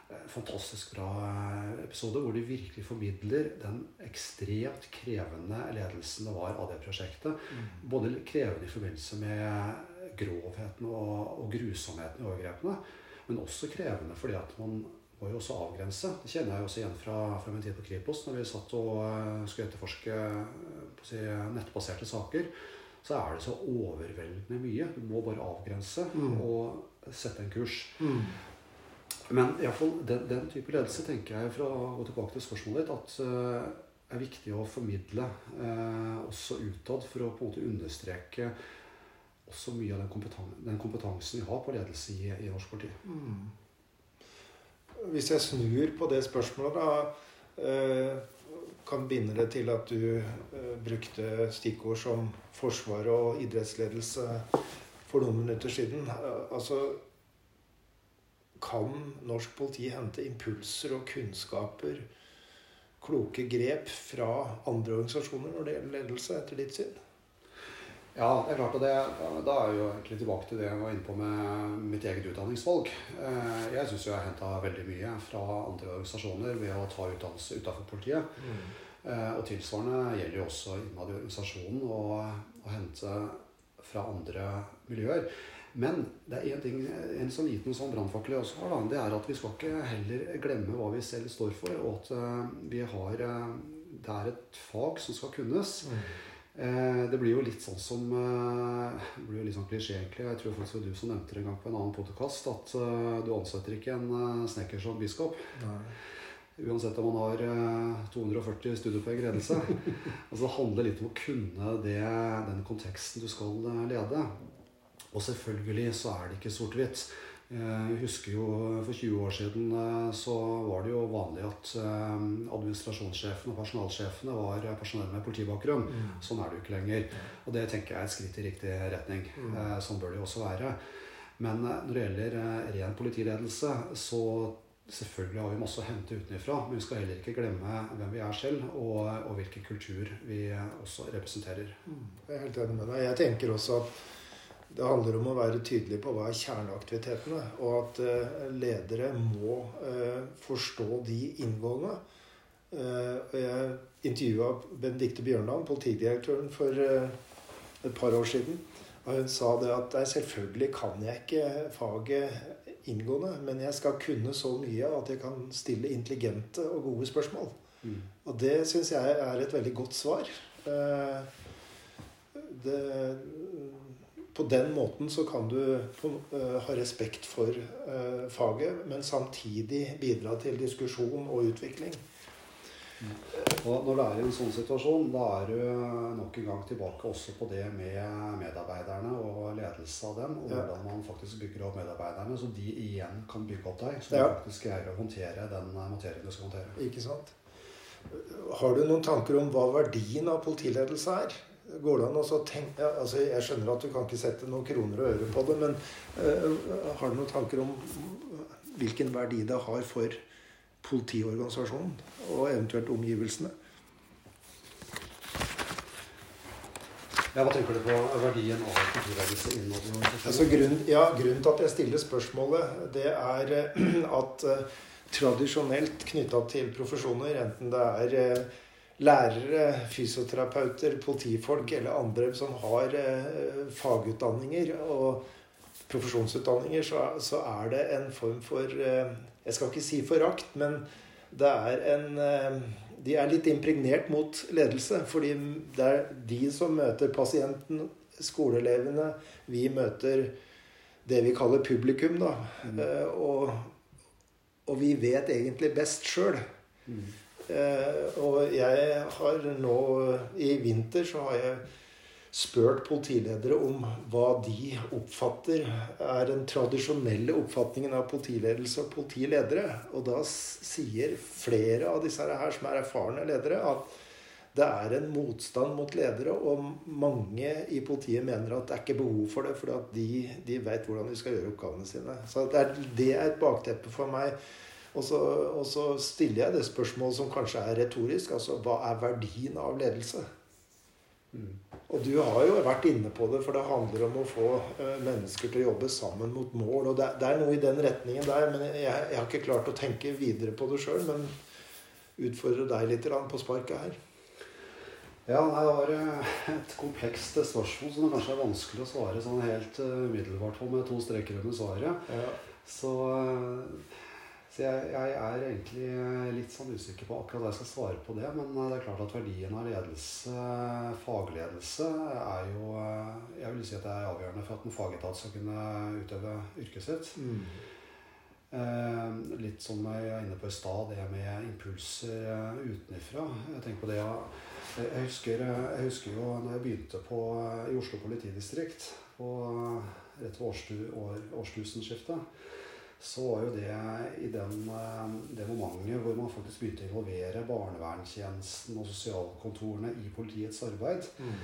Eh, 0.10 0.28
fantastisk 0.28 0.96
bra 0.96 1.08
eh, 1.26 1.84
episode 1.84 2.22
hvor 2.22 2.36
de 2.36 2.44
virkelig 2.46 2.84
formidler 2.86 3.56
den 3.62 3.80
ekstremt 4.06 4.86
krevende 4.94 5.64
ledelsen 5.74 6.30
det 6.30 6.36
var 6.36 6.60
av 6.62 6.70
det 6.70 6.78
prosjektet. 6.84 7.34
Mm. 7.34 7.72
Både 7.90 8.14
krevende 8.28 8.68
i 8.68 8.74
forbindelse 8.76 9.18
med 9.24 10.14
grovheten 10.20 10.92
og, 10.92 11.42
og 11.42 11.50
grusomheten 11.52 12.22
i 12.22 12.30
overgrepene, 12.30 12.78
men 13.26 13.42
også 13.42 13.72
krevende 13.74 14.16
fordi 14.20 14.38
at 14.38 14.54
man 14.62 14.78
må 15.16 15.32
jo 15.32 15.40
også 15.40 15.58
avgrense. 15.66 16.14
Det 16.22 16.32
kjenner 16.36 16.58
jeg 16.58 16.70
også 16.70 16.82
igjen 16.84 16.98
fra, 17.02 17.20
fra 17.42 17.52
min 17.52 17.64
tid 17.64 17.74
på 17.74 17.86
Kripos. 17.88 18.26
Når 18.28 18.38
vi 18.38 18.48
satt 18.50 18.74
og 18.78 19.48
skulle 19.50 19.70
etterforske 19.70 20.18
si, 21.08 21.22
nettbaserte 21.56 22.06
saker, 22.06 22.50
så 23.06 23.16
er 23.18 23.38
det 23.38 23.46
så 23.46 23.56
overveldende 23.56 24.60
mye. 24.60 24.90
Du 24.92 25.00
må 25.08 25.24
bare 25.26 25.42
avgrense 25.42 26.04
mm. 26.14 26.36
og 26.44 27.14
sette 27.16 27.42
en 27.42 27.54
kurs. 27.54 27.80
Mm. 28.04 28.20
Men 29.30 29.56
iallfall 29.62 29.96
den, 30.06 30.28
den 30.30 30.46
type 30.54 30.74
ledelse 30.74 31.06
tenker 31.06 31.40
jeg, 31.40 31.54
for 31.56 31.66
å 31.66 31.92
gå 31.98 32.08
tilbake 32.10 32.36
til 32.36 32.46
spørsmålet 32.46 32.84
ditt, 32.84 32.94
at 32.94 33.16
uh, 33.26 34.14
er 34.14 34.22
viktig 34.22 34.54
å 34.54 34.66
formidle 34.70 35.26
uh, 35.58 36.20
også 36.28 36.60
utad 36.62 37.08
for 37.10 37.26
å 37.26 37.32
på 37.34 37.48
en 37.48 37.54
måte 37.54 37.66
understreke 37.66 38.52
også 39.50 39.74
mye 39.78 39.94
av 39.96 40.04
den, 40.04 40.12
kompetansen, 40.14 40.62
den 40.66 40.78
kompetansen 40.82 41.42
vi 41.42 41.48
har 41.50 41.64
på 41.66 41.74
ledelse 41.74 42.14
i, 42.14 42.30
i 42.38 42.52
norsk 42.52 42.70
politi. 42.70 42.92
Mm. 43.06 43.50
Hvis 45.14 45.32
jeg 45.34 45.44
snur 45.44 45.98
på 45.98 46.10
det 46.14 46.22
spørsmålet, 46.26 46.78
da 46.78 47.66
uh, 47.66 48.16
kan 48.86 49.08
binde 49.10 49.34
det 49.34 49.48
til 49.56 49.70
at 49.74 49.90
du 49.90 50.22
brukte 50.86 51.48
stikkord 51.50 51.98
som 51.98 52.28
forsvar 52.54 53.08
og 53.10 53.40
idrettsledelse 53.42 54.26
for 55.10 55.26
noen 55.26 55.40
minutter 55.40 55.74
siden. 55.74 56.06
Altså 56.54 56.78
kan 58.66 59.16
norsk 59.30 59.56
politi 59.58 59.90
hente 59.94 60.26
impulser 60.26 60.96
og 60.98 61.06
kunnskaper, 61.10 62.02
kloke 63.06 63.46
grep, 63.50 63.90
fra 63.90 64.30
andre 64.66 65.00
organisasjoner 65.00 65.54
når 65.54 65.68
det 65.68 65.76
gjelder 65.76 65.98
ledelse, 66.00 66.40
etter 66.40 66.62
ditt 66.62 66.74
syn? 66.78 66.96
Ja, 68.16 68.46
det 68.48 68.54
er 68.54 68.60
klart. 68.62 68.76
Og 68.78 68.82
det, 68.82 68.92
da 69.46 69.54
er 69.60 69.70
jeg 69.70 69.80
jo 69.82 69.88
egentlig 69.90 70.18
tilbake 70.22 70.48
til 70.48 70.62
det 70.62 70.70
jeg 70.70 70.80
var 70.80 70.94
inne 70.94 71.04
på 71.04 71.16
med 71.20 71.74
mitt 71.92 72.06
eget 72.08 72.30
utdanningsvalg. 72.32 72.92
Eh, 73.20 73.66
jeg 73.76 73.90
syns 73.92 74.08
jeg 74.08 74.16
har 74.16 74.24
henta 74.24 74.52
veldig 74.64 74.86
mye 74.88 75.12
fra 75.26 75.42
andre 75.66 75.92
organisasjoner 75.98 76.62
ved 76.62 76.72
å 76.72 76.86
ta 76.94 77.10
utdannelse 77.12 77.60
utenfor 77.60 77.90
politiet. 77.90 78.38
Mm. 78.40 78.62
Eh, 79.06 79.32
og 79.36 79.44
tilsvarende 79.50 80.16
gjelder 80.22 80.40
jo 80.40 80.46
også 80.48 80.78
innad 80.80 81.12
i 81.12 81.18
organisasjonen 81.18 81.84
å 81.92 82.06
hente 82.72 83.18
fra 83.86 84.08
andre 84.14 84.48
miljøer. 84.88 85.28
Men 85.78 86.06
det 86.26 86.38
er 86.40 86.54
en, 86.56 86.62
ting, 86.64 86.78
en 87.20 87.32
sånn 87.32 87.50
liten 87.52 87.76
sånn 87.76 87.92
brannfakkel 87.92 88.38
jeg 88.38 88.44
også 88.46 88.62
har. 88.62 88.72
Da, 88.72 88.78
det 88.94 89.00
er 89.02 89.16
at 89.18 89.26
vi 89.28 89.36
skal 89.36 89.56
ikke 89.58 89.82
heller 89.90 90.38
glemme 90.44 90.78
hva 90.78 90.94
vi 90.94 91.02
selv 91.04 91.28
står 91.32 91.52
for. 91.58 91.76
Og 91.82 91.98
at 91.98 92.14
uh, 92.16 92.46
vi 92.72 92.80
har 92.94 93.26
uh, 93.28 93.58
Det 94.06 94.14
er 94.14 94.32
et 94.32 94.62
fag 94.70 95.02
som 95.04 95.18
skal 95.18 95.34
kunnes. 95.36 95.76
Mm. 95.92 96.00
Uh, 96.56 97.02
det 97.12 97.20
blir 97.20 97.36
jo 97.36 97.44
litt 97.44 97.60
sånn 97.60 97.80
som 97.82 98.08
Det 98.08 99.26
blir 99.28 99.42
jo 99.42 99.50
litt 99.50 99.58
sånn 99.58 99.68
klisjé, 99.68 100.00
egentlig. 100.00 100.30
Jeg 100.30 100.42
tror 100.42 100.56
faktisk 100.62 100.78
det 100.78 100.82
var 100.82 100.88
du 100.88 101.00
som 101.02 101.12
nevnte 101.12 101.36
det 101.36 101.44
en 101.44 101.52
gang 101.52 101.60
på 101.60 101.72
en 101.72 101.80
annen 101.82 101.96
podkast, 102.00 102.52
at 102.54 102.76
du 103.28 103.32
ansetter 103.36 103.76
ikke 103.76 104.00
en 104.00 104.48
snekker 104.48 104.80
som 104.80 105.02
biskop. 105.02 105.36
Nei. 105.66 105.80
Uansett 106.56 106.96
om 107.02 107.10
man 107.12 107.18
har 107.20 107.42
240 108.14 108.78
studiepoeng 108.80 109.18
ledelse. 109.26 109.58
altså 110.30 110.46
det 110.46 110.56
handler 110.56 110.88
litt 110.88 111.02
om 111.04 111.10
å 111.10 111.16
kunne 111.20 111.80
det, 111.84 112.00
den 112.48 112.64
konteksten 112.64 113.26
du 113.26 113.28
skal 113.28 113.58
lede. 113.92 114.24
Og 115.16 115.24
selvfølgelig 115.24 115.94
så 115.96 116.18
er 116.18 116.28
det 116.30 116.40
ikke 116.40 116.54
sort-hvitt. 116.54 117.06
Eh, 117.54 117.90
jeg 117.92 118.00
husker 118.02 118.34
jo 118.34 118.46
For 118.86 118.98
20 118.98 119.20
år 119.22 119.34
siden 119.38 119.68
eh, 119.78 120.12
så 120.18 120.34
var 120.66 120.82
det 120.82 120.96
jo 120.96 121.04
vanlig 121.12 121.44
at 121.46 121.76
eh, 121.78 122.24
administrasjonssjefene 122.58 123.54
og 123.54 123.60
personalsjefene 123.60 124.34
var 124.34 124.66
personell 124.80 125.12
med 125.14 125.24
politibakgrunn. 125.28 125.86
Mm. 125.86 126.12
Sånn 126.26 126.42
er 126.42 126.50
det 126.50 126.58
jo 126.58 126.64
ikke 126.64 126.76
lenger. 126.80 127.08
Og 127.46 127.56
det 127.56 127.68
tenker 127.70 127.96
jeg 127.96 128.02
er 128.02 128.10
et 128.10 128.16
skritt 128.16 128.42
i 128.42 128.48
riktig 128.48 128.76
retning. 128.96 129.26
Mm. 129.38 129.58
Sånn 129.84 130.02
bør 130.02 130.14
det 130.14 130.22
jo 130.22 130.28
også 130.28 130.46
være. 130.48 130.76
Men 131.46 131.66
når 131.68 131.92
det 131.94 132.06
gjelder 132.06 132.36
ren 132.78 132.94
politiledelse, 132.96 133.72
så 134.00 134.22
selvfølgelig 134.86 135.42
har 135.42 135.52
vi 135.52 135.60
masse 135.60 135.82
å 135.82 135.86
hente 135.86 136.18
utenfra. 136.18 136.58
Men 136.66 136.80
vi 136.80 136.86
skal 136.86 137.02
heller 137.02 137.20
ikke 137.20 137.36
glemme 137.36 137.82
hvem 137.92 138.14
vi 138.14 138.22
er 138.24 138.38
selv, 138.40 138.68
og, 138.74 139.02
og 139.28 139.38
hvilken 139.38 139.66
kultur 139.68 140.10
vi 140.26 140.46
også 140.56 141.10
representerer. 141.12 141.76
Mm. 141.86 142.06
Jeg 142.26 142.38
er 142.38 142.46
helt 142.48 142.62
enig 142.66 142.80
med 142.80 142.94
deg. 142.94 143.04
Jeg 143.10 143.20
tenker 143.22 143.54
også 143.54 143.82
at 143.84 144.06
det 144.76 144.84
handler 144.84 145.18
om 145.20 145.30
å 145.32 145.38
være 145.38 145.64
tydelig 145.66 146.02
på 146.04 146.14
hva 146.16 146.28
er 146.30 146.38
kjerneaktivitetene, 146.40 147.42
og 147.64 147.78
at 147.80 148.02
uh, 148.04 148.46
ledere 148.56 149.14
må 149.16 149.62
uh, 149.82 150.26
forstå 150.46 151.02
de 151.08 151.20
inngående. 151.46 151.96
Uh, 152.76 153.22
jeg 153.32 153.70
intervjua 154.12 154.52
Benedicte 154.72 155.24
Bjørndalen, 155.26 155.66
politidirektøren, 155.66 156.52
for 156.54 156.76
et 156.76 157.96
par 157.98 158.14
år 158.14 158.28
siden. 158.30 158.60
Og 159.06 159.16
hun 159.20 159.28
sa 159.30 159.56
det 159.62 159.72
at 159.74 159.96
selvfølgelig 160.12 160.70
kan 160.74 161.02
jeg 161.02 161.24
ikke 161.24 161.72
faget 161.74 162.86
inngående, 162.86 163.40
men 163.46 163.62
jeg 163.62 163.74
skal 163.74 163.98
kunne 164.02 164.34
så 164.34 164.56
mye 164.62 164.90
at 164.98 165.10
jeg 165.10 165.22
kan 165.22 165.48
stille 165.54 165.90
intelligente 165.94 166.66
og 166.70 166.84
gode 166.84 167.08
spørsmål. 167.10 167.50
Mm. 167.84 167.98
Og 168.26 168.38
det 168.42 168.68
syns 168.68 168.92
jeg 168.92 169.18
er 169.22 169.42
et 169.42 169.54
veldig 169.54 169.74
godt 169.74 169.94
svar. 169.94 170.30
Eh, 170.66 171.42
Det, 172.64 173.18
på 174.36 174.44
den 174.52 174.74
måten 174.76 175.10
så 175.10 175.24
kan 175.30 175.48
du 175.48 175.80
få- 175.96 176.20
eh, 176.36 176.60
ha 176.62 176.74
respekt 176.76 177.26
for 177.26 177.48
eh, 177.48 178.26
faget, 178.30 178.82
men 178.88 179.04
samtidig 179.04 179.98
bidra 180.02 180.36
til 180.40 180.58
diskusjon 180.60 181.28
og 181.30 181.44
utvikling. 181.54 181.94
Og 183.66 183.84
når 183.86 183.96
du 183.96 184.02
er 184.02 184.20
i 184.20 184.24
en 184.24 184.32
sånn 184.34 184.52
situasjon, 184.56 185.10
da 185.12 185.24
er 185.42 185.50
du 185.50 185.58
nok 186.18 186.38
en 186.40 186.46
gang 186.48 186.62
tilbake 186.68 187.10
også 187.10 187.34
på 187.40 187.48
det 187.52 187.66
med 187.76 187.98
medarbeiderne 188.40 189.12
og 189.20 189.56
ledelse 189.58 190.08
av 190.08 190.16
dem, 190.22 190.38
og 190.44 190.50
Ja. 190.50 190.56
hvordan 190.62 190.86
man 190.86 191.04
faktisk 191.04 191.40
bygger 191.42 191.66
opp 191.68 191.76
medarbeiderne, 191.76 192.38
så 192.38 192.48
de 192.56 192.62
igjen 192.72 193.26
kan 193.32 193.46
bygge 193.48 193.68
opp 193.68 193.80
deg, 193.80 193.98
så 194.02 194.16
Ja. 194.16 194.28
du 194.28 194.34
faktisk 194.36 194.64
greier 194.64 194.88
å 194.94 194.96
håndtere 194.98 195.50
den 195.50 195.74
materien 195.74 196.26
du 196.26 196.32
skal 196.32 196.50
håndtere. 196.50 196.72
Ikke 196.90 197.02
sant? 197.02 197.34
Har 198.54 198.76
du 198.76 198.86
noen 198.88 199.04
tanker 199.04 199.40
om 199.42 199.52
hva 199.52 199.72
verdien 199.84 200.28
av 200.30 200.44
politiledelse 200.44 201.08
er? 201.12 201.34
Går 201.66 201.98
det 202.00 202.08
an 202.08 202.20
å 202.22 202.40
tenke 202.46 202.88
altså 203.02 203.24
Jeg 203.24 203.42
skjønner 203.42 203.72
at 203.74 203.82
du 203.82 203.90
kan 203.90 204.06
ikke 204.06 204.20
sette 204.22 204.48
noen 204.50 204.68
kroner 204.68 205.02
og 205.02 205.12
øre 205.16 205.30
på 205.34 205.44
det, 205.48 205.56
men 205.64 205.74
uh, 206.20 206.96
har 207.00 207.12
du 207.12 207.18
noen 207.18 207.32
tanker 207.32 207.64
om 207.64 207.74
hvilken 208.78 209.10
verdi 209.16 209.42
det 209.48 209.58
har 209.66 209.86
for 209.88 210.14
politiorganisasjonen 210.86 211.94
og 212.36 212.50
eventuelt 212.52 212.92
omgivelsene? 212.94 213.50
Ja, 217.36 217.44
Hva 217.44 217.52
tenker 217.52 217.76
du 217.76 217.82
på 217.84 217.96
verdien 218.22 218.62
av 218.64 218.78
kulturledelse 218.94 219.56
innad 219.58 219.88
i? 219.90 220.04
Altså 220.22 220.46
grunn, 220.48 220.78
ja, 220.88 221.02
grunnen 221.18 221.42
til 221.44 221.52
at 221.52 221.64
jeg 221.66 221.74
stiller 221.74 222.00
spørsmålet, 222.00 222.78
det 222.96 223.10
er 223.12 223.52
eh, 223.58 223.82
at 224.22 224.46
uh, 224.48 224.86
tradisjonelt 225.12 226.06
knytta 226.08 226.42
til 226.52 226.70
profesjoner, 226.78 227.36
enten 227.44 227.74
det 227.74 227.82
er 227.82 228.16
eh, 228.22 228.62
lærere, 229.04 229.74
fysioterapeuter, 229.92 230.98
politifolk 231.04 231.72
eller 231.76 231.98
andre 232.00 232.30
som 232.36 232.54
har 232.62 232.94
eh, 232.96 233.66
fagutdanninger 233.76 234.72
og 234.80 235.26
profesjonsutdanninger, 235.92 236.84
så, 236.84 237.10
så 237.20 237.42
er 237.60 237.74
det 237.74 237.84
en 237.98 238.12
form 238.16 238.42
for 238.44 238.72
eh, 238.72 239.12
Jeg 239.46 239.54
skal 239.54 239.70
ikke 239.70 239.84
si 239.86 240.00
forakt, 240.02 240.56
men 240.56 240.80
det 241.30 241.52
er 241.52 241.84
en 241.96 242.18
eh, 242.18 242.58
De 243.06 243.14
er 243.20 243.30
litt 243.30 243.46
impregnert 243.46 244.08
mot 244.10 244.40
ledelse. 244.56 245.04
Fordi 245.06 245.36
det 245.76 245.86
er 245.86 246.08
de 246.26 246.48
som 246.50 246.72
møter 246.74 247.12
pasienten, 247.14 247.84
skoleelevene. 248.18 249.12
Vi 249.52 249.68
møter 249.70 250.24
det 251.06 251.20
vi 251.22 251.36
kaller 251.36 251.62
publikum, 251.62 252.16
da. 252.18 252.32
Mm. 252.64 252.80
Og, 253.22 253.52
og 254.66 254.80
vi 254.80 254.96
vet 254.98 255.30
egentlig 255.30 255.70
best 255.76 256.08
sjøl. 256.10 256.40
Mm. 256.88 257.04
Eh, 257.50 258.20
og 258.22 258.54
jeg 258.54 259.02
har 259.18 259.50
nå 259.62 259.80
I 260.42 260.56
vinter 260.64 261.06
så 261.08 261.28
har 261.28 261.42
jeg 261.42 261.58
spurt 262.36 262.82
politiledere 262.90 263.56
om 263.64 263.86
hva 264.12 264.42
de 264.44 264.74
oppfatter 264.98 265.62
er 266.04 266.26
den 266.28 266.42
tradisjonelle 266.50 267.32
oppfatningen 267.40 267.94
av 267.96 268.10
politiledelse 268.12 268.84
og 268.84 268.90
politiledere. 268.98 269.70
Og 269.96 270.04
da 270.10 270.20
sier 270.28 271.16
flere 271.16 271.94
av 271.94 272.02
disse 272.04 272.26
her 272.28 272.52
som 272.58 272.68
er 272.68 272.82
erfarne 272.82 273.24
ledere, 273.30 273.62
at 273.64 274.02
det 274.56 274.64
er 274.66 274.98
en 274.98 275.08
motstand 275.12 275.74
mot 275.76 275.96
ledere, 275.96 276.32
og 276.32 276.86
mange 276.88 277.50
i 277.76 277.82
politiet 277.84 278.24
mener 278.24 278.54
at 278.56 278.70
det 278.70 278.76
er 278.76 278.84
ikke 278.86 279.02
behov 279.02 279.26
for 279.32 279.48
det, 279.48 279.56
fordi 279.60 279.74
at 279.76 279.90
de, 279.96 280.06
de 280.48 280.60
vet 280.64 280.86
hvordan 280.88 281.10
de 281.12 281.18
skal 281.20 281.36
gjøre 281.36 281.50
oppgavene 281.52 281.88
sine. 281.90 282.16
Så 282.32 282.46
det 282.52 282.62
er, 282.62 282.78
det 282.96 283.10
er 283.16 283.26
et 283.32 283.42
bakteppe 283.42 283.92
for 283.92 284.12
meg. 284.12 284.36
Og 284.96 285.04
så, 285.04 285.20
og 285.60 285.66
så 285.68 285.90
stiller 286.00 286.46
jeg 286.46 286.56
det 286.56 286.66
spørsmålet 286.68 287.18
som 287.18 287.32
kanskje 287.32 287.64
er 287.68 287.80
retorisk. 287.82 288.32
Altså 288.38 288.58
hva 288.64 288.80
er 288.90 289.02
verdien 289.02 289.58
av 289.60 289.78
ledelse? 289.80 290.24
Mm. 291.36 291.52
Og 291.92 292.02
du 292.04 292.16
har 292.18 292.46
jo 292.48 292.62
vært 292.66 292.88
inne 292.90 293.12
på 293.14 293.28
det, 293.32 293.42
for 293.46 293.56
det 293.56 293.66
handler 293.68 294.06
om 294.08 294.16
å 294.22 294.28
få 294.28 294.48
eh, 294.82 294.96
mennesker 295.04 295.52
til 295.52 295.62
å 295.62 295.68
jobbe 295.70 295.90
sammen 295.92 296.32
mot 296.34 296.56
mål. 296.58 296.92
Og 296.92 296.96
det, 296.98 297.12
det 297.22 297.28
er 297.28 297.42
noe 297.42 297.54
i 297.54 297.62
den 297.62 297.82
retningen 297.84 298.26
der, 298.26 298.48
men 298.54 298.64
jeg, 298.72 298.88
jeg 298.88 299.20
har 299.20 299.28
ikke 299.28 299.44
klart 299.46 299.70
å 299.70 299.76
tenke 299.76 300.16
videre 300.18 300.56
på 300.56 300.70
det 300.72 300.80
sjøl. 300.82 301.04
Men 301.10 301.28
utfordre 302.26 302.68
deg 302.72 302.90
litt 302.90 303.08
på 303.32 303.42
sparket 303.42 303.78
her. 303.78 304.02
Ja, 305.26 305.42
det 305.42 305.68
var 305.68 305.90
eh, 305.90 306.34
et 306.54 306.74
komplekst 306.78 307.40
spørsmål 307.40 307.94
som 307.94 308.04
det 308.06 308.12
kanskje 308.14 308.34
er 308.36 308.44
vanskelig 308.44 308.84
å 308.84 308.90
svare 308.90 309.22
sånn 309.26 309.42
helt 309.42 309.80
eh, 309.82 309.96
umiddelbart 310.06 310.60
på 310.62 310.68
med 310.70 310.86
to 310.86 311.00
streker 311.02 311.40
under 311.42 311.56
svaret. 311.58 312.12
Ja. 312.14 312.28
Så, 312.66 312.92
så 314.56 314.64
jeg, 314.64 314.84
jeg 314.94 315.16
er 315.20 315.42
egentlig 315.44 315.88
eh, 315.92 316.28
litt 316.32 316.54
sånn 316.54 316.70
usikker 316.72 317.10
på 317.10 317.16
akkurat 317.20 317.42
hva 317.44 317.50
jeg 317.50 317.58
skal 317.58 317.68
svare 317.68 317.98
på 318.06 318.14
det. 318.16 318.30
Men 318.38 318.54
eh, 318.54 318.70
det 318.72 318.78
er 318.78 318.86
klart 318.86 319.02
at 319.04 319.16
verdien 319.18 319.52
av 319.60 319.68
ledelse, 319.68 320.36
fagledelse, 321.04 321.90
er 322.22 322.48
jo 322.54 322.70
eh, 322.80 323.10
Jeg 323.42 323.52
vil 323.52 323.66
si 323.68 323.76
at 323.76 323.84
det 323.84 323.92
er 323.92 324.08
avgjørende 324.14 324.46
for 324.48 324.56
at 324.56 324.70
en 324.70 324.78
fagetat 324.78 325.20
skal 325.20 325.34
kunne 325.36 325.66
utøve 325.98 326.38
yrket 326.64 326.88
sitt. 326.88 327.12
Mm. 327.20 327.44
Eh, 328.56 329.20
litt 329.44 329.68
som 329.68 329.84
jeg 329.92 330.08
er 330.08 330.24
inne 330.24 330.40
på 330.40 330.48
i 330.48 330.58
stad, 330.62 330.96
det 330.96 331.12
med 331.12 331.52
impulser 331.52 332.64
utenfra. 332.64 333.28
Jeg 333.58 333.66
tenker 333.66 333.84
på 333.84 333.92
det 333.92 334.00
jeg, 334.00 335.06
husker, 335.10 335.48
jeg 335.50 335.90
husker 335.90 336.16
jo 336.16 336.32
når 336.46 336.56
jeg 336.56 336.68
begynte 336.70 337.04
på, 337.12 337.26
i 337.44 337.76
Oslo 337.76 338.00
politidistrikt 338.08 338.94
på, 339.20 339.34
rett 340.22 340.40
ved 340.40 340.48
årstu, 340.48 340.78
år, 340.96 341.20
årstusenskiftet, 341.44 342.46
så 343.00 343.28
var 343.30 343.44
jo 343.44 343.52
det 343.56 343.76
i 344.24 344.32
den, 344.32 344.70
eh, 344.70 345.16
det 345.38 345.48
momentet 345.48 346.02
hvor 346.02 346.16
man 346.18 346.32
faktisk 346.32 346.60
begynte 346.60 346.86
å 346.86 346.90
involvere 346.90 347.46
barnevernstjenesten 347.48 348.78
og 348.82 348.88
sosialkontorene 348.90 349.94
i 350.02 350.12
politiets 350.16 350.64
arbeid. 350.66 351.06
Mm. 351.20 351.36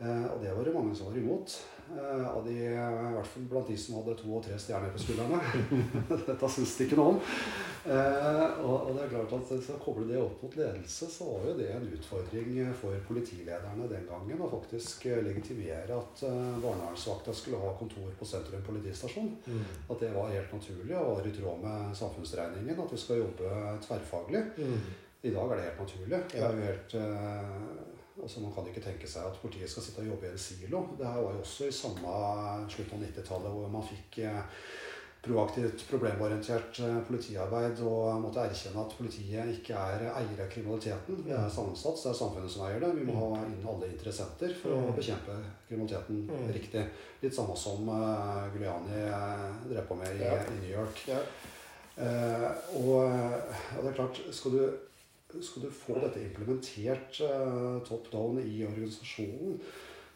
Eh, 0.00 0.26
og 0.32 0.40
det 0.40 0.54
var 0.56 0.64
det 0.64 0.74
mange 0.74 0.96
som 0.96 1.10
var 1.10 1.18
imot. 1.20 1.56
Eh, 1.90 2.28
av 2.28 2.44
de, 2.46 2.54
I 2.64 3.14
hvert 3.16 3.32
fall 3.32 3.48
blant 3.50 3.68
de 3.68 3.76
som 3.78 3.98
hadde 3.98 4.14
to 4.20 4.30
og 4.32 4.44
tre 4.46 4.56
stjerner 4.60 4.94
på 4.94 5.02
skuldrene. 5.02 5.40
Dette 6.30 6.54
syns 6.54 6.76
de 6.78 6.86
ikke 6.86 7.00
noe 7.00 7.16
om. 7.16 7.20
Eh, 7.80 8.58
og, 8.60 8.90
det 8.92 9.06
er 9.06 9.12
klart 9.14 9.34
at 9.38 9.52
så 9.64 9.76
koble 9.80 10.04
det 10.08 10.18
opp 10.20 10.42
mot 10.44 10.56
ledelse, 10.56 11.08
så 11.08 11.28
var 11.30 11.46
jo 11.48 11.54
det 11.56 11.68
en 11.72 11.86
utfordring 11.96 12.72
for 12.80 12.96
politilederne 13.08 13.88
den 13.88 14.08
gangen. 14.08 14.40
Å 14.44 14.50
faktisk 14.52 15.06
eh, 15.08 15.22
legitimere 15.24 15.96
at 15.96 16.24
eh, 16.28 16.40
barnevernsvakta 16.60 17.34
skulle 17.36 17.60
ha 17.62 17.72
kontor 17.80 18.08
på 18.18 18.28
Sentrum 18.28 18.64
politistasjon. 18.66 19.30
Mm. 19.46 19.62
At 19.88 20.04
det 20.04 20.12
var 20.16 20.32
helt 20.32 20.56
naturlig 20.56 20.96
og 20.98 21.14
var 21.14 21.30
i 21.30 21.36
tråd 21.36 21.64
med 21.64 21.94
samfunnsregningen. 22.02 22.84
At 22.84 22.96
vi 22.96 23.04
skal 23.04 23.24
jobbe 23.24 23.78
tverrfaglig. 23.86 24.44
Mm. 24.60 24.76
I 25.22 25.32
dag 25.34 25.50
er 25.50 25.56
det 25.56 25.64
helt 25.68 25.80
naturlig. 25.84 26.20
Det 26.32 26.40
er 26.40 26.54
jo 26.56 26.68
helt, 26.68 26.94
eh, 27.00 27.89
altså 28.22 28.40
Man 28.44 28.52
kan 28.54 28.66
ikke 28.70 28.80
tenke 28.84 29.08
seg 29.08 29.26
at 29.26 29.40
politiet 29.42 29.68
skal 29.70 29.82
sitte 29.82 30.00
og 30.04 30.12
jobbe 30.12 30.26
i 30.26 30.30
en 30.34 30.38
silo. 30.38 30.84
Det 30.98 31.06
her 31.06 31.20
var 31.22 31.32
jo 31.34 31.40
også 31.44 31.66
i 31.68 31.72
samme 31.72 32.14
slutt 32.70 32.92
av 32.94 33.02
90-tallet 33.04 33.52
hvor 33.56 33.68
man 33.72 33.82
fikk 33.86 34.18
eh, 34.24 34.42
proaktivt, 35.20 35.82
problemorientert 35.90 36.78
eh, 36.80 36.94
politiarbeid 37.04 37.80
og 37.84 38.22
måtte 38.22 38.40
erkjenne 38.40 38.80
at 38.86 38.94
politiet 38.96 39.50
ikke 39.52 39.76
er 39.76 40.06
eier 40.14 40.40
av 40.40 40.48
kriminaliteten. 40.52 41.18
Vi 41.26 41.34
er 41.36 41.50
sammensatt, 41.52 41.98
så 42.00 42.08
det 42.08 42.14
er 42.14 42.20
samfunnet 42.22 42.54
som 42.54 42.64
eier 42.68 42.80
det. 42.80 42.92
Vi 42.96 43.04
må 43.04 43.18
ha 43.34 43.42
inn 43.44 43.60
alle 43.68 43.90
interessenter 43.92 44.54
for 44.62 44.72
å 44.78 44.80
Mm. 44.86 44.94
bekjempe 44.96 45.36
kriminaliteten 45.68 46.22
Mm. 46.30 46.52
riktig. 46.56 46.86
Litt 47.22 47.34
samme 47.36 47.56
som 47.56 47.84
Guliani 47.84 48.48
Giuliani 48.54 49.02
eh, 49.04 49.48
drev 49.68 49.86
på 49.88 49.94
med 50.00 50.16
i, 50.16 50.24
Ja. 50.24 50.38
i 50.40 50.60
New 50.62 50.70
York. 50.72 51.04
Ja. 51.08 51.20
Eh, 52.00 52.50
og, 52.80 53.04
og 53.04 53.82
det 53.84 53.90
er 53.90 53.96
klart, 53.98 54.20
skal 54.32 54.50
du, 54.52 54.62
skal 55.38 55.64
du 55.64 55.70
få 55.74 55.96
dette 56.02 56.22
implementert 56.24 57.20
eh, 57.26 57.78
top 57.86 58.10
down 58.12 58.40
i 58.42 58.64
organisasjonen, 58.66 59.60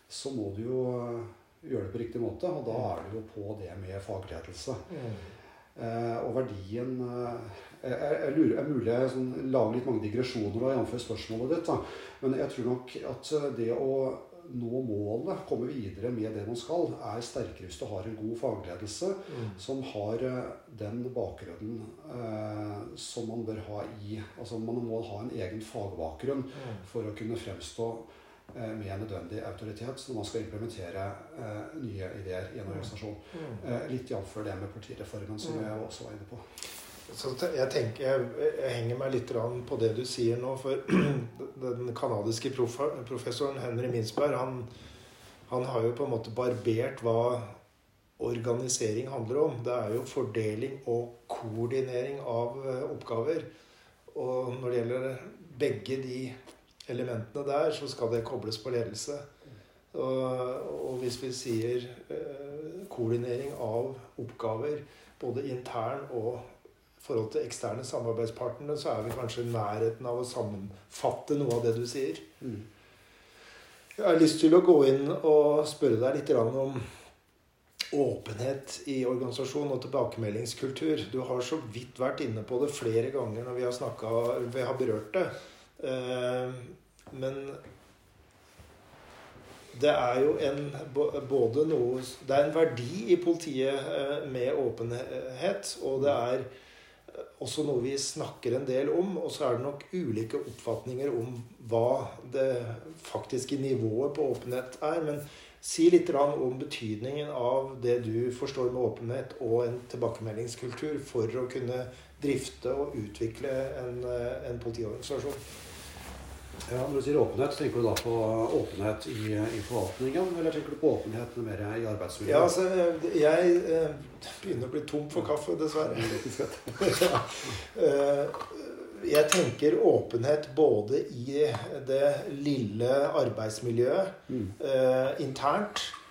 så 0.09 0.32
må 0.35 0.51
du 0.57 0.65
jo 0.66 0.82
eh, 0.99 1.23
gjøre 1.70 1.86
det 1.86 1.93
på 1.95 2.03
riktig 2.03 2.23
måte. 2.23 2.51
Og 2.51 2.66
da 2.66 2.81
er 2.91 3.07
du 3.07 3.19
jo 3.19 3.24
på 3.35 3.57
det 3.61 3.73
med 3.81 4.03
fagledelse. 4.05 4.77
Mm. 4.91 5.15
Eh, 5.74 6.19
og 6.23 6.36
verdien 6.36 7.01
eh, 7.03 7.62
Jeg, 7.85 7.97
jeg 7.99 8.35
lurer, 8.36 8.53
jeg 8.57 8.69
mulig 8.70 8.93
jeg 8.93 9.09
sånn, 9.12 9.32
lager 9.53 9.74
litt 9.74 9.89
mange 9.89 10.05
digresjoner, 10.07 10.69
jf. 10.78 10.95
spørsmålet 11.03 11.57
ditt. 11.57 11.66
Da. 11.69 11.74
Men 12.23 12.39
jeg 12.39 12.53
tror 12.55 12.70
nok 12.70 12.95
at 13.11 13.32
eh, 13.36 13.51
det 13.59 13.73
å 13.74 13.91
nå 14.52 14.80
målet, 14.86 15.46
komme 15.48 15.66
videre 15.66 16.10
med 16.10 16.34
det 16.36 16.46
man 16.46 16.56
skal, 16.56 16.92
er 17.02 17.20
sterkere 17.20 17.66
hvis 17.68 17.78
du 17.80 17.86
har 17.86 18.04
en 18.04 18.16
god 18.16 18.36
fagledelse 18.38 19.06
Mm. 19.14 19.48
som 19.58 19.82
har 19.82 20.14
eh, 20.24 20.50
den 20.78 21.02
bakgrunnen 21.14 21.80
eh, 22.10 22.96
som 22.96 23.28
man 23.28 23.44
bør 23.44 23.60
ha 23.68 23.82
i 24.02 24.20
Altså 24.38 24.58
man 24.58 24.82
må 24.84 25.00
ha 25.02 25.22
en 25.22 25.30
egen 25.34 25.60
fagbakgrunn 25.60 26.42
Mm. 26.44 26.76
for 26.84 27.02
å 27.02 27.14
kunne 27.16 27.36
fremstå 27.36 27.88
eh, 28.56 28.68
med 28.76 29.00
nødvendig 29.00 29.40
autoritet 29.46 30.04
når 30.08 30.14
man 30.14 30.24
skal 30.24 30.40
implementere 30.44 31.06
eh, 31.38 31.80
nye 31.80 32.10
ideer 32.20 32.50
i 32.54 32.58
en 32.60 32.66
organisasjon. 32.68 33.16
Mm. 33.34 33.68
Eh, 33.72 33.88
litt 33.90 34.10
jf. 34.10 34.34
det 34.44 34.54
med 34.60 34.68
partireformen, 34.74 35.38
som 35.38 35.54
Mm. 35.56 35.64
jeg 35.64 35.86
også 35.88 36.04
var 36.04 36.12
inne 36.12 36.28
på. 36.30 36.36
Jeg 37.15 37.69
tenker, 37.70 38.03
jeg, 38.05 38.24
jeg 38.59 38.73
henger 38.74 38.99
meg 38.99 39.12
litt 39.15 39.31
på 39.69 39.77
det 39.81 39.93
du 39.97 40.05
sier 40.09 40.41
nå. 40.41 40.57
For 40.59 40.82
den 41.65 41.93
kanadiske 41.95 42.51
prof- 42.57 43.05
professoren 43.07 43.61
Henry 43.62 43.91
Minsberg 43.93 44.35
han 44.39 44.65
han 45.49 45.65
har 45.65 45.82
jo 45.82 45.93
på 45.93 46.07
en 46.07 46.11
måte 46.15 46.32
barbert 46.35 47.03
hva 47.05 47.43
organisering 48.24 49.11
handler 49.12 49.41
om. 49.43 49.61
Det 49.65 49.74
er 49.74 49.93
jo 49.95 50.07
fordeling 50.09 50.81
og 50.91 51.28
koordinering 51.31 52.20
av 52.20 52.59
eh, 52.65 52.82
oppgaver. 52.89 53.45
Og 54.15 54.55
når 54.61 54.70
det 54.70 54.78
gjelder 54.78 55.07
begge 55.61 56.01
de 56.03 56.19
elementene 56.89 57.45
der, 57.47 57.70
så 57.77 57.89
skal 57.91 58.12
det 58.12 58.24
kobles 58.27 58.59
på 58.62 58.73
ledelse. 58.74 59.19
Og, 59.95 60.32
og 60.89 60.99
hvis 61.03 61.20
vi 61.23 61.31
sier 61.36 61.86
eh, 62.11 62.82
koordinering 62.91 63.55
av 63.55 63.95
oppgaver, 64.19 64.81
både 65.20 65.47
intern 65.53 66.09
og 66.11 66.41
forhold 67.05 67.31
til 67.35 67.44
eksterne 67.44 67.85
samarbeidspartnere, 67.85 68.78
så 68.81 68.94
er 68.94 69.05
vi 69.05 69.14
kanskje 69.16 69.44
i 69.44 69.52
nærheten 69.52 70.06
av 70.09 70.20
å 70.20 70.28
sammenfatte 70.28 71.36
noe 71.39 71.59
av 71.59 71.66
det 71.66 71.74
du 71.76 71.85
sier. 71.89 72.20
Mm. 72.40 72.62
Jeg 73.94 74.06
har 74.09 74.18
lyst 74.18 74.40
til 74.43 74.56
å 74.56 74.62
gå 74.64 74.78
inn 74.90 75.10
og 75.14 75.66
spørre 75.70 76.01
deg 76.01 76.16
litt 76.18 76.32
om 76.35 76.78
åpenhet 77.94 78.81
i 78.90 79.05
organisasjon 79.06 79.70
og 79.70 79.82
tilbakemeldingskultur. 79.85 81.05
Du 81.12 81.20
har 81.28 81.44
så 81.47 81.60
vidt 81.74 82.01
vært 82.01 82.24
inne 82.24 82.43
på 82.47 82.59
det 82.64 82.72
flere 82.74 83.12
ganger 83.14 83.47
når 83.47 83.59
vi 83.59 83.66
har, 83.68 83.76
snakket, 83.76 84.48
vi 84.55 84.64
har 84.66 84.81
berørt 84.81 85.14
det. 85.14 85.28
Eh, 85.85 86.56
men 87.20 87.39
det 89.78 89.90
er 89.93 90.20
jo 90.22 90.35
en, 90.39 90.60
både 91.28 91.64
noe 91.66 92.02
Det 92.26 92.35
er 92.35 92.47
en 92.47 92.55
verdi 92.55 93.12
i 93.12 93.18
politiet 93.22 93.94
eh, 93.98 94.26
med 94.31 94.59
åpenhet. 94.59 95.76
Og 95.86 96.02
det 96.02 96.14
er 96.14 96.44
også 97.45 97.65
noe 97.66 97.82
vi 97.85 97.95
snakker 98.01 98.57
en 98.57 98.69
del 98.69 98.91
om. 98.95 99.19
Og 99.23 99.32
så 99.32 99.49
er 99.49 99.59
det 99.59 99.66
nok 99.66 99.86
ulike 99.93 100.41
oppfatninger 100.41 101.12
om 101.15 101.35
hva 101.70 102.07
det 102.35 102.53
faktiske 103.05 103.59
nivået 103.62 104.15
på 104.16 104.31
åpenhet 104.35 104.78
er. 104.82 105.03
Men 105.07 105.20
si 105.65 105.89
litt 105.93 106.11
om 106.15 106.59
betydningen 106.61 107.31
av 107.32 107.77
det 107.82 108.01
du 108.05 108.31
forstår 108.36 108.73
med 108.73 108.82
åpenhet 108.85 109.36
og 109.41 109.62
en 109.66 109.78
tilbakemeldingskultur 109.93 110.99
for 111.07 111.31
å 111.41 111.47
kunne 111.51 111.86
drifte 112.24 112.73
og 112.73 112.97
utvikle 112.97 113.53
en, 113.81 114.05
eh, 114.05 114.51
en 114.51 114.61
politiorganisasjon. 114.61 115.39
Ja, 116.70 116.81
Når 116.89 116.94
du 116.97 117.02
sier 117.05 117.18
åpenhet, 117.20 117.56
tenker 117.59 117.82
du 117.82 117.89
da 117.89 117.94
på 117.98 118.14
åpenhet 118.60 119.06
i, 119.12 119.35
i 119.36 119.62
forvaltningen, 119.66 120.35
eller 120.40 120.55
tenker 120.55 120.74
du 120.74 120.81
på 120.81 120.93
åpenhet 120.98 121.36
mer 121.44 121.64
i 121.78 121.86
arbeidsmiljøet? 121.90 122.35
Ja, 122.35 122.43
altså, 122.43 122.64
jeg 123.14 123.56
jeg 124.24 124.31
begynner 124.43 124.68
å 124.68 124.72
bli 124.72 124.85
tom 124.89 125.09
for 125.12 125.26
kaffe, 125.26 125.59
dessverre. 125.60 125.98
Eh, 127.74 128.26
jeg 129.05 129.28
tenker 129.28 129.74
åpenhet 129.85 130.47
både 130.56 131.02
i 131.12 131.43
det 131.89 132.12
lille 132.32 132.93
arbeidsmiljøet 133.20 134.31
mm. 134.31 134.47
eh, 134.64 135.10
internt 135.26 135.82
Eh, 135.82 136.03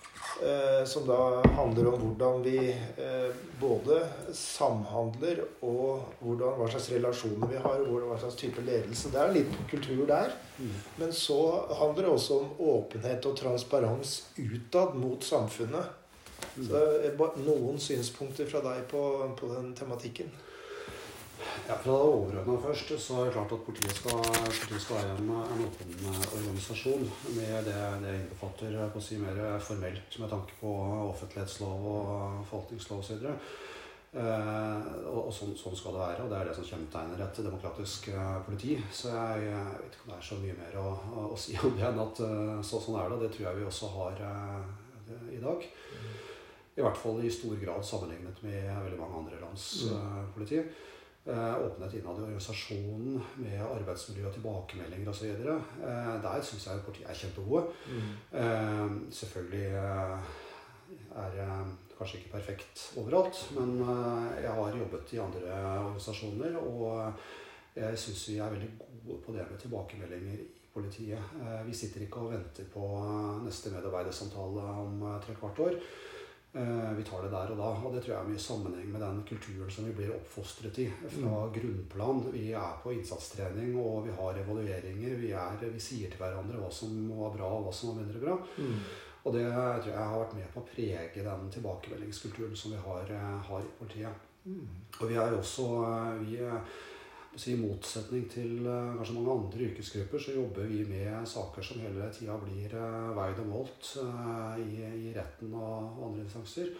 som 0.86 1.06
da 1.06 1.42
handler 1.54 1.86
om 1.92 2.00
hvordan 2.00 2.40
vi 2.42 2.58
eh, 2.68 3.34
både 3.60 4.00
samhandler 4.34 5.44
og 5.62 6.16
hvordan, 6.18 6.56
hva 6.58 6.66
slags 6.72 6.88
relasjoner 6.90 7.52
vi 7.52 7.60
har, 7.62 7.84
og 7.84 8.08
hva 8.08 8.18
slags 8.18 8.38
type 8.40 8.64
ledelse. 8.66 9.12
Det 9.14 9.20
er 9.22 9.34
litt 9.36 9.54
kultur 9.70 10.02
der. 10.10 10.34
Mm. 10.58 10.72
Men 11.02 11.12
så 11.14 11.38
handler 11.78 12.02
det 12.02 12.14
også 12.16 12.40
om 12.40 12.64
åpenhet 12.74 13.28
og 13.30 13.36
transparens 13.38 14.16
utad 14.38 14.98
mot 14.98 15.24
samfunnet. 15.24 15.92
Mm. 16.56 16.66
Så 16.66 16.82
Noen 17.44 17.78
synspunkter 17.82 18.50
fra 18.50 18.62
deg 18.66 18.84
på, 18.90 19.04
på 19.38 19.54
den 19.54 19.72
tematikken? 19.78 20.34
Ja, 21.68 21.74
Fra 21.80 21.92
det 21.92 22.00
overordna 22.04 22.56
først, 22.60 22.90
så 23.00 23.20
er 23.20 23.28
det 23.28 23.34
klart 23.36 23.52
at 23.56 23.62
politiet 23.64 23.96
skal, 23.96 24.18
politiet 24.20 24.82
skal 24.84 24.98
være 25.00 25.14
en, 25.16 25.30
en, 25.32 25.62
åpen 25.64 25.94
organisasjon 26.38 27.06
med 27.38 27.68
det 27.68 27.76
det 28.02 28.16
innbefatter 28.18 28.76
på 28.92 29.00
å 29.00 29.04
si 29.04 29.16
mer 29.22 29.40
formelt 29.64 30.18
med 30.20 30.32
tanke 30.32 30.58
på 30.60 30.74
offentlighetslov 31.06 31.86
og 31.94 32.42
forvaltningslov 32.50 33.00
osv. 33.00 33.24
Eh, 34.14 34.90
og, 35.08 35.20
og 35.24 35.32
sånn, 35.34 35.56
sånn, 35.58 35.74
skal 35.78 35.96
det 35.96 36.04
være, 36.04 36.26
og 36.26 36.30
det 36.30 36.38
er 36.38 36.50
det 36.50 36.56
som 36.60 36.68
kjennetegner 36.68 37.24
et 37.24 37.42
demokratisk 37.48 38.10
politi. 38.46 38.76
Så 38.92 39.10
jeg, 39.14 39.48
jeg, 39.48 39.74
vet 39.80 39.96
ikke 39.96 40.06
om 40.06 40.12
det 40.12 40.20
er 40.20 40.28
så 40.28 40.40
mye 40.44 40.60
mer 40.60 40.80
å, 40.84 40.88
å, 41.24 41.28
si 41.40 41.56
om 41.58 41.78
det 41.78 41.88
enn 41.88 42.02
at 42.04 42.24
så, 42.60 42.78
sånn 42.78 43.00
er 43.00 43.14
det. 43.14 43.22
Det 43.24 43.34
tror 43.36 43.48
jeg 43.48 43.62
vi 43.62 43.68
også 43.72 43.94
har 43.96 44.24
uh, 44.28 45.30
i 45.32 45.40
dag. 45.42 45.68
I 46.74 46.82
hvert 46.84 46.98
fall 46.98 47.22
i 47.22 47.30
stor 47.30 47.56
grad 47.56 47.86
sammenlignet 47.86 48.42
med 48.44 48.68
veldig 48.68 49.00
mange 49.00 49.22
andre 49.22 49.40
lands 49.40 49.70
politi. 50.34 50.60
Eh, 51.26 51.66
åpenhet 51.66 51.94
innad 51.94 52.18
i 52.18 52.22
organisasjonen 52.22 53.20
med 53.40 53.60
arbeidsmiljø 53.64 54.26
og 54.28 54.34
tilbakemeldinger 54.34 55.08
osv. 55.08 55.30
Eh, 55.30 56.10
der 56.20 56.42
syns 56.44 56.66
jeg 56.68 56.82
partiet 56.84 57.08
er 57.08 57.16
kjempegode. 57.16 57.62
Mm. 57.88 58.10
Eh, 58.40 58.90
selvfølgelig 59.20 59.62
er 61.16 61.38
jeg 61.38 61.64
kanskje 61.96 62.18
ikke 62.18 62.34
perfekt 62.34 62.84
overalt, 63.00 63.40
men 63.56 63.78
jeg 64.42 64.52
har 64.52 64.76
jobbet 64.76 65.12
i 65.12 65.22
andre 65.22 65.54
organisasjoner, 65.86 66.56
og 66.58 67.12
jeg 67.76 67.98
syns 67.98 68.28
vi 68.28 68.36
er 68.36 68.50
veldig 68.50 68.70
gode 69.06 69.20
på 69.24 69.32
det 69.32 69.46
med 69.50 69.58
tilbakemeldinger 69.58 70.34
i 70.34 70.48
politiet. 70.74 71.36
Vi 71.66 71.74
sitter 71.74 72.04
ikke 72.04 72.26
og 72.26 72.32
venter 72.32 72.68
på 72.74 72.90
neste 73.46 73.70
medarbeidersamtale 73.70 74.66
om 74.84 75.06
tre 75.24 75.38
kvart 75.40 75.58
år. 75.58 75.80
Eh, 76.56 76.92
vi 76.96 77.02
tar 77.02 77.22
det 77.22 77.30
der 77.32 77.50
og 77.50 77.58
da. 77.58 77.70
Og 77.82 77.94
det 77.94 78.04
tror 78.04 78.12
jeg 78.12 78.20
er 78.20 78.28
mye 78.30 78.42
sammenheng 78.42 78.90
med 78.94 79.02
den 79.02 79.22
kulturen 79.26 79.70
som 79.74 79.88
vi 79.88 79.94
blir 79.96 80.12
oppfostret 80.14 80.78
i 80.84 80.86
fra 81.02 81.32
mm. 81.32 81.54
grunnplan. 81.56 82.20
Vi 82.30 82.44
er 82.54 82.76
på 82.82 82.92
innsatstrening, 82.94 83.72
og 83.80 84.04
vi 84.06 84.14
har 84.14 84.38
evalueringer. 84.44 85.16
Vi, 85.18 85.32
er, 85.34 85.64
vi, 85.64 85.82
sier 85.82 86.12
til 86.12 86.22
hverandre 86.22 86.60
hva 86.62 86.70
som 86.70 86.94
var 87.10 87.34
bra, 87.34 87.50
og 87.56 87.66
hva 87.66 87.74
som 87.74 87.90
var 87.90 88.04
mindre 88.04 88.22
bra. 88.22 88.38
Mm. 88.62 88.78
Og 89.24 89.34
det 89.34 89.44
tror 89.50 89.90
jeg 89.90 90.06
har 90.12 90.22
vært 90.22 90.38
med 90.38 90.48
på 90.54 90.62
å 90.62 90.68
prege 90.68 91.26
den 91.26 91.50
tilbakemeldingskulturen 91.56 92.56
som 92.60 92.76
vi 92.76 92.82
har, 92.86 93.10
eh, 93.18 93.36
har 93.50 93.66
i 93.66 93.74
politiet. 93.80 94.30
Mm. 94.44 94.64
Og 95.00 95.10
vi 95.10 95.18
er 95.18 95.34
jo 95.34 95.42
også 95.42 95.68
vi 96.22 96.38
vi, 96.38 96.48
i 97.34 97.54
motsetning 97.58 98.26
til 98.30 98.62
uh, 98.62 98.94
kanskje 98.94 99.14
mange 99.16 99.32
andre 99.34 99.66
yrkesgrupper, 99.68 100.22
så 100.22 100.34
jobber 100.36 100.68
vi 100.70 100.84
med 100.86 101.26
saker 101.26 101.66
som 101.66 101.80
hele 101.82 102.06
tida 102.14 102.36
blir 102.38 102.74
uh, 102.78 103.10
veid 103.16 103.40
og 103.42 103.48
målt 103.50 103.88
uh, 104.02 104.54
i, 104.62 104.84
i, 104.84 105.14
retten 105.16 105.54
og, 105.58 106.04
andre 106.06 106.22
instanser. 106.24 106.70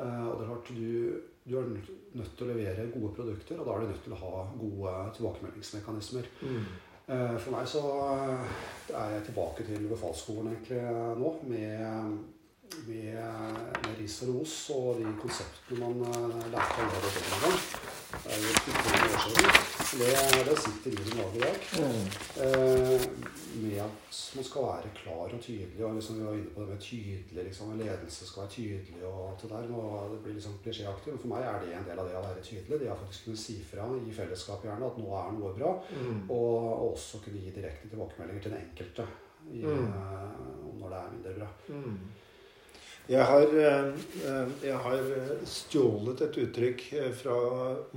og 0.00 0.38
det 0.38 0.44
er 0.44 0.48
klart, 0.48 0.68
du, 0.68 1.20
du, 1.44 1.56
er 1.58 1.72
nødt 2.16 2.36
til 2.36 2.46
å 2.46 2.52
levere 2.52 2.86
gode 2.94 3.10
produkter, 3.14 3.58
og 3.58 3.66
da 3.66 3.74
er 3.74 3.82
du 3.82 3.90
nødt 3.90 4.04
til 4.06 4.14
å 4.16 4.20
ha 4.20 4.44
gode 4.60 4.92
tilbakemeldingsmekanismer. 5.16 6.30
Mm. 6.40 6.70
for 7.42 7.50
meg 7.52 7.66
så 7.68 7.82
er 8.94 9.16
jeg 9.16 9.24
tilbake 9.26 9.66
til 9.66 9.88
befalsskolen 9.90 10.52
egentlig 10.54 10.78
nå, 11.20 11.34
med, 11.50 12.14
med, 12.86 13.18
med 13.82 13.98
ris 13.98 14.22
og 14.24 14.38
ros 14.38 14.54
og 14.76 15.02
de 15.02 15.12
konseptene 15.20 15.90
man 15.90 16.32
lærte 16.54 16.86
den 16.86 17.28
gang. 17.44 17.60
Det 18.14 18.32
er 18.32 18.40
jo 18.46 18.56
14 18.62 19.04
år 19.10 19.22
siden. 19.26 19.69
Det, 19.92 20.44
det 20.48 20.58
sitter 20.58 20.90
i 20.90 20.94
den 20.94 21.36
i 21.36 21.40
dag. 21.40 21.56
Mm. 21.82 22.04
Eh, 22.42 23.00
med 23.62 23.78
at 23.82 24.18
man 24.36 24.44
skal 24.44 24.62
være 24.62 24.90
klar 24.94 25.32
og 25.34 25.40
tydelig. 25.42 25.84
og 25.84 25.94
liksom 25.94 26.18
Vi 26.18 26.24
var 26.24 26.32
inne 26.32 26.54
på 26.54 26.60
det 26.60 26.68
med 26.68 26.80
tydelig, 26.80 27.44
liksom, 27.44 27.78
ledelse 27.78 28.26
skal 28.26 28.42
være 28.42 28.50
tydelig. 28.50 29.04
og 29.04 29.30
alt 29.30 29.42
Det 29.42 29.50
der, 29.50 29.68
nå, 29.68 29.82
det 30.12 30.20
blir 30.22 30.34
liksom 30.34 30.54
klisjéaktig, 30.64 31.10
men 31.10 31.18
for 31.18 31.32
meg 31.32 31.42
er 31.42 31.58
det 31.64 31.74
en 31.74 31.88
del 31.88 31.98
av 31.98 32.08
det 32.08 32.16
å 32.20 32.22
være 32.28 32.46
tydelig. 32.50 32.80
Det 32.80 32.92
å 32.92 33.00
faktisk 33.02 33.24
kunne 33.24 33.42
si 33.42 33.58
fra 33.72 33.88
i 33.98 34.16
fellesskap 34.20 34.64
gjerne 34.64 34.86
at 34.92 35.02
nå 35.02 35.10
er 35.22 35.36
noe 35.40 35.52
bra. 35.58 35.74
Mm. 35.90 36.22
Og, 36.30 36.56
også 36.92 37.24
kunne 37.24 37.42
gi 37.42 37.54
direkte 37.58 37.90
tilbakemeldinger 37.90 38.42
til 38.46 38.54
den 38.54 38.64
enkelte 38.68 39.06
i, 39.50 39.62
mm. 39.66 39.86
uh, 39.90 40.74
når 40.78 40.94
det 40.94 40.98
er 41.00 41.14
mindre 41.16 41.38
bra. 41.40 41.50
Jeg 43.10 43.24
har, 43.26 43.42
eh, 43.42 44.50
jeg 44.62 44.76
har, 44.78 45.00
stjålet 45.50 46.20
et 46.22 46.36
uttrykk 46.44 46.82
eh, 46.94 47.08
fra 47.10 47.38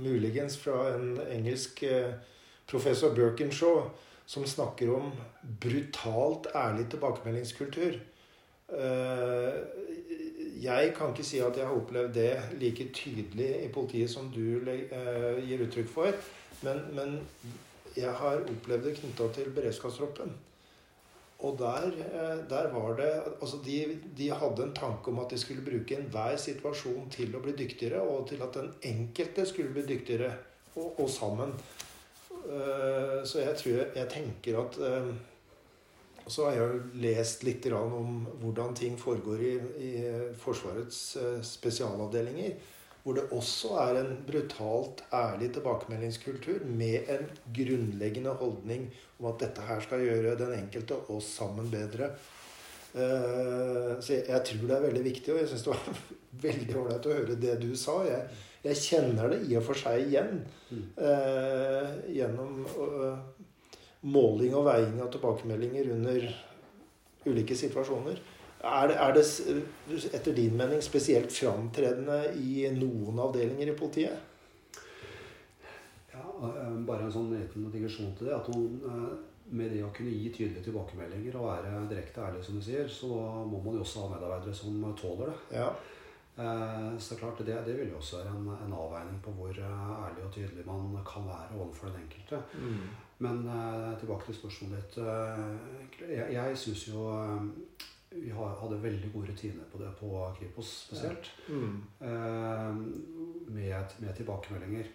muligens 0.02 0.56
fra 0.58 0.88
en 0.90 1.20
engelsk 1.30 1.84
eh, 1.86 2.16
professor 2.66 3.14
Birkinshaw 3.14 3.92
som 4.26 4.46
snakker 4.46 4.90
om 4.90 5.12
brutalt 5.62 6.48
ærlig 6.56 6.88
tilbakemeldingskultur. 6.90 7.98
Jeg 10.64 10.94
kan 10.96 11.12
ikke 11.12 11.26
si 11.28 11.42
at 11.44 11.58
jeg 11.60 11.68
har 11.68 11.76
opplevd 11.76 12.14
det 12.16 12.32
like 12.58 12.86
tydelig 12.96 13.50
i 13.66 13.68
politiet 13.68 14.10
som 14.10 14.30
du 14.32 14.64
gir 15.44 15.66
uttrykk 15.66 15.92
for. 15.92 16.16
Men, 16.64 16.80
men 16.96 17.18
jeg 17.94 18.16
har 18.16 18.40
opplevd 18.40 18.88
det 18.88 18.96
knytta 18.96 19.28
til 19.36 19.52
beredskapstroppen. 19.52 20.32
Og 21.44 21.58
der, 21.58 21.86
eh, 21.86 22.38
der, 22.50 22.70
var 22.72 22.96
det 22.96 23.10
Altså, 23.40 23.56
de, 23.64 24.00
de, 24.18 24.30
hadde 24.30 24.62
en 24.62 24.74
tanke 24.74 25.10
om 25.10 25.18
at 25.18 25.30
de 25.30 25.38
skulle 25.38 25.64
bruke 25.64 25.96
enhver 25.96 26.36
situasjon 26.40 27.10
til 27.10 27.36
å 27.36 27.42
bli 27.44 27.52
dyktigere, 27.58 28.00
og 28.00 28.28
til 28.28 28.42
at 28.42 28.56
den 28.56 28.72
enkelte 28.94 29.46
skulle 29.46 29.74
bli 29.74 29.84
dyktigere, 29.88 30.32
og, 30.76 31.00
og 31.00 31.10
sammen. 31.10 31.52
Uh, 32.44 33.24
så 33.24 33.38
jeg 33.40 33.56
tror 33.56 33.76
Jeg 33.96 34.08
tenker 34.12 34.58
at 34.60 34.74
uh, 34.76 35.06
Så 36.28 36.44
har 36.44 36.58
jeg 36.58 36.80
lest 37.00 37.44
litt 37.44 37.64
om 37.72 38.26
hvordan 38.42 38.74
ting 38.76 38.98
foregår 39.00 39.40
i, 39.40 39.52
i 39.80 39.92
Forsvarets 40.36 40.98
spesialavdelinger 41.48 42.73
hvor 43.04 43.18
det 43.18 43.26
også 43.36 43.74
er 43.82 43.98
en 44.00 44.14
brutalt 44.24 45.02
ærlig 45.12 45.50
tilbakemeldingskultur 45.52 46.64
med 46.64 47.10
en 47.12 47.26
grunnleggende 47.56 48.32
holdning 48.40 48.86
om 49.18 49.28
at 49.28 49.42
dette 49.44 49.66
her 49.68 49.82
skal 49.84 50.04
gjøre 50.06 50.38
den 50.40 50.54
enkelte 50.56 50.96
og 51.12 51.20
sammen 51.22 51.68
bedre. 51.72 52.14
Eh, 52.94 53.92
så 54.00 54.20
jeg 54.22 54.40
tror 54.48 54.66
det 54.70 54.76
er 54.76 54.86
veldig 54.86 55.04
viktig, 55.04 55.34
og 55.34 55.42
jeg 55.42 55.50
syns 55.50 55.66
det 55.66 55.74
var 55.74 56.02
veldig 56.46 56.76
ålreit 56.80 57.08
å 57.10 57.16
høre 57.18 57.38
det 57.44 57.58
du 57.60 57.70
sa. 57.76 57.98
Jeg, 58.08 58.40
jeg 58.64 58.80
kjenner 58.80 59.34
det 59.34 59.42
i 59.50 59.58
og 59.60 59.66
for 59.66 59.82
seg 59.84 60.06
igjen 60.06 60.40
eh, 60.72 61.90
gjennom 62.16 62.62
eh, 62.64 63.42
måling 64.08 64.56
og 64.56 64.64
veiing 64.70 64.96
av 65.04 65.12
tilbakemeldinger 65.12 65.92
under 65.92 66.30
ulike 67.28 67.56
situasjoner. 67.56 68.16
Er 68.64 68.88
det, 68.88 68.96
er 68.96 69.12
det 69.12 69.24
etter 70.16 70.32
din 70.36 70.56
mening 70.56 70.80
spesielt 70.82 71.32
framtredende 71.32 72.20
i 72.40 72.64
noen 72.72 73.18
avdelinger 73.20 73.72
i 73.72 73.76
politiet? 73.76 74.30
Ja, 76.14 76.24
eh, 76.48 76.76
bare 76.88 77.04
en 77.04 77.12
sånn 77.12 77.32
liten 77.34 77.68
digresjon 77.72 78.14
til 78.16 78.30
det. 78.30 78.36
At 78.38 78.48
hun, 78.52 78.78
eh, 78.88 79.16
med 79.54 79.74
det 79.74 79.82
å 79.84 79.92
kunne 79.92 80.14
gi 80.14 80.30
tydelige 80.32 80.70
tilbakemeldinger 80.70 81.36
og 81.36 81.50
være 81.50 81.88
direkte 81.90 82.22
ærlig, 82.24 82.44
som 82.44 82.56
du 82.56 82.64
sier, 82.64 82.88
så 82.88 83.10
må 83.44 83.60
man 83.64 83.76
jo 83.76 83.84
også 83.84 84.06
ha 84.06 84.14
medarbeidere 84.14 84.54
som 84.56 84.80
tåler 84.96 85.32
det. 85.32 85.58
Ja. 85.58 85.68
Eh, 86.38 86.98
Så 86.98 87.18
klart, 87.20 87.44
det, 87.44 87.58
det 87.66 87.76
vil 87.78 87.90
jo 87.92 88.00
også 88.00 88.22
være 88.22 88.32
en, 88.32 88.48
en 88.66 88.72
avveining 88.72 89.20
på 89.22 89.30
hvor 89.36 89.52
ærlig 89.52 90.24
og 90.24 90.32
tydelig 90.32 90.66
man 90.66 90.96
kan 91.04 91.26
være 91.28 91.60
overfor 91.60 91.92
den 91.92 92.06
enkelte. 92.06 92.40
Mm. 92.56 92.86
Men 93.18 93.44
tilbake 94.00 94.26
til 94.26 94.34
spørsmålet 94.34 94.80
ditt. 94.82 94.96
jeg 96.10 96.32
jeg 96.32 96.56
syns 96.58 96.88
jo 96.88 97.04
vi 98.24 98.32
hadde 98.34 98.82
veldig 98.82 99.10
gode 99.12 99.32
rutiner 99.32 99.66
på 99.72 99.80
det 99.82 99.90
på 99.98 100.12
Kripos 100.38 100.70
spesielt. 100.86 101.30
Mm. 101.48 101.82
eh, 102.00 102.70
med, 103.54 103.98
med 103.98 104.16
tilbakemeldinger. 104.16 104.88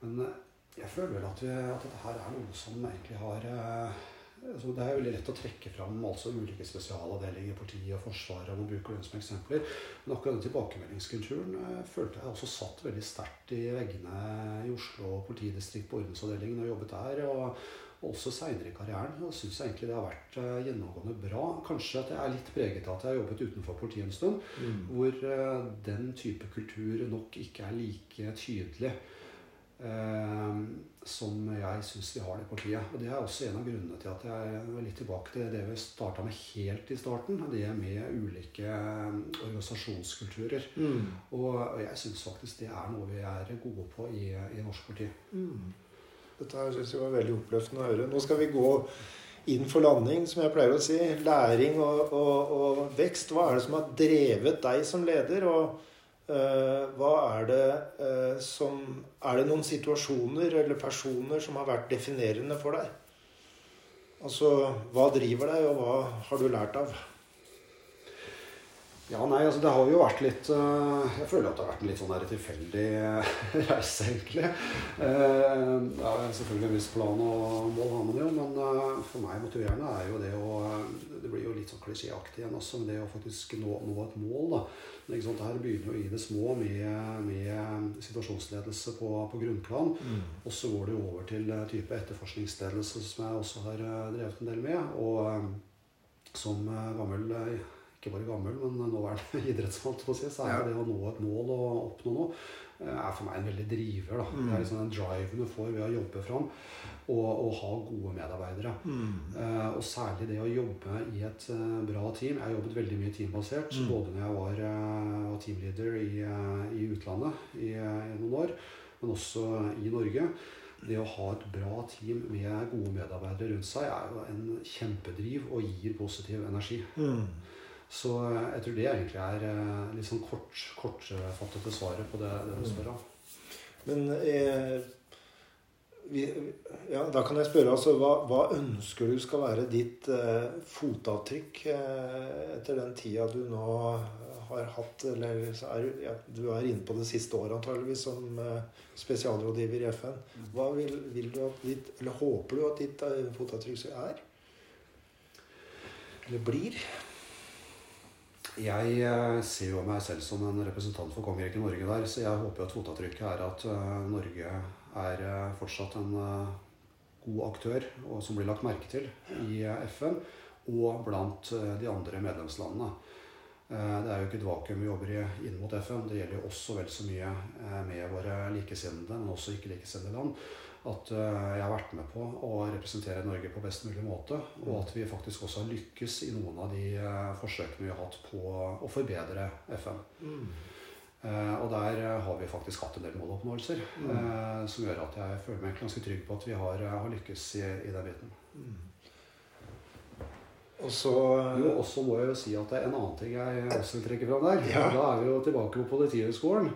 Men 0.00 0.20
eh, 0.26 0.36
jeg 0.78 0.92
føler 0.92 1.16
vel 1.18 1.26
at, 1.26 1.42
vi, 1.42 1.50
at 1.50 1.82
dette 1.82 2.04
her 2.04 2.22
er 2.22 2.36
noe 2.36 2.54
som 2.54 2.78
egentlig 2.86 3.18
har 3.18 3.50
eh, 3.50 4.06
altså 4.38 4.70
Det 4.72 4.84
er 4.84 4.94
veldig 4.94 5.12
lett 5.16 5.30
å 5.32 5.34
trekke 5.34 5.70
fram 5.74 5.96
altså 6.06 6.30
ulike 6.30 6.66
spesialavdelinger, 6.66 7.56
politiet 7.58 7.96
og 7.96 8.04
Forsvaret. 8.04 8.52
og 8.52 8.60
man 8.60 8.70
bruker 8.70 8.94
den 8.94 9.02
som 9.06 9.18
eksempler. 9.18 9.64
Men 10.04 10.14
akkurat 10.14 10.36
den 10.36 10.44
tilbakemeldingskulturen 10.46 11.58
eh, 11.64 11.82
følte 11.90 12.22
jeg 12.22 12.30
også 12.30 12.50
satt 12.52 12.84
veldig 12.86 13.04
sterkt 13.04 13.54
i 13.56 13.64
veggene 13.74 14.22
i 14.68 14.72
Oslo 14.74 15.22
politidistrikt 15.26 15.90
på 15.90 16.02
ordensavdelingen 16.02 16.62
og 16.62 16.72
jobbet 16.72 16.94
der. 16.94 17.24
og 17.26 17.68
også 18.06 18.30
seinere 18.30 18.70
i 18.70 18.74
karrieren 18.76 19.22
og 19.26 19.34
syns 19.34 19.58
jeg 19.58 19.72
egentlig 19.72 19.88
det 19.90 19.96
har 19.96 20.04
vært 20.06 20.36
uh, 20.38 20.58
gjennomgående 20.66 21.14
bra. 21.24 21.44
Kanskje 21.66 22.02
at 22.04 22.12
jeg 22.14 22.18
er 22.22 22.34
litt 22.36 22.52
preget 22.54 22.86
av 22.88 22.94
at 22.94 23.06
jeg 23.06 23.10
har 23.10 23.20
jobbet 23.22 23.46
utenfor 23.48 23.78
politiet 23.80 24.04
en 24.06 24.12
stund, 24.12 24.42
Mm. 24.58 24.82
hvor 24.92 25.22
uh, 25.26 25.64
den 25.86 26.12
type 26.12 26.46
kultur 26.54 27.08
nok 27.10 27.36
ikke 27.36 27.64
er 27.66 27.74
like 27.74 28.32
tydelig 28.38 28.92
uh, 29.82 30.60
som 31.08 31.48
jeg 31.54 31.84
syns 31.88 32.10
vi 32.16 32.22
har 32.22 32.36
det 32.36 32.44
i 32.44 32.48
politiet. 32.52 32.92
Og 32.92 33.00
det 33.00 33.08
er 33.08 33.16
også 33.16 33.48
en 33.48 33.58
av 33.58 33.66
grunnene 33.66 33.98
til 34.02 34.10
at 34.12 34.24
jeg 34.28 34.62
var 34.68 34.86
litt 34.86 34.98
tilbake 35.00 35.32
til 35.32 35.50
det 35.52 35.64
vi 35.68 35.76
starta 35.80 36.24
med 36.26 36.38
helt 36.38 36.90
i 36.90 37.00
starten. 37.00 37.42
Det 37.50 37.66
med 37.78 38.14
ulike 38.14 38.78
organisasjonskulturer. 39.42 40.70
Mm. 40.76 41.06
Og, 41.32 41.50
og 41.56 41.82
jeg 41.82 41.98
syns 41.98 42.24
faktisk 42.28 42.60
det 42.62 42.70
er 42.70 42.90
noe 42.92 43.08
vi 43.10 43.22
er 43.24 43.52
gode 43.62 43.86
på 43.94 44.08
i, 44.12 44.30
i 44.34 44.64
norsk 44.64 44.90
politi. 44.90 45.08
Mm. 45.32 45.87
Dette 46.38 46.58
her 46.58 46.70
synes 46.74 46.92
jeg 46.94 47.02
var 47.02 47.14
veldig 47.16 47.34
oppløftende 47.34 47.82
å 47.82 47.88
høre. 47.88 48.06
Nå 48.10 48.20
skal 48.22 48.38
vi 48.38 48.52
gå 48.52 48.72
inn 49.50 49.64
for 49.70 49.82
landing, 49.84 50.26
som 50.28 50.44
jeg 50.44 50.52
pleier 50.54 50.74
å 50.74 50.82
si. 50.82 50.98
Læring 51.26 51.80
og, 51.82 52.14
og, 52.14 52.54
og 52.58 52.80
vekst. 52.98 53.32
Hva 53.34 53.48
er 53.48 53.58
det 53.58 53.64
som 53.66 53.78
har 53.78 53.90
drevet 53.98 54.62
deg 54.64 54.86
som 54.86 55.06
leder? 55.08 55.48
Og 55.50 55.80
uh, 56.30 56.84
hva 56.98 57.12
er 57.38 57.50
det 57.50 57.66
uh, 57.98 58.38
som 58.44 58.80
Er 59.24 59.40
det 59.40 59.48
noen 59.48 59.66
situasjoner 59.66 60.60
eller 60.62 60.78
personer 60.78 61.42
som 61.42 61.58
har 61.58 61.68
vært 61.72 61.90
definerende 61.94 62.58
for 62.60 62.78
deg? 62.78 62.90
Altså, 64.18 64.50
hva 64.94 65.06
driver 65.14 65.54
deg, 65.54 65.68
og 65.70 65.78
hva 65.78 65.98
har 66.28 66.40
du 66.40 66.50
lært 66.50 66.78
av? 66.78 66.94
Ja, 69.08 69.22
nei, 69.24 69.38
altså 69.46 69.62
det 69.64 69.70
har 69.72 69.88
jo 69.88 70.00
vært 70.02 70.18
litt 70.20 70.48
eh, 70.52 71.04
Jeg 71.16 71.28
føler 71.30 71.46
at 71.48 71.56
det 71.56 71.62
har 71.64 71.70
vært 71.70 71.84
en 71.84 71.88
litt 71.88 72.00
sånn 72.00 72.10
der 72.12 72.24
tilfeldig 72.28 72.82
eh, 73.00 73.30
reise, 73.70 74.08
egentlig. 74.10 74.50
Eh, 75.00 75.62
Ja, 76.02 76.10
selvfølgelig 76.36 76.68
en 76.68 76.74
viss 76.74 76.88
plan 76.92 77.22
og 77.24 77.70
mål 77.72 77.94
har 77.94 78.04
man 78.04 78.18
jo, 78.20 78.26
men 78.36 78.58
for 79.08 79.24
meg 79.24 79.40
motiverende 79.40 79.94
er 79.94 80.10
jo 80.10 80.18
det 80.20 80.32
å 80.36 80.58
Det 81.22 81.30
blir 81.32 81.46
jo 81.46 81.54
litt 81.56 81.72
sånn 81.72 81.80
klisjéaktig 81.86 82.42
igjen 82.42 82.58
også, 82.58 82.82
men 82.82 82.90
det 82.92 82.98
å 83.00 83.08
faktisk 83.14 83.56
nå, 83.62 83.78
nå 83.88 83.96
et 84.04 84.18
mål, 84.20 84.52
da. 84.52 84.60
Men 85.08 85.40
her 85.40 85.56
begynner 85.62 85.88
jo 85.88 86.02
i 86.02 86.12
det 86.12 86.20
små 86.20 86.52
med, 86.60 87.24
med 87.24 87.96
situasjonsledelse 88.04 88.94
på, 88.98 89.08
på 89.32 89.40
grunnplan. 89.40 89.94
Og 90.44 90.52
så 90.52 90.68
går 90.74 90.90
det 90.90 90.94
jo 90.98 91.06
over 91.08 91.26
til 91.32 91.48
type 91.72 91.96
etterforskningsledelse, 91.96 93.02
som 93.08 93.24
jeg 93.24 93.40
også 93.40 93.64
har 93.70 93.80
drevet 94.14 94.44
en 94.44 94.52
del 94.52 94.62
med. 94.68 94.94
Og 95.00 96.36
som 96.36 96.62
gammel 96.68 97.26
ikke 97.98 98.14
bare 98.14 98.26
gammel, 98.28 98.54
men 98.62 98.90
nåværende 98.94 99.44
idrettsmann, 99.50 99.98
si, 100.14 100.30
så 100.30 100.46
er 100.46 100.64
det 100.68 100.74
å 100.78 100.86
nå 100.86 100.98
et 101.10 101.20
mål 101.24 101.48
og 101.50 101.78
oppnå 101.88 102.12
noe, 102.14 102.26
eh, 102.78 102.92
er 102.94 103.10
for 103.10 103.26
meg 103.26 103.40
en 103.40 103.48
veldig 103.50 103.64
driver. 103.72 104.20
da. 104.22 104.26
Det 104.38 104.52
er 104.54 104.62
liksom 104.62 104.78
den 104.84 104.92
driven 104.94 105.40
du 105.42 105.48
får 105.50 105.72
ved 105.74 105.82
å 105.88 105.90
jobbe 105.96 106.22
fram 106.28 106.46
og, 107.08 107.26
og 107.42 107.50
ha 107.58 107.70
gode 107.88 108.12
medarbeidere. 108.20 108.74
Eh, 108.86 109.68
og 109.72 109.82
særlig 109.82 110.28
det 110.30 110.38
å 110.44 110.46
jobbe 110.46 111.00
i 111.16 111.24
et 111.26 111.48
eh, 111.56 111.74
bra 111.90 112.12
team. 112.14 112.36
Jeg 112.38 112.44
har 112.44 112.54
jobbet 112.54 112.78
veldig 112.82 113.00
mye 113.02 113.14
teambasert, 113.18 113.74
Mm. 113.78 113.88
både 113.90 114.14
når 114.14 114.22
jeg 114.24 114.36
var, 114.38 114.62
uh, 114.62 115.38
teamleader 115.42 115.98
i, 115.98 116.22
uh, 116.22 116.64
i 116.78 116.86
utlandet 116.94 117.32
i, 117.58 117.72
i 117.74 118.16
noen 118.20 118.38
år, 118.44 118.54
men 119.02 119.12
også 119.14 119.44
i 119.82 119.90
Norge. 119.92 120.24
Det 120.86 120.94
å 121.00 121.04
ha 121.16 121.32
et 121.34 121.44
bra 121.52 121.82
team 121.90 122.20
med 122.30 122.70
gode 122.70 122.92
medarbeidere 122.94 123.56
rundt 123.56 123.66
seg 123.66 123.88
er 123.90 124.12
jo 124.14 124.22
en 124.30 124.42
kjempedriv 124.62 125.48
og 125.50 125.66
gir 125.66 125.96
positiv 125.98 126.44
energi. 126.46 126.78
Mm. 126.94 127.24
Så 127.90 128.12
eh, 128.28 128.44
jeg 128.56 128.64
tror 128.64 128.76
det 128.76 128.86
egentlig 128.90 129.22
er 129.24 129.48
eh, 129.48 129.96
litt 129.96 130.08
sånn 130.08 130.24
kort, 130.28 130.64
kortfattede 130.76 131.72
svaret 131.72 132.10
på 132.12 132.20
det, 132.20 132.32
det 132.48 132.60
du 132.60 132.68
spør 132.68 132.92
om. 132.92 133.02
Men 133.88 134.10
eh, 134.18 134.78
vi, 136.10 136.24
ja, 136.90 137.02
da 137.12 137.22
kan 137.26 137.36
jeg 137.40 137.48
spørre 137.50 137.72
altså, 137.74 137.94
hva, 138.00 138.12
hva 138.28 138.44
ønsker 138.56 139.10
du 139.12 139.18
skal 139.20 139.44
være 139.44 139.66
ditt 139.72 140.08
eh, 140.12 140.46
fotavtrykk 140.68 141.60
eh, 141.72 142.54
etter 142.58 142.80
den 142.80 142.94
tida 142.96 143.28
du 143.32 143.42
nå 143.50 143.64
har 144.48 144.70
hatt 144.78 145.04
Eller 145.10 145.42
er, 145.52 145.88
ja, 146.00 146.14
du 146.32 146.46
er 146.54 146.64
inne 146.64 146.80
på 146.88 146.96
det 146.96 147.04
siste 147.04 147.36
året 147.36 147.58
antageligvis 147.58 148.06
som 148.06 148.38
eh, 148.40 148.62
spesialrådgiver 148.96 149.84
i 149.84 149.90
FN. 149.92 150.16
Hva 150.54 150.70
vil, 150.76 150.94
vil 151.12 151.28
du 151.34 151.42
at 151.44 151.60
ditt, 151.66 151.92
eller 152.00 152.16
håper 152.22 152.56
du 152.56 152.64
at 152.70 152.80
ditt 152.80 153.04
fotavtrykk 153.36 153.92
er? 153.92 154.24
Eller 156.28 156.44
blir? 156.44 156.80
Jeg 158.58 158.94
eh, 159.06 159.38
ser 159.46 159.70
jo 159.70 159.84
meg 159.86 160.00
selv 160.02 160.22
som 160.24 160.42
en 160.48 160.64
representant 160.66 161.12
for 161.14 161.22
kongeriket 161.22 161.62
Norge 161.62 161.86
der, 161.86 162.06
så 162.10 162.24
jeg 162.24 162.40
håper 162.40 162.62
jo 162.62 162.66
at 162.66 162.74
fotavtrykket 162.74 163.26
er 163.30 163.42
at 163.44 163.66
eh, 163.70 164.08
Norge 164.10 164.54
er 164.98 165.22
eh, 165.22 165.52
fortsatt 165.60 165.94
en 166.00 166.16
god 167.28 167.40
aktør 167.44 167.86
og 168.08 168.22
som 168.24 168.38
blir 168.38 168.48
lagt 168.48 168.64
merke 168.66 168.88
til 168.90 169.06
i 169.46 169.60
FN 169.94 170.16
og 170.72 171.04
blant 171.06 171.50
de 171.80 171.88
andre 171.88 172.20
medlemslandene. 172.24 172.88
Det 173.68 174.10
er 174.12 174.22
jo 174.22 174.26
ikke 174.26 174.38
et 174.38 174.46
vakuum 174.46 174.80
vi 174.80 174.88
jobber 174.88 175.10
i 175.12 175.18
inn 175.48 175.58
mot 175.60 175.72
FN. 175.76 176.06
Det 176.08 176.18
gjelder 176.18 176.38
jo 176.38 176.48
også 176.48 176.76
vel 176.78 176.88
så 176.92 177.04
mye 177.08 177.32
med 177.88 178.12
våre 178.12 178.36
likesinnede, 178.54 179.16
men 179.16 179.32
også 179.32 179.54
ikke-likesinnede 179.56 180.14
land. 180.16 180.32
At 180.88 181.10
eh, 181.12 181.42
jeg 181.58 181.62
har 181.64 181.72
vært 181.74 181.92
med 181.98 182.06
på 182.14 182.24
å 182.46 182.52
representere 182.70 183.24
Norge 183.26 183.50
på 183.52 183.60
best 183.64 183.84
mulig 183.88 184.04
måte. 184.06 184.38
Og 184.64 184.78
at 184.80 184.94
vi 184.96 185.04
faktisk 185.08 185.44
også 185.44 185.62
har 185.64 185.70
lykkes 185.74 186.16
i 186.28 186.32
noen 186.38 186.58
av 186.64 186.72
de 186.72 186.86
eh, 186.96 187.30
forsøkene 187.42 187.84
vi 187.86 187.92
har 187.92 188.00
hatt 188.00 188.18
på 188.30 188.40
å 188.86 188.88
forbedre 188.90 189.48
FN. 189.76 190.00
Eh, 191.20 191.54
Og 191.58 191.68
der 191.72 192.02
har 192.24 192.36
vi 192.40 192.46
faktisk 192.46 192.84
hatt 192.86 192.96
en 193.00 193.08
del 193.08 193.16
måloppnåelser 193.18 193.80
eh, 193.82 194.66
som 194.70 194.84
gjør 194.86 195.00
at 195.08 195.16
jeg 195.18 195.40
føler 195.46 195.64
meg 195.66 195.80
ganske 195.80 196.04
trygg 196.04 196.22
på 196.28 196.36
at 196.38 196.46
vi 196.48 196.54
har, 196.60 196.84
har 196.94 197.08
lykkes 197.16 197.48
i, 197.58 197.64
i 197.88 197.94
den 197.96 198.06
biten. 198.06 198.30
Og 200.78 200.90
så 200.94 201.10
Jo, 201.58 201.72
også 201.80 202.04
må 202.06 202.20
jeg 202.20 202.28
jo 202.30 202.34
si 202.38 202.52
at 202.54 202.70
det 202.70 202.78
er 202.78 202.86
en 202.86 202.94
annen 202.94 203.16
ting 203.18 203.32
jeg 203.34 203.64
også 203.80 203.98
vil 203.98 204.04
trekke 204.06 204.28
fram 204.30 204.44
der. 204.46 204.60
Ja. 204.70 204.84
Da 204.94 205.08
er 205.10 205.24
vi 205.24 205.30
jo 205.32 205.40
tilbake 205.42 205.82
på 205.82 205.88
Politihøgskolen. 205.96 206.70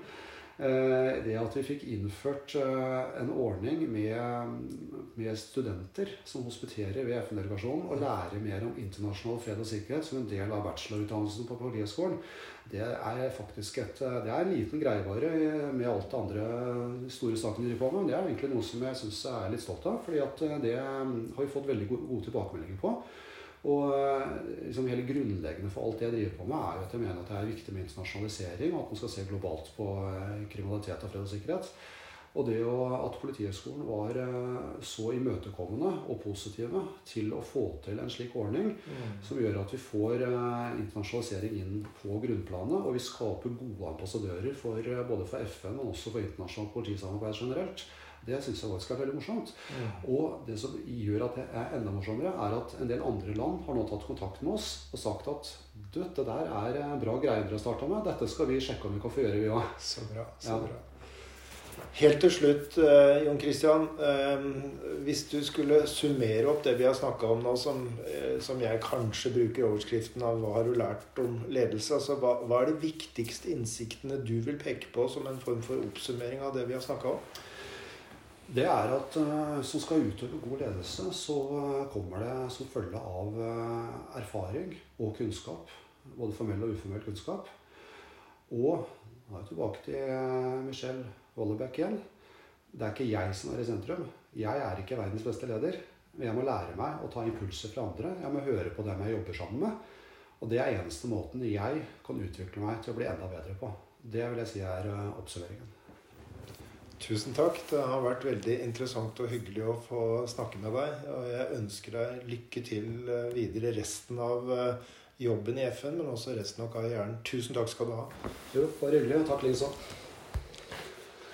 Eh, 0.62 1.24
Det 1.24 1.34
at 1.38 1.56
vi 1.56 1.62
fikk 1.66 1.84
innført 1.90 2.52
eh, 2.54 2.98
en 3.18 3.32
ordning 3.34 3.80
med, 3.90 4.52
med 5.18 5.38
studenter 5.38 6.12
som 6.28 6.44
hospiterer 6.46 7.02
ved 7.02 7.16
FN-delegasjonen 7.24 7.88
og 7.88 7.98
lærer 7.98 8.38
mer 8.44 8.62
om 8.68 8.76
internasjonal 8.78 9.40
fred 9.42 9.58
og 9.58 9.66
sikkerhet 9.66 10.06
som 10.06 10.20
en 10.20 10.28
del 10.30 10.54
av 10.54 10.62
bachelorutdannelsen 10.68 11.48
på 11.48 11.58
Politihøgskolen, 11.58 12.20
det 12.70 12.84
er 12.84 13.34
faktisk 13.34 13.80
et, 13.82 14.04
eh, 14.06 14.20
det 14.22 14.30
er 14.30 14.46
en 14.46 14.54
liten 14.54 14.84
greie 14.84 15.02
bare 15.08 15.32
med 15.74 15.90
alt 15.90 16.14
det 16.14 16.20
andre 16.20 17.10
store 17.10 17.42
sakene 17.42 17.66
de 17.66 17.74
driver 17.74 17.82
på 17.88 17.92
med. 17.96 18.12
Det 18.12 18.18
er 18.20 18.30
egentlig 18.30 18.54
noe 18.54 18.70
som 18.70 18.86
jeg 18.86 19.02
syns 19.02 19.26
jeg 19.26 19.42
er 19.42 19.52
litt 19.56 19.66
stolt 19.66 19.90
av, 19.90 19.98
fordi 20.06 20.22
at 20.22 20.46
det 20.62 20.78
har 20.78 21.42
vi 21.42 21.52
fått 21.56 21.70
veldig 21.74 21.90
gode 21.90 22.22
tilbakemeldinger 22.28 22.78
på. 22.86 22.96
Og 23.62 23.94
eh, 23.94 24.30
liksom 24.66 24.88
hele 24.90 25.06
grunnleggende 25.06 25.70
for 25.70 25.86
alt 25.86 26.00
det 26.00 26.08
jeg 26.08 26.14
driver 26.16 26.38
på 26.40 26.50
med, 26.50 26.58
er 26.58 26.78
jo 26.78 26.86
at 26.86 26.94
jeg 26.96 27.02
mener 27.04 27.18
at 27.20 27.28
det 27.30 27.38
er 27.38 27.50
viktig 27.52 27.74
med 27.74 27.84
internasjonalisering, 27.86 28.74
og 28.74 28.80
at 28.84 28.94
man 28.94 29.00
skal 29.00 29.12
se 29.12 29.26
globalt 29.28 29.74
på 29.76 29.90
eh, 30.10 30.38
kriminalitet 30.50 31.04
og 31.04 31.12
fred 31.12 31.22
og 31.22 31.30
sikkerhet. 31.30 31.74
Og 32.32 32.46
det 32.48 32.62
jo 32.62 32.74
at 32.96 33.18
Politihøgskolen 33.20 33.86
var 33.86 34.18
eh, 34.18 34.82
så 34.82 35.12
imøtekommende 35.14 35.92
og 36.10 36.20
positive 36.24 36.82
til 37.06 37.30
å 37.36 37.42
få 37.46 37.66
til 37.84 38.02
en 38.02 38.10
slik 38.10 38.34
ordning, 38.40 38.72
som 39.22 39.38
gjør 39.38 39.60
at 39.62 39.76
vi 39.76 39.82
får 39.84 40.26
internasjonalisering 40.26 41.58
inn 41.62 41.82
på 42.00 42.18
grunnplanet, 42.24 42.80
og 42.82 42.96
vi 42.96 43.04
skaper 43.04 43.58
gode 43.60 43.92
ambassadører 43.94 44.56
for, 44.58 44.94
både 45.12 45.28
for 45.28 45.50
FN, 45.58 45.76
men 45.78 45.92
også 45.92 46.16
for 46.16 46.24
internasjonalt 46.24 46.74
politisamarbeid 46.80 47.44
generelt. 47.44 47.86
Det 48.26 48.38
syns 48.42 48.62
jeg 48.62 48.70
faktisk 48.70 48.94
er 48.94 49.00
veldig 49.02 49.16
morsomt. 49.18 49.52
Og 50.06 50.44
det 50.46 50.58
som 50.60 50.76
gjør 50.86 51.24
at 51.26 51.40
det 51.40 51.46
er 51.58 51.74
enda 51.78 51.90
morsommere, 51.94 52.30
er 52.30 52.54
at 52.60 52.76
en 52.80 52.92
del 52.92 53.02
andre 53.02 53.34
land 53.34 53.64
har 53.66 53.74
nå 53.78 53.88
tatt 53.90 54.06
kontakt 54.06 54.42
med 54.42 54.54
oss 54.54 54.70
og 54.92 55.02
sagt 55.02 55.32
at 55.32 55.50
du, 55.92 56.00
det 56.02 56.24
der 56.28 56.46
er 56.46 56.78
eh, 56.78 56.94
bra 57.02 57.18
greier 57.18 57.42
dere 57.42 57.58
har 57.58 57.66
starta 57.66 57.88
med. 57.90 58.04
Dette 58.06 58.30
skal 58.30 58.48
vi 58.48 58.62
sjekke 58.62 58.88
om 58.88 58.96
vi 58.96 59.02
kan 59.02 59.12
få 59.12 59.26
gjøre, 59.26 59.42
vi 59.42 59.52
òg. 59.52 59.76
Så 59.80 60.06
bra. 60.12 60.24
så 60.38 60.54
Ja. 60.54 60.62
bra. 60.68 60.80
Helt 61.92 62.20
til 62.20 62.30
slutt, 62.30 62.78
eh, 62.78 63.24
Jon 63.26 63.40
Christian. 63.40 63.82
Eh, 64.00 64.44
hvis 65.04 65.24
du 65.28 65.42
skulle 65.44 65.82
summere 65.86 66.46
opp 66.48 66.62
det 66.64 66.78
vi 66.78 66.84
har 66.84 66.94
snakka 66.94 67.26
om 67.34 67.42
nå, 67.44 67.56
som, 67.56 67.82
eh, 68.06 68.40
som 68.40 68.60
jeg 68.60 68.80
kanskje 68.80 69.32
bruker 69.34 69.64
overskriften 69.68 70.22
av 70.22 70.38
'Hva 70.38 70.54
har 70.54 70.64
du 70.64 70.74
lært 70.74 71.18
om 71.18 71.44
ledelse'? 71.48 71.94
Altså, 71.94 72.16
hva, 72.16 72.46
hva 72.46 72.62
er 72.62 72.66
de 72.72 72.88
viktigste 72.88 73.50
innsiktene 73.50 74.24
du 74.24 74.40
vil 74.40 74.58
peke 74.58 74.86
på 74.92 75.08
som 75.10 75.26
en 75.26 75.38
form 75.38 75.62
for 75.62 75.74
oppsummering 75.76 76.40
av 76.40 76.54
det 76.54 76.66
vi 76.66 76.72
har 76.74 76.80
snakka 76.80 77.08
om? 77.08 77.18
Det 78.52 78.64
er 78.68 78.90
at 78.92 79.14
eh, 79.16 79.60
som 79.64 79.80
skal 79.80 80.02
utøve 80.10 80.36
god 80.42 80.60
ledelse, 80.60 81.06
så 81.16 81.36
eh, 81.56 81.86
kommer 81.92 82.20
det 82.20 82.34
som 82.52 82.68
følge 82.68 83.00
av 83.00 83.38
eh, 83.40 83.94
erfaring 84.20 84.74
og 84.98 85.14
kunnskap. 85.16 85.72
Både 86.18 86.36
formell 86.36 86.66
og 86.66 86.74
uformell 86.74 87.00
kunnskap. 87.06 87.48
Og 88.52 88.84
nå 88.84 89.38
er 89.38 89.40
jeg 89.40 89.48
tilbake 89.48 89.82
til 89.86 90.12
Michelle 90.66 91.06
Wallerbeck 91.38 91.80
igjen. 91.80 91.96
Det 92.72 92.84
er 92.84 92.92
ikke 92.92 93.08
jeg 93.08 93.40
som 93.40 93.54
er 93.54 93.62
i 93.62 93.68
sentrum. 93.70 94.04
Jeg 94.36 94.64
er 94.68 94.84
ikke 94.84 95.00
verdens 95.00 95.24
beste 95.24 95.48
leder. 95.48 95.78
Men 96.12 96.28
jeg 96.28 96.36
må 96.36 96.44
lære 96.44 96.76
meg 96.76 97.00
å 97.00 97.08
ta 97.08 97.24
impulser 97.24 97.72
fra 97.72 97.86
andre. 97.88 98.12
Jeg 98.20 98.34
må 98.34 98.44
høre 98.44 98.76
på 98.76 98.84
dem 98.84 99.00
jeg 99.06 99.16
jobber 99.16 99.38
sammen 99.38 99.62
med. 99.64 99.92
Og 100.42 100.50
det 100.52 100.60
er 100.60 100.74
eneste 100.76 101.08
måten 101.08 101.46
jeg 101.48 101.86
kan 102.04 102.20
utvikle 102.20 102.66
meg 102.66 102.84
til 102.84 102.92
å 102.92 103.00
bli 103.00 103.08
enda 103.08 103.32
bedre 103.32 103.56
på. 103.56 103.72
Det 104.12 104.26
vil 104.28 104.44
jeg 104.44 104.58
si 104.58 104.66
er 104.66 104.92
oppsummeringen. 105.14 105.71
Tusen 107.02 107.34
takk. 107.34 107.56
Det 107.70 107.80
har 107.82 108.02
vært 108.04 108.24
veldig 108.28 108.56
interessant 108.62 109.18
og 109.22 109.30
hyggelig 109.32 109.64
å 109.66 109.78
få 109.88 110.02
snakke 110.30 110.60
med 110.62 110.76
deg. 110.76 111.06
Og 111.10 111.24
jeg 111.32 111.46
ønsker 111.56 111.96
deg 111.98 112.28
lykke 112.30 112.62
til 112.68 113.08
eh, 113.10 113.32
videre 113.34 113.72
resten 113.74 114.20
av 114.22 114.52
eh, 114.54 114.92
jobben 115.22 115.58
i 115.58 115.66
FN, 115.72 115.98
men 115.98 116.12
også 116.12 116.36
resten 116.36 116.62
av 116.62 116.70
karrieren. 116.74 117.16
Tusen 117.26 117.58
takk 117.58 117.72
skal 117.72 117.90
du 117.90 117.96
ha. 117.98 118.06
Jo, 118.54 118.68
bare 118.78 119.00
hyggelig. 119.00 119.24
Takk, 119.26 119.42
Lisa. 119.48 119.72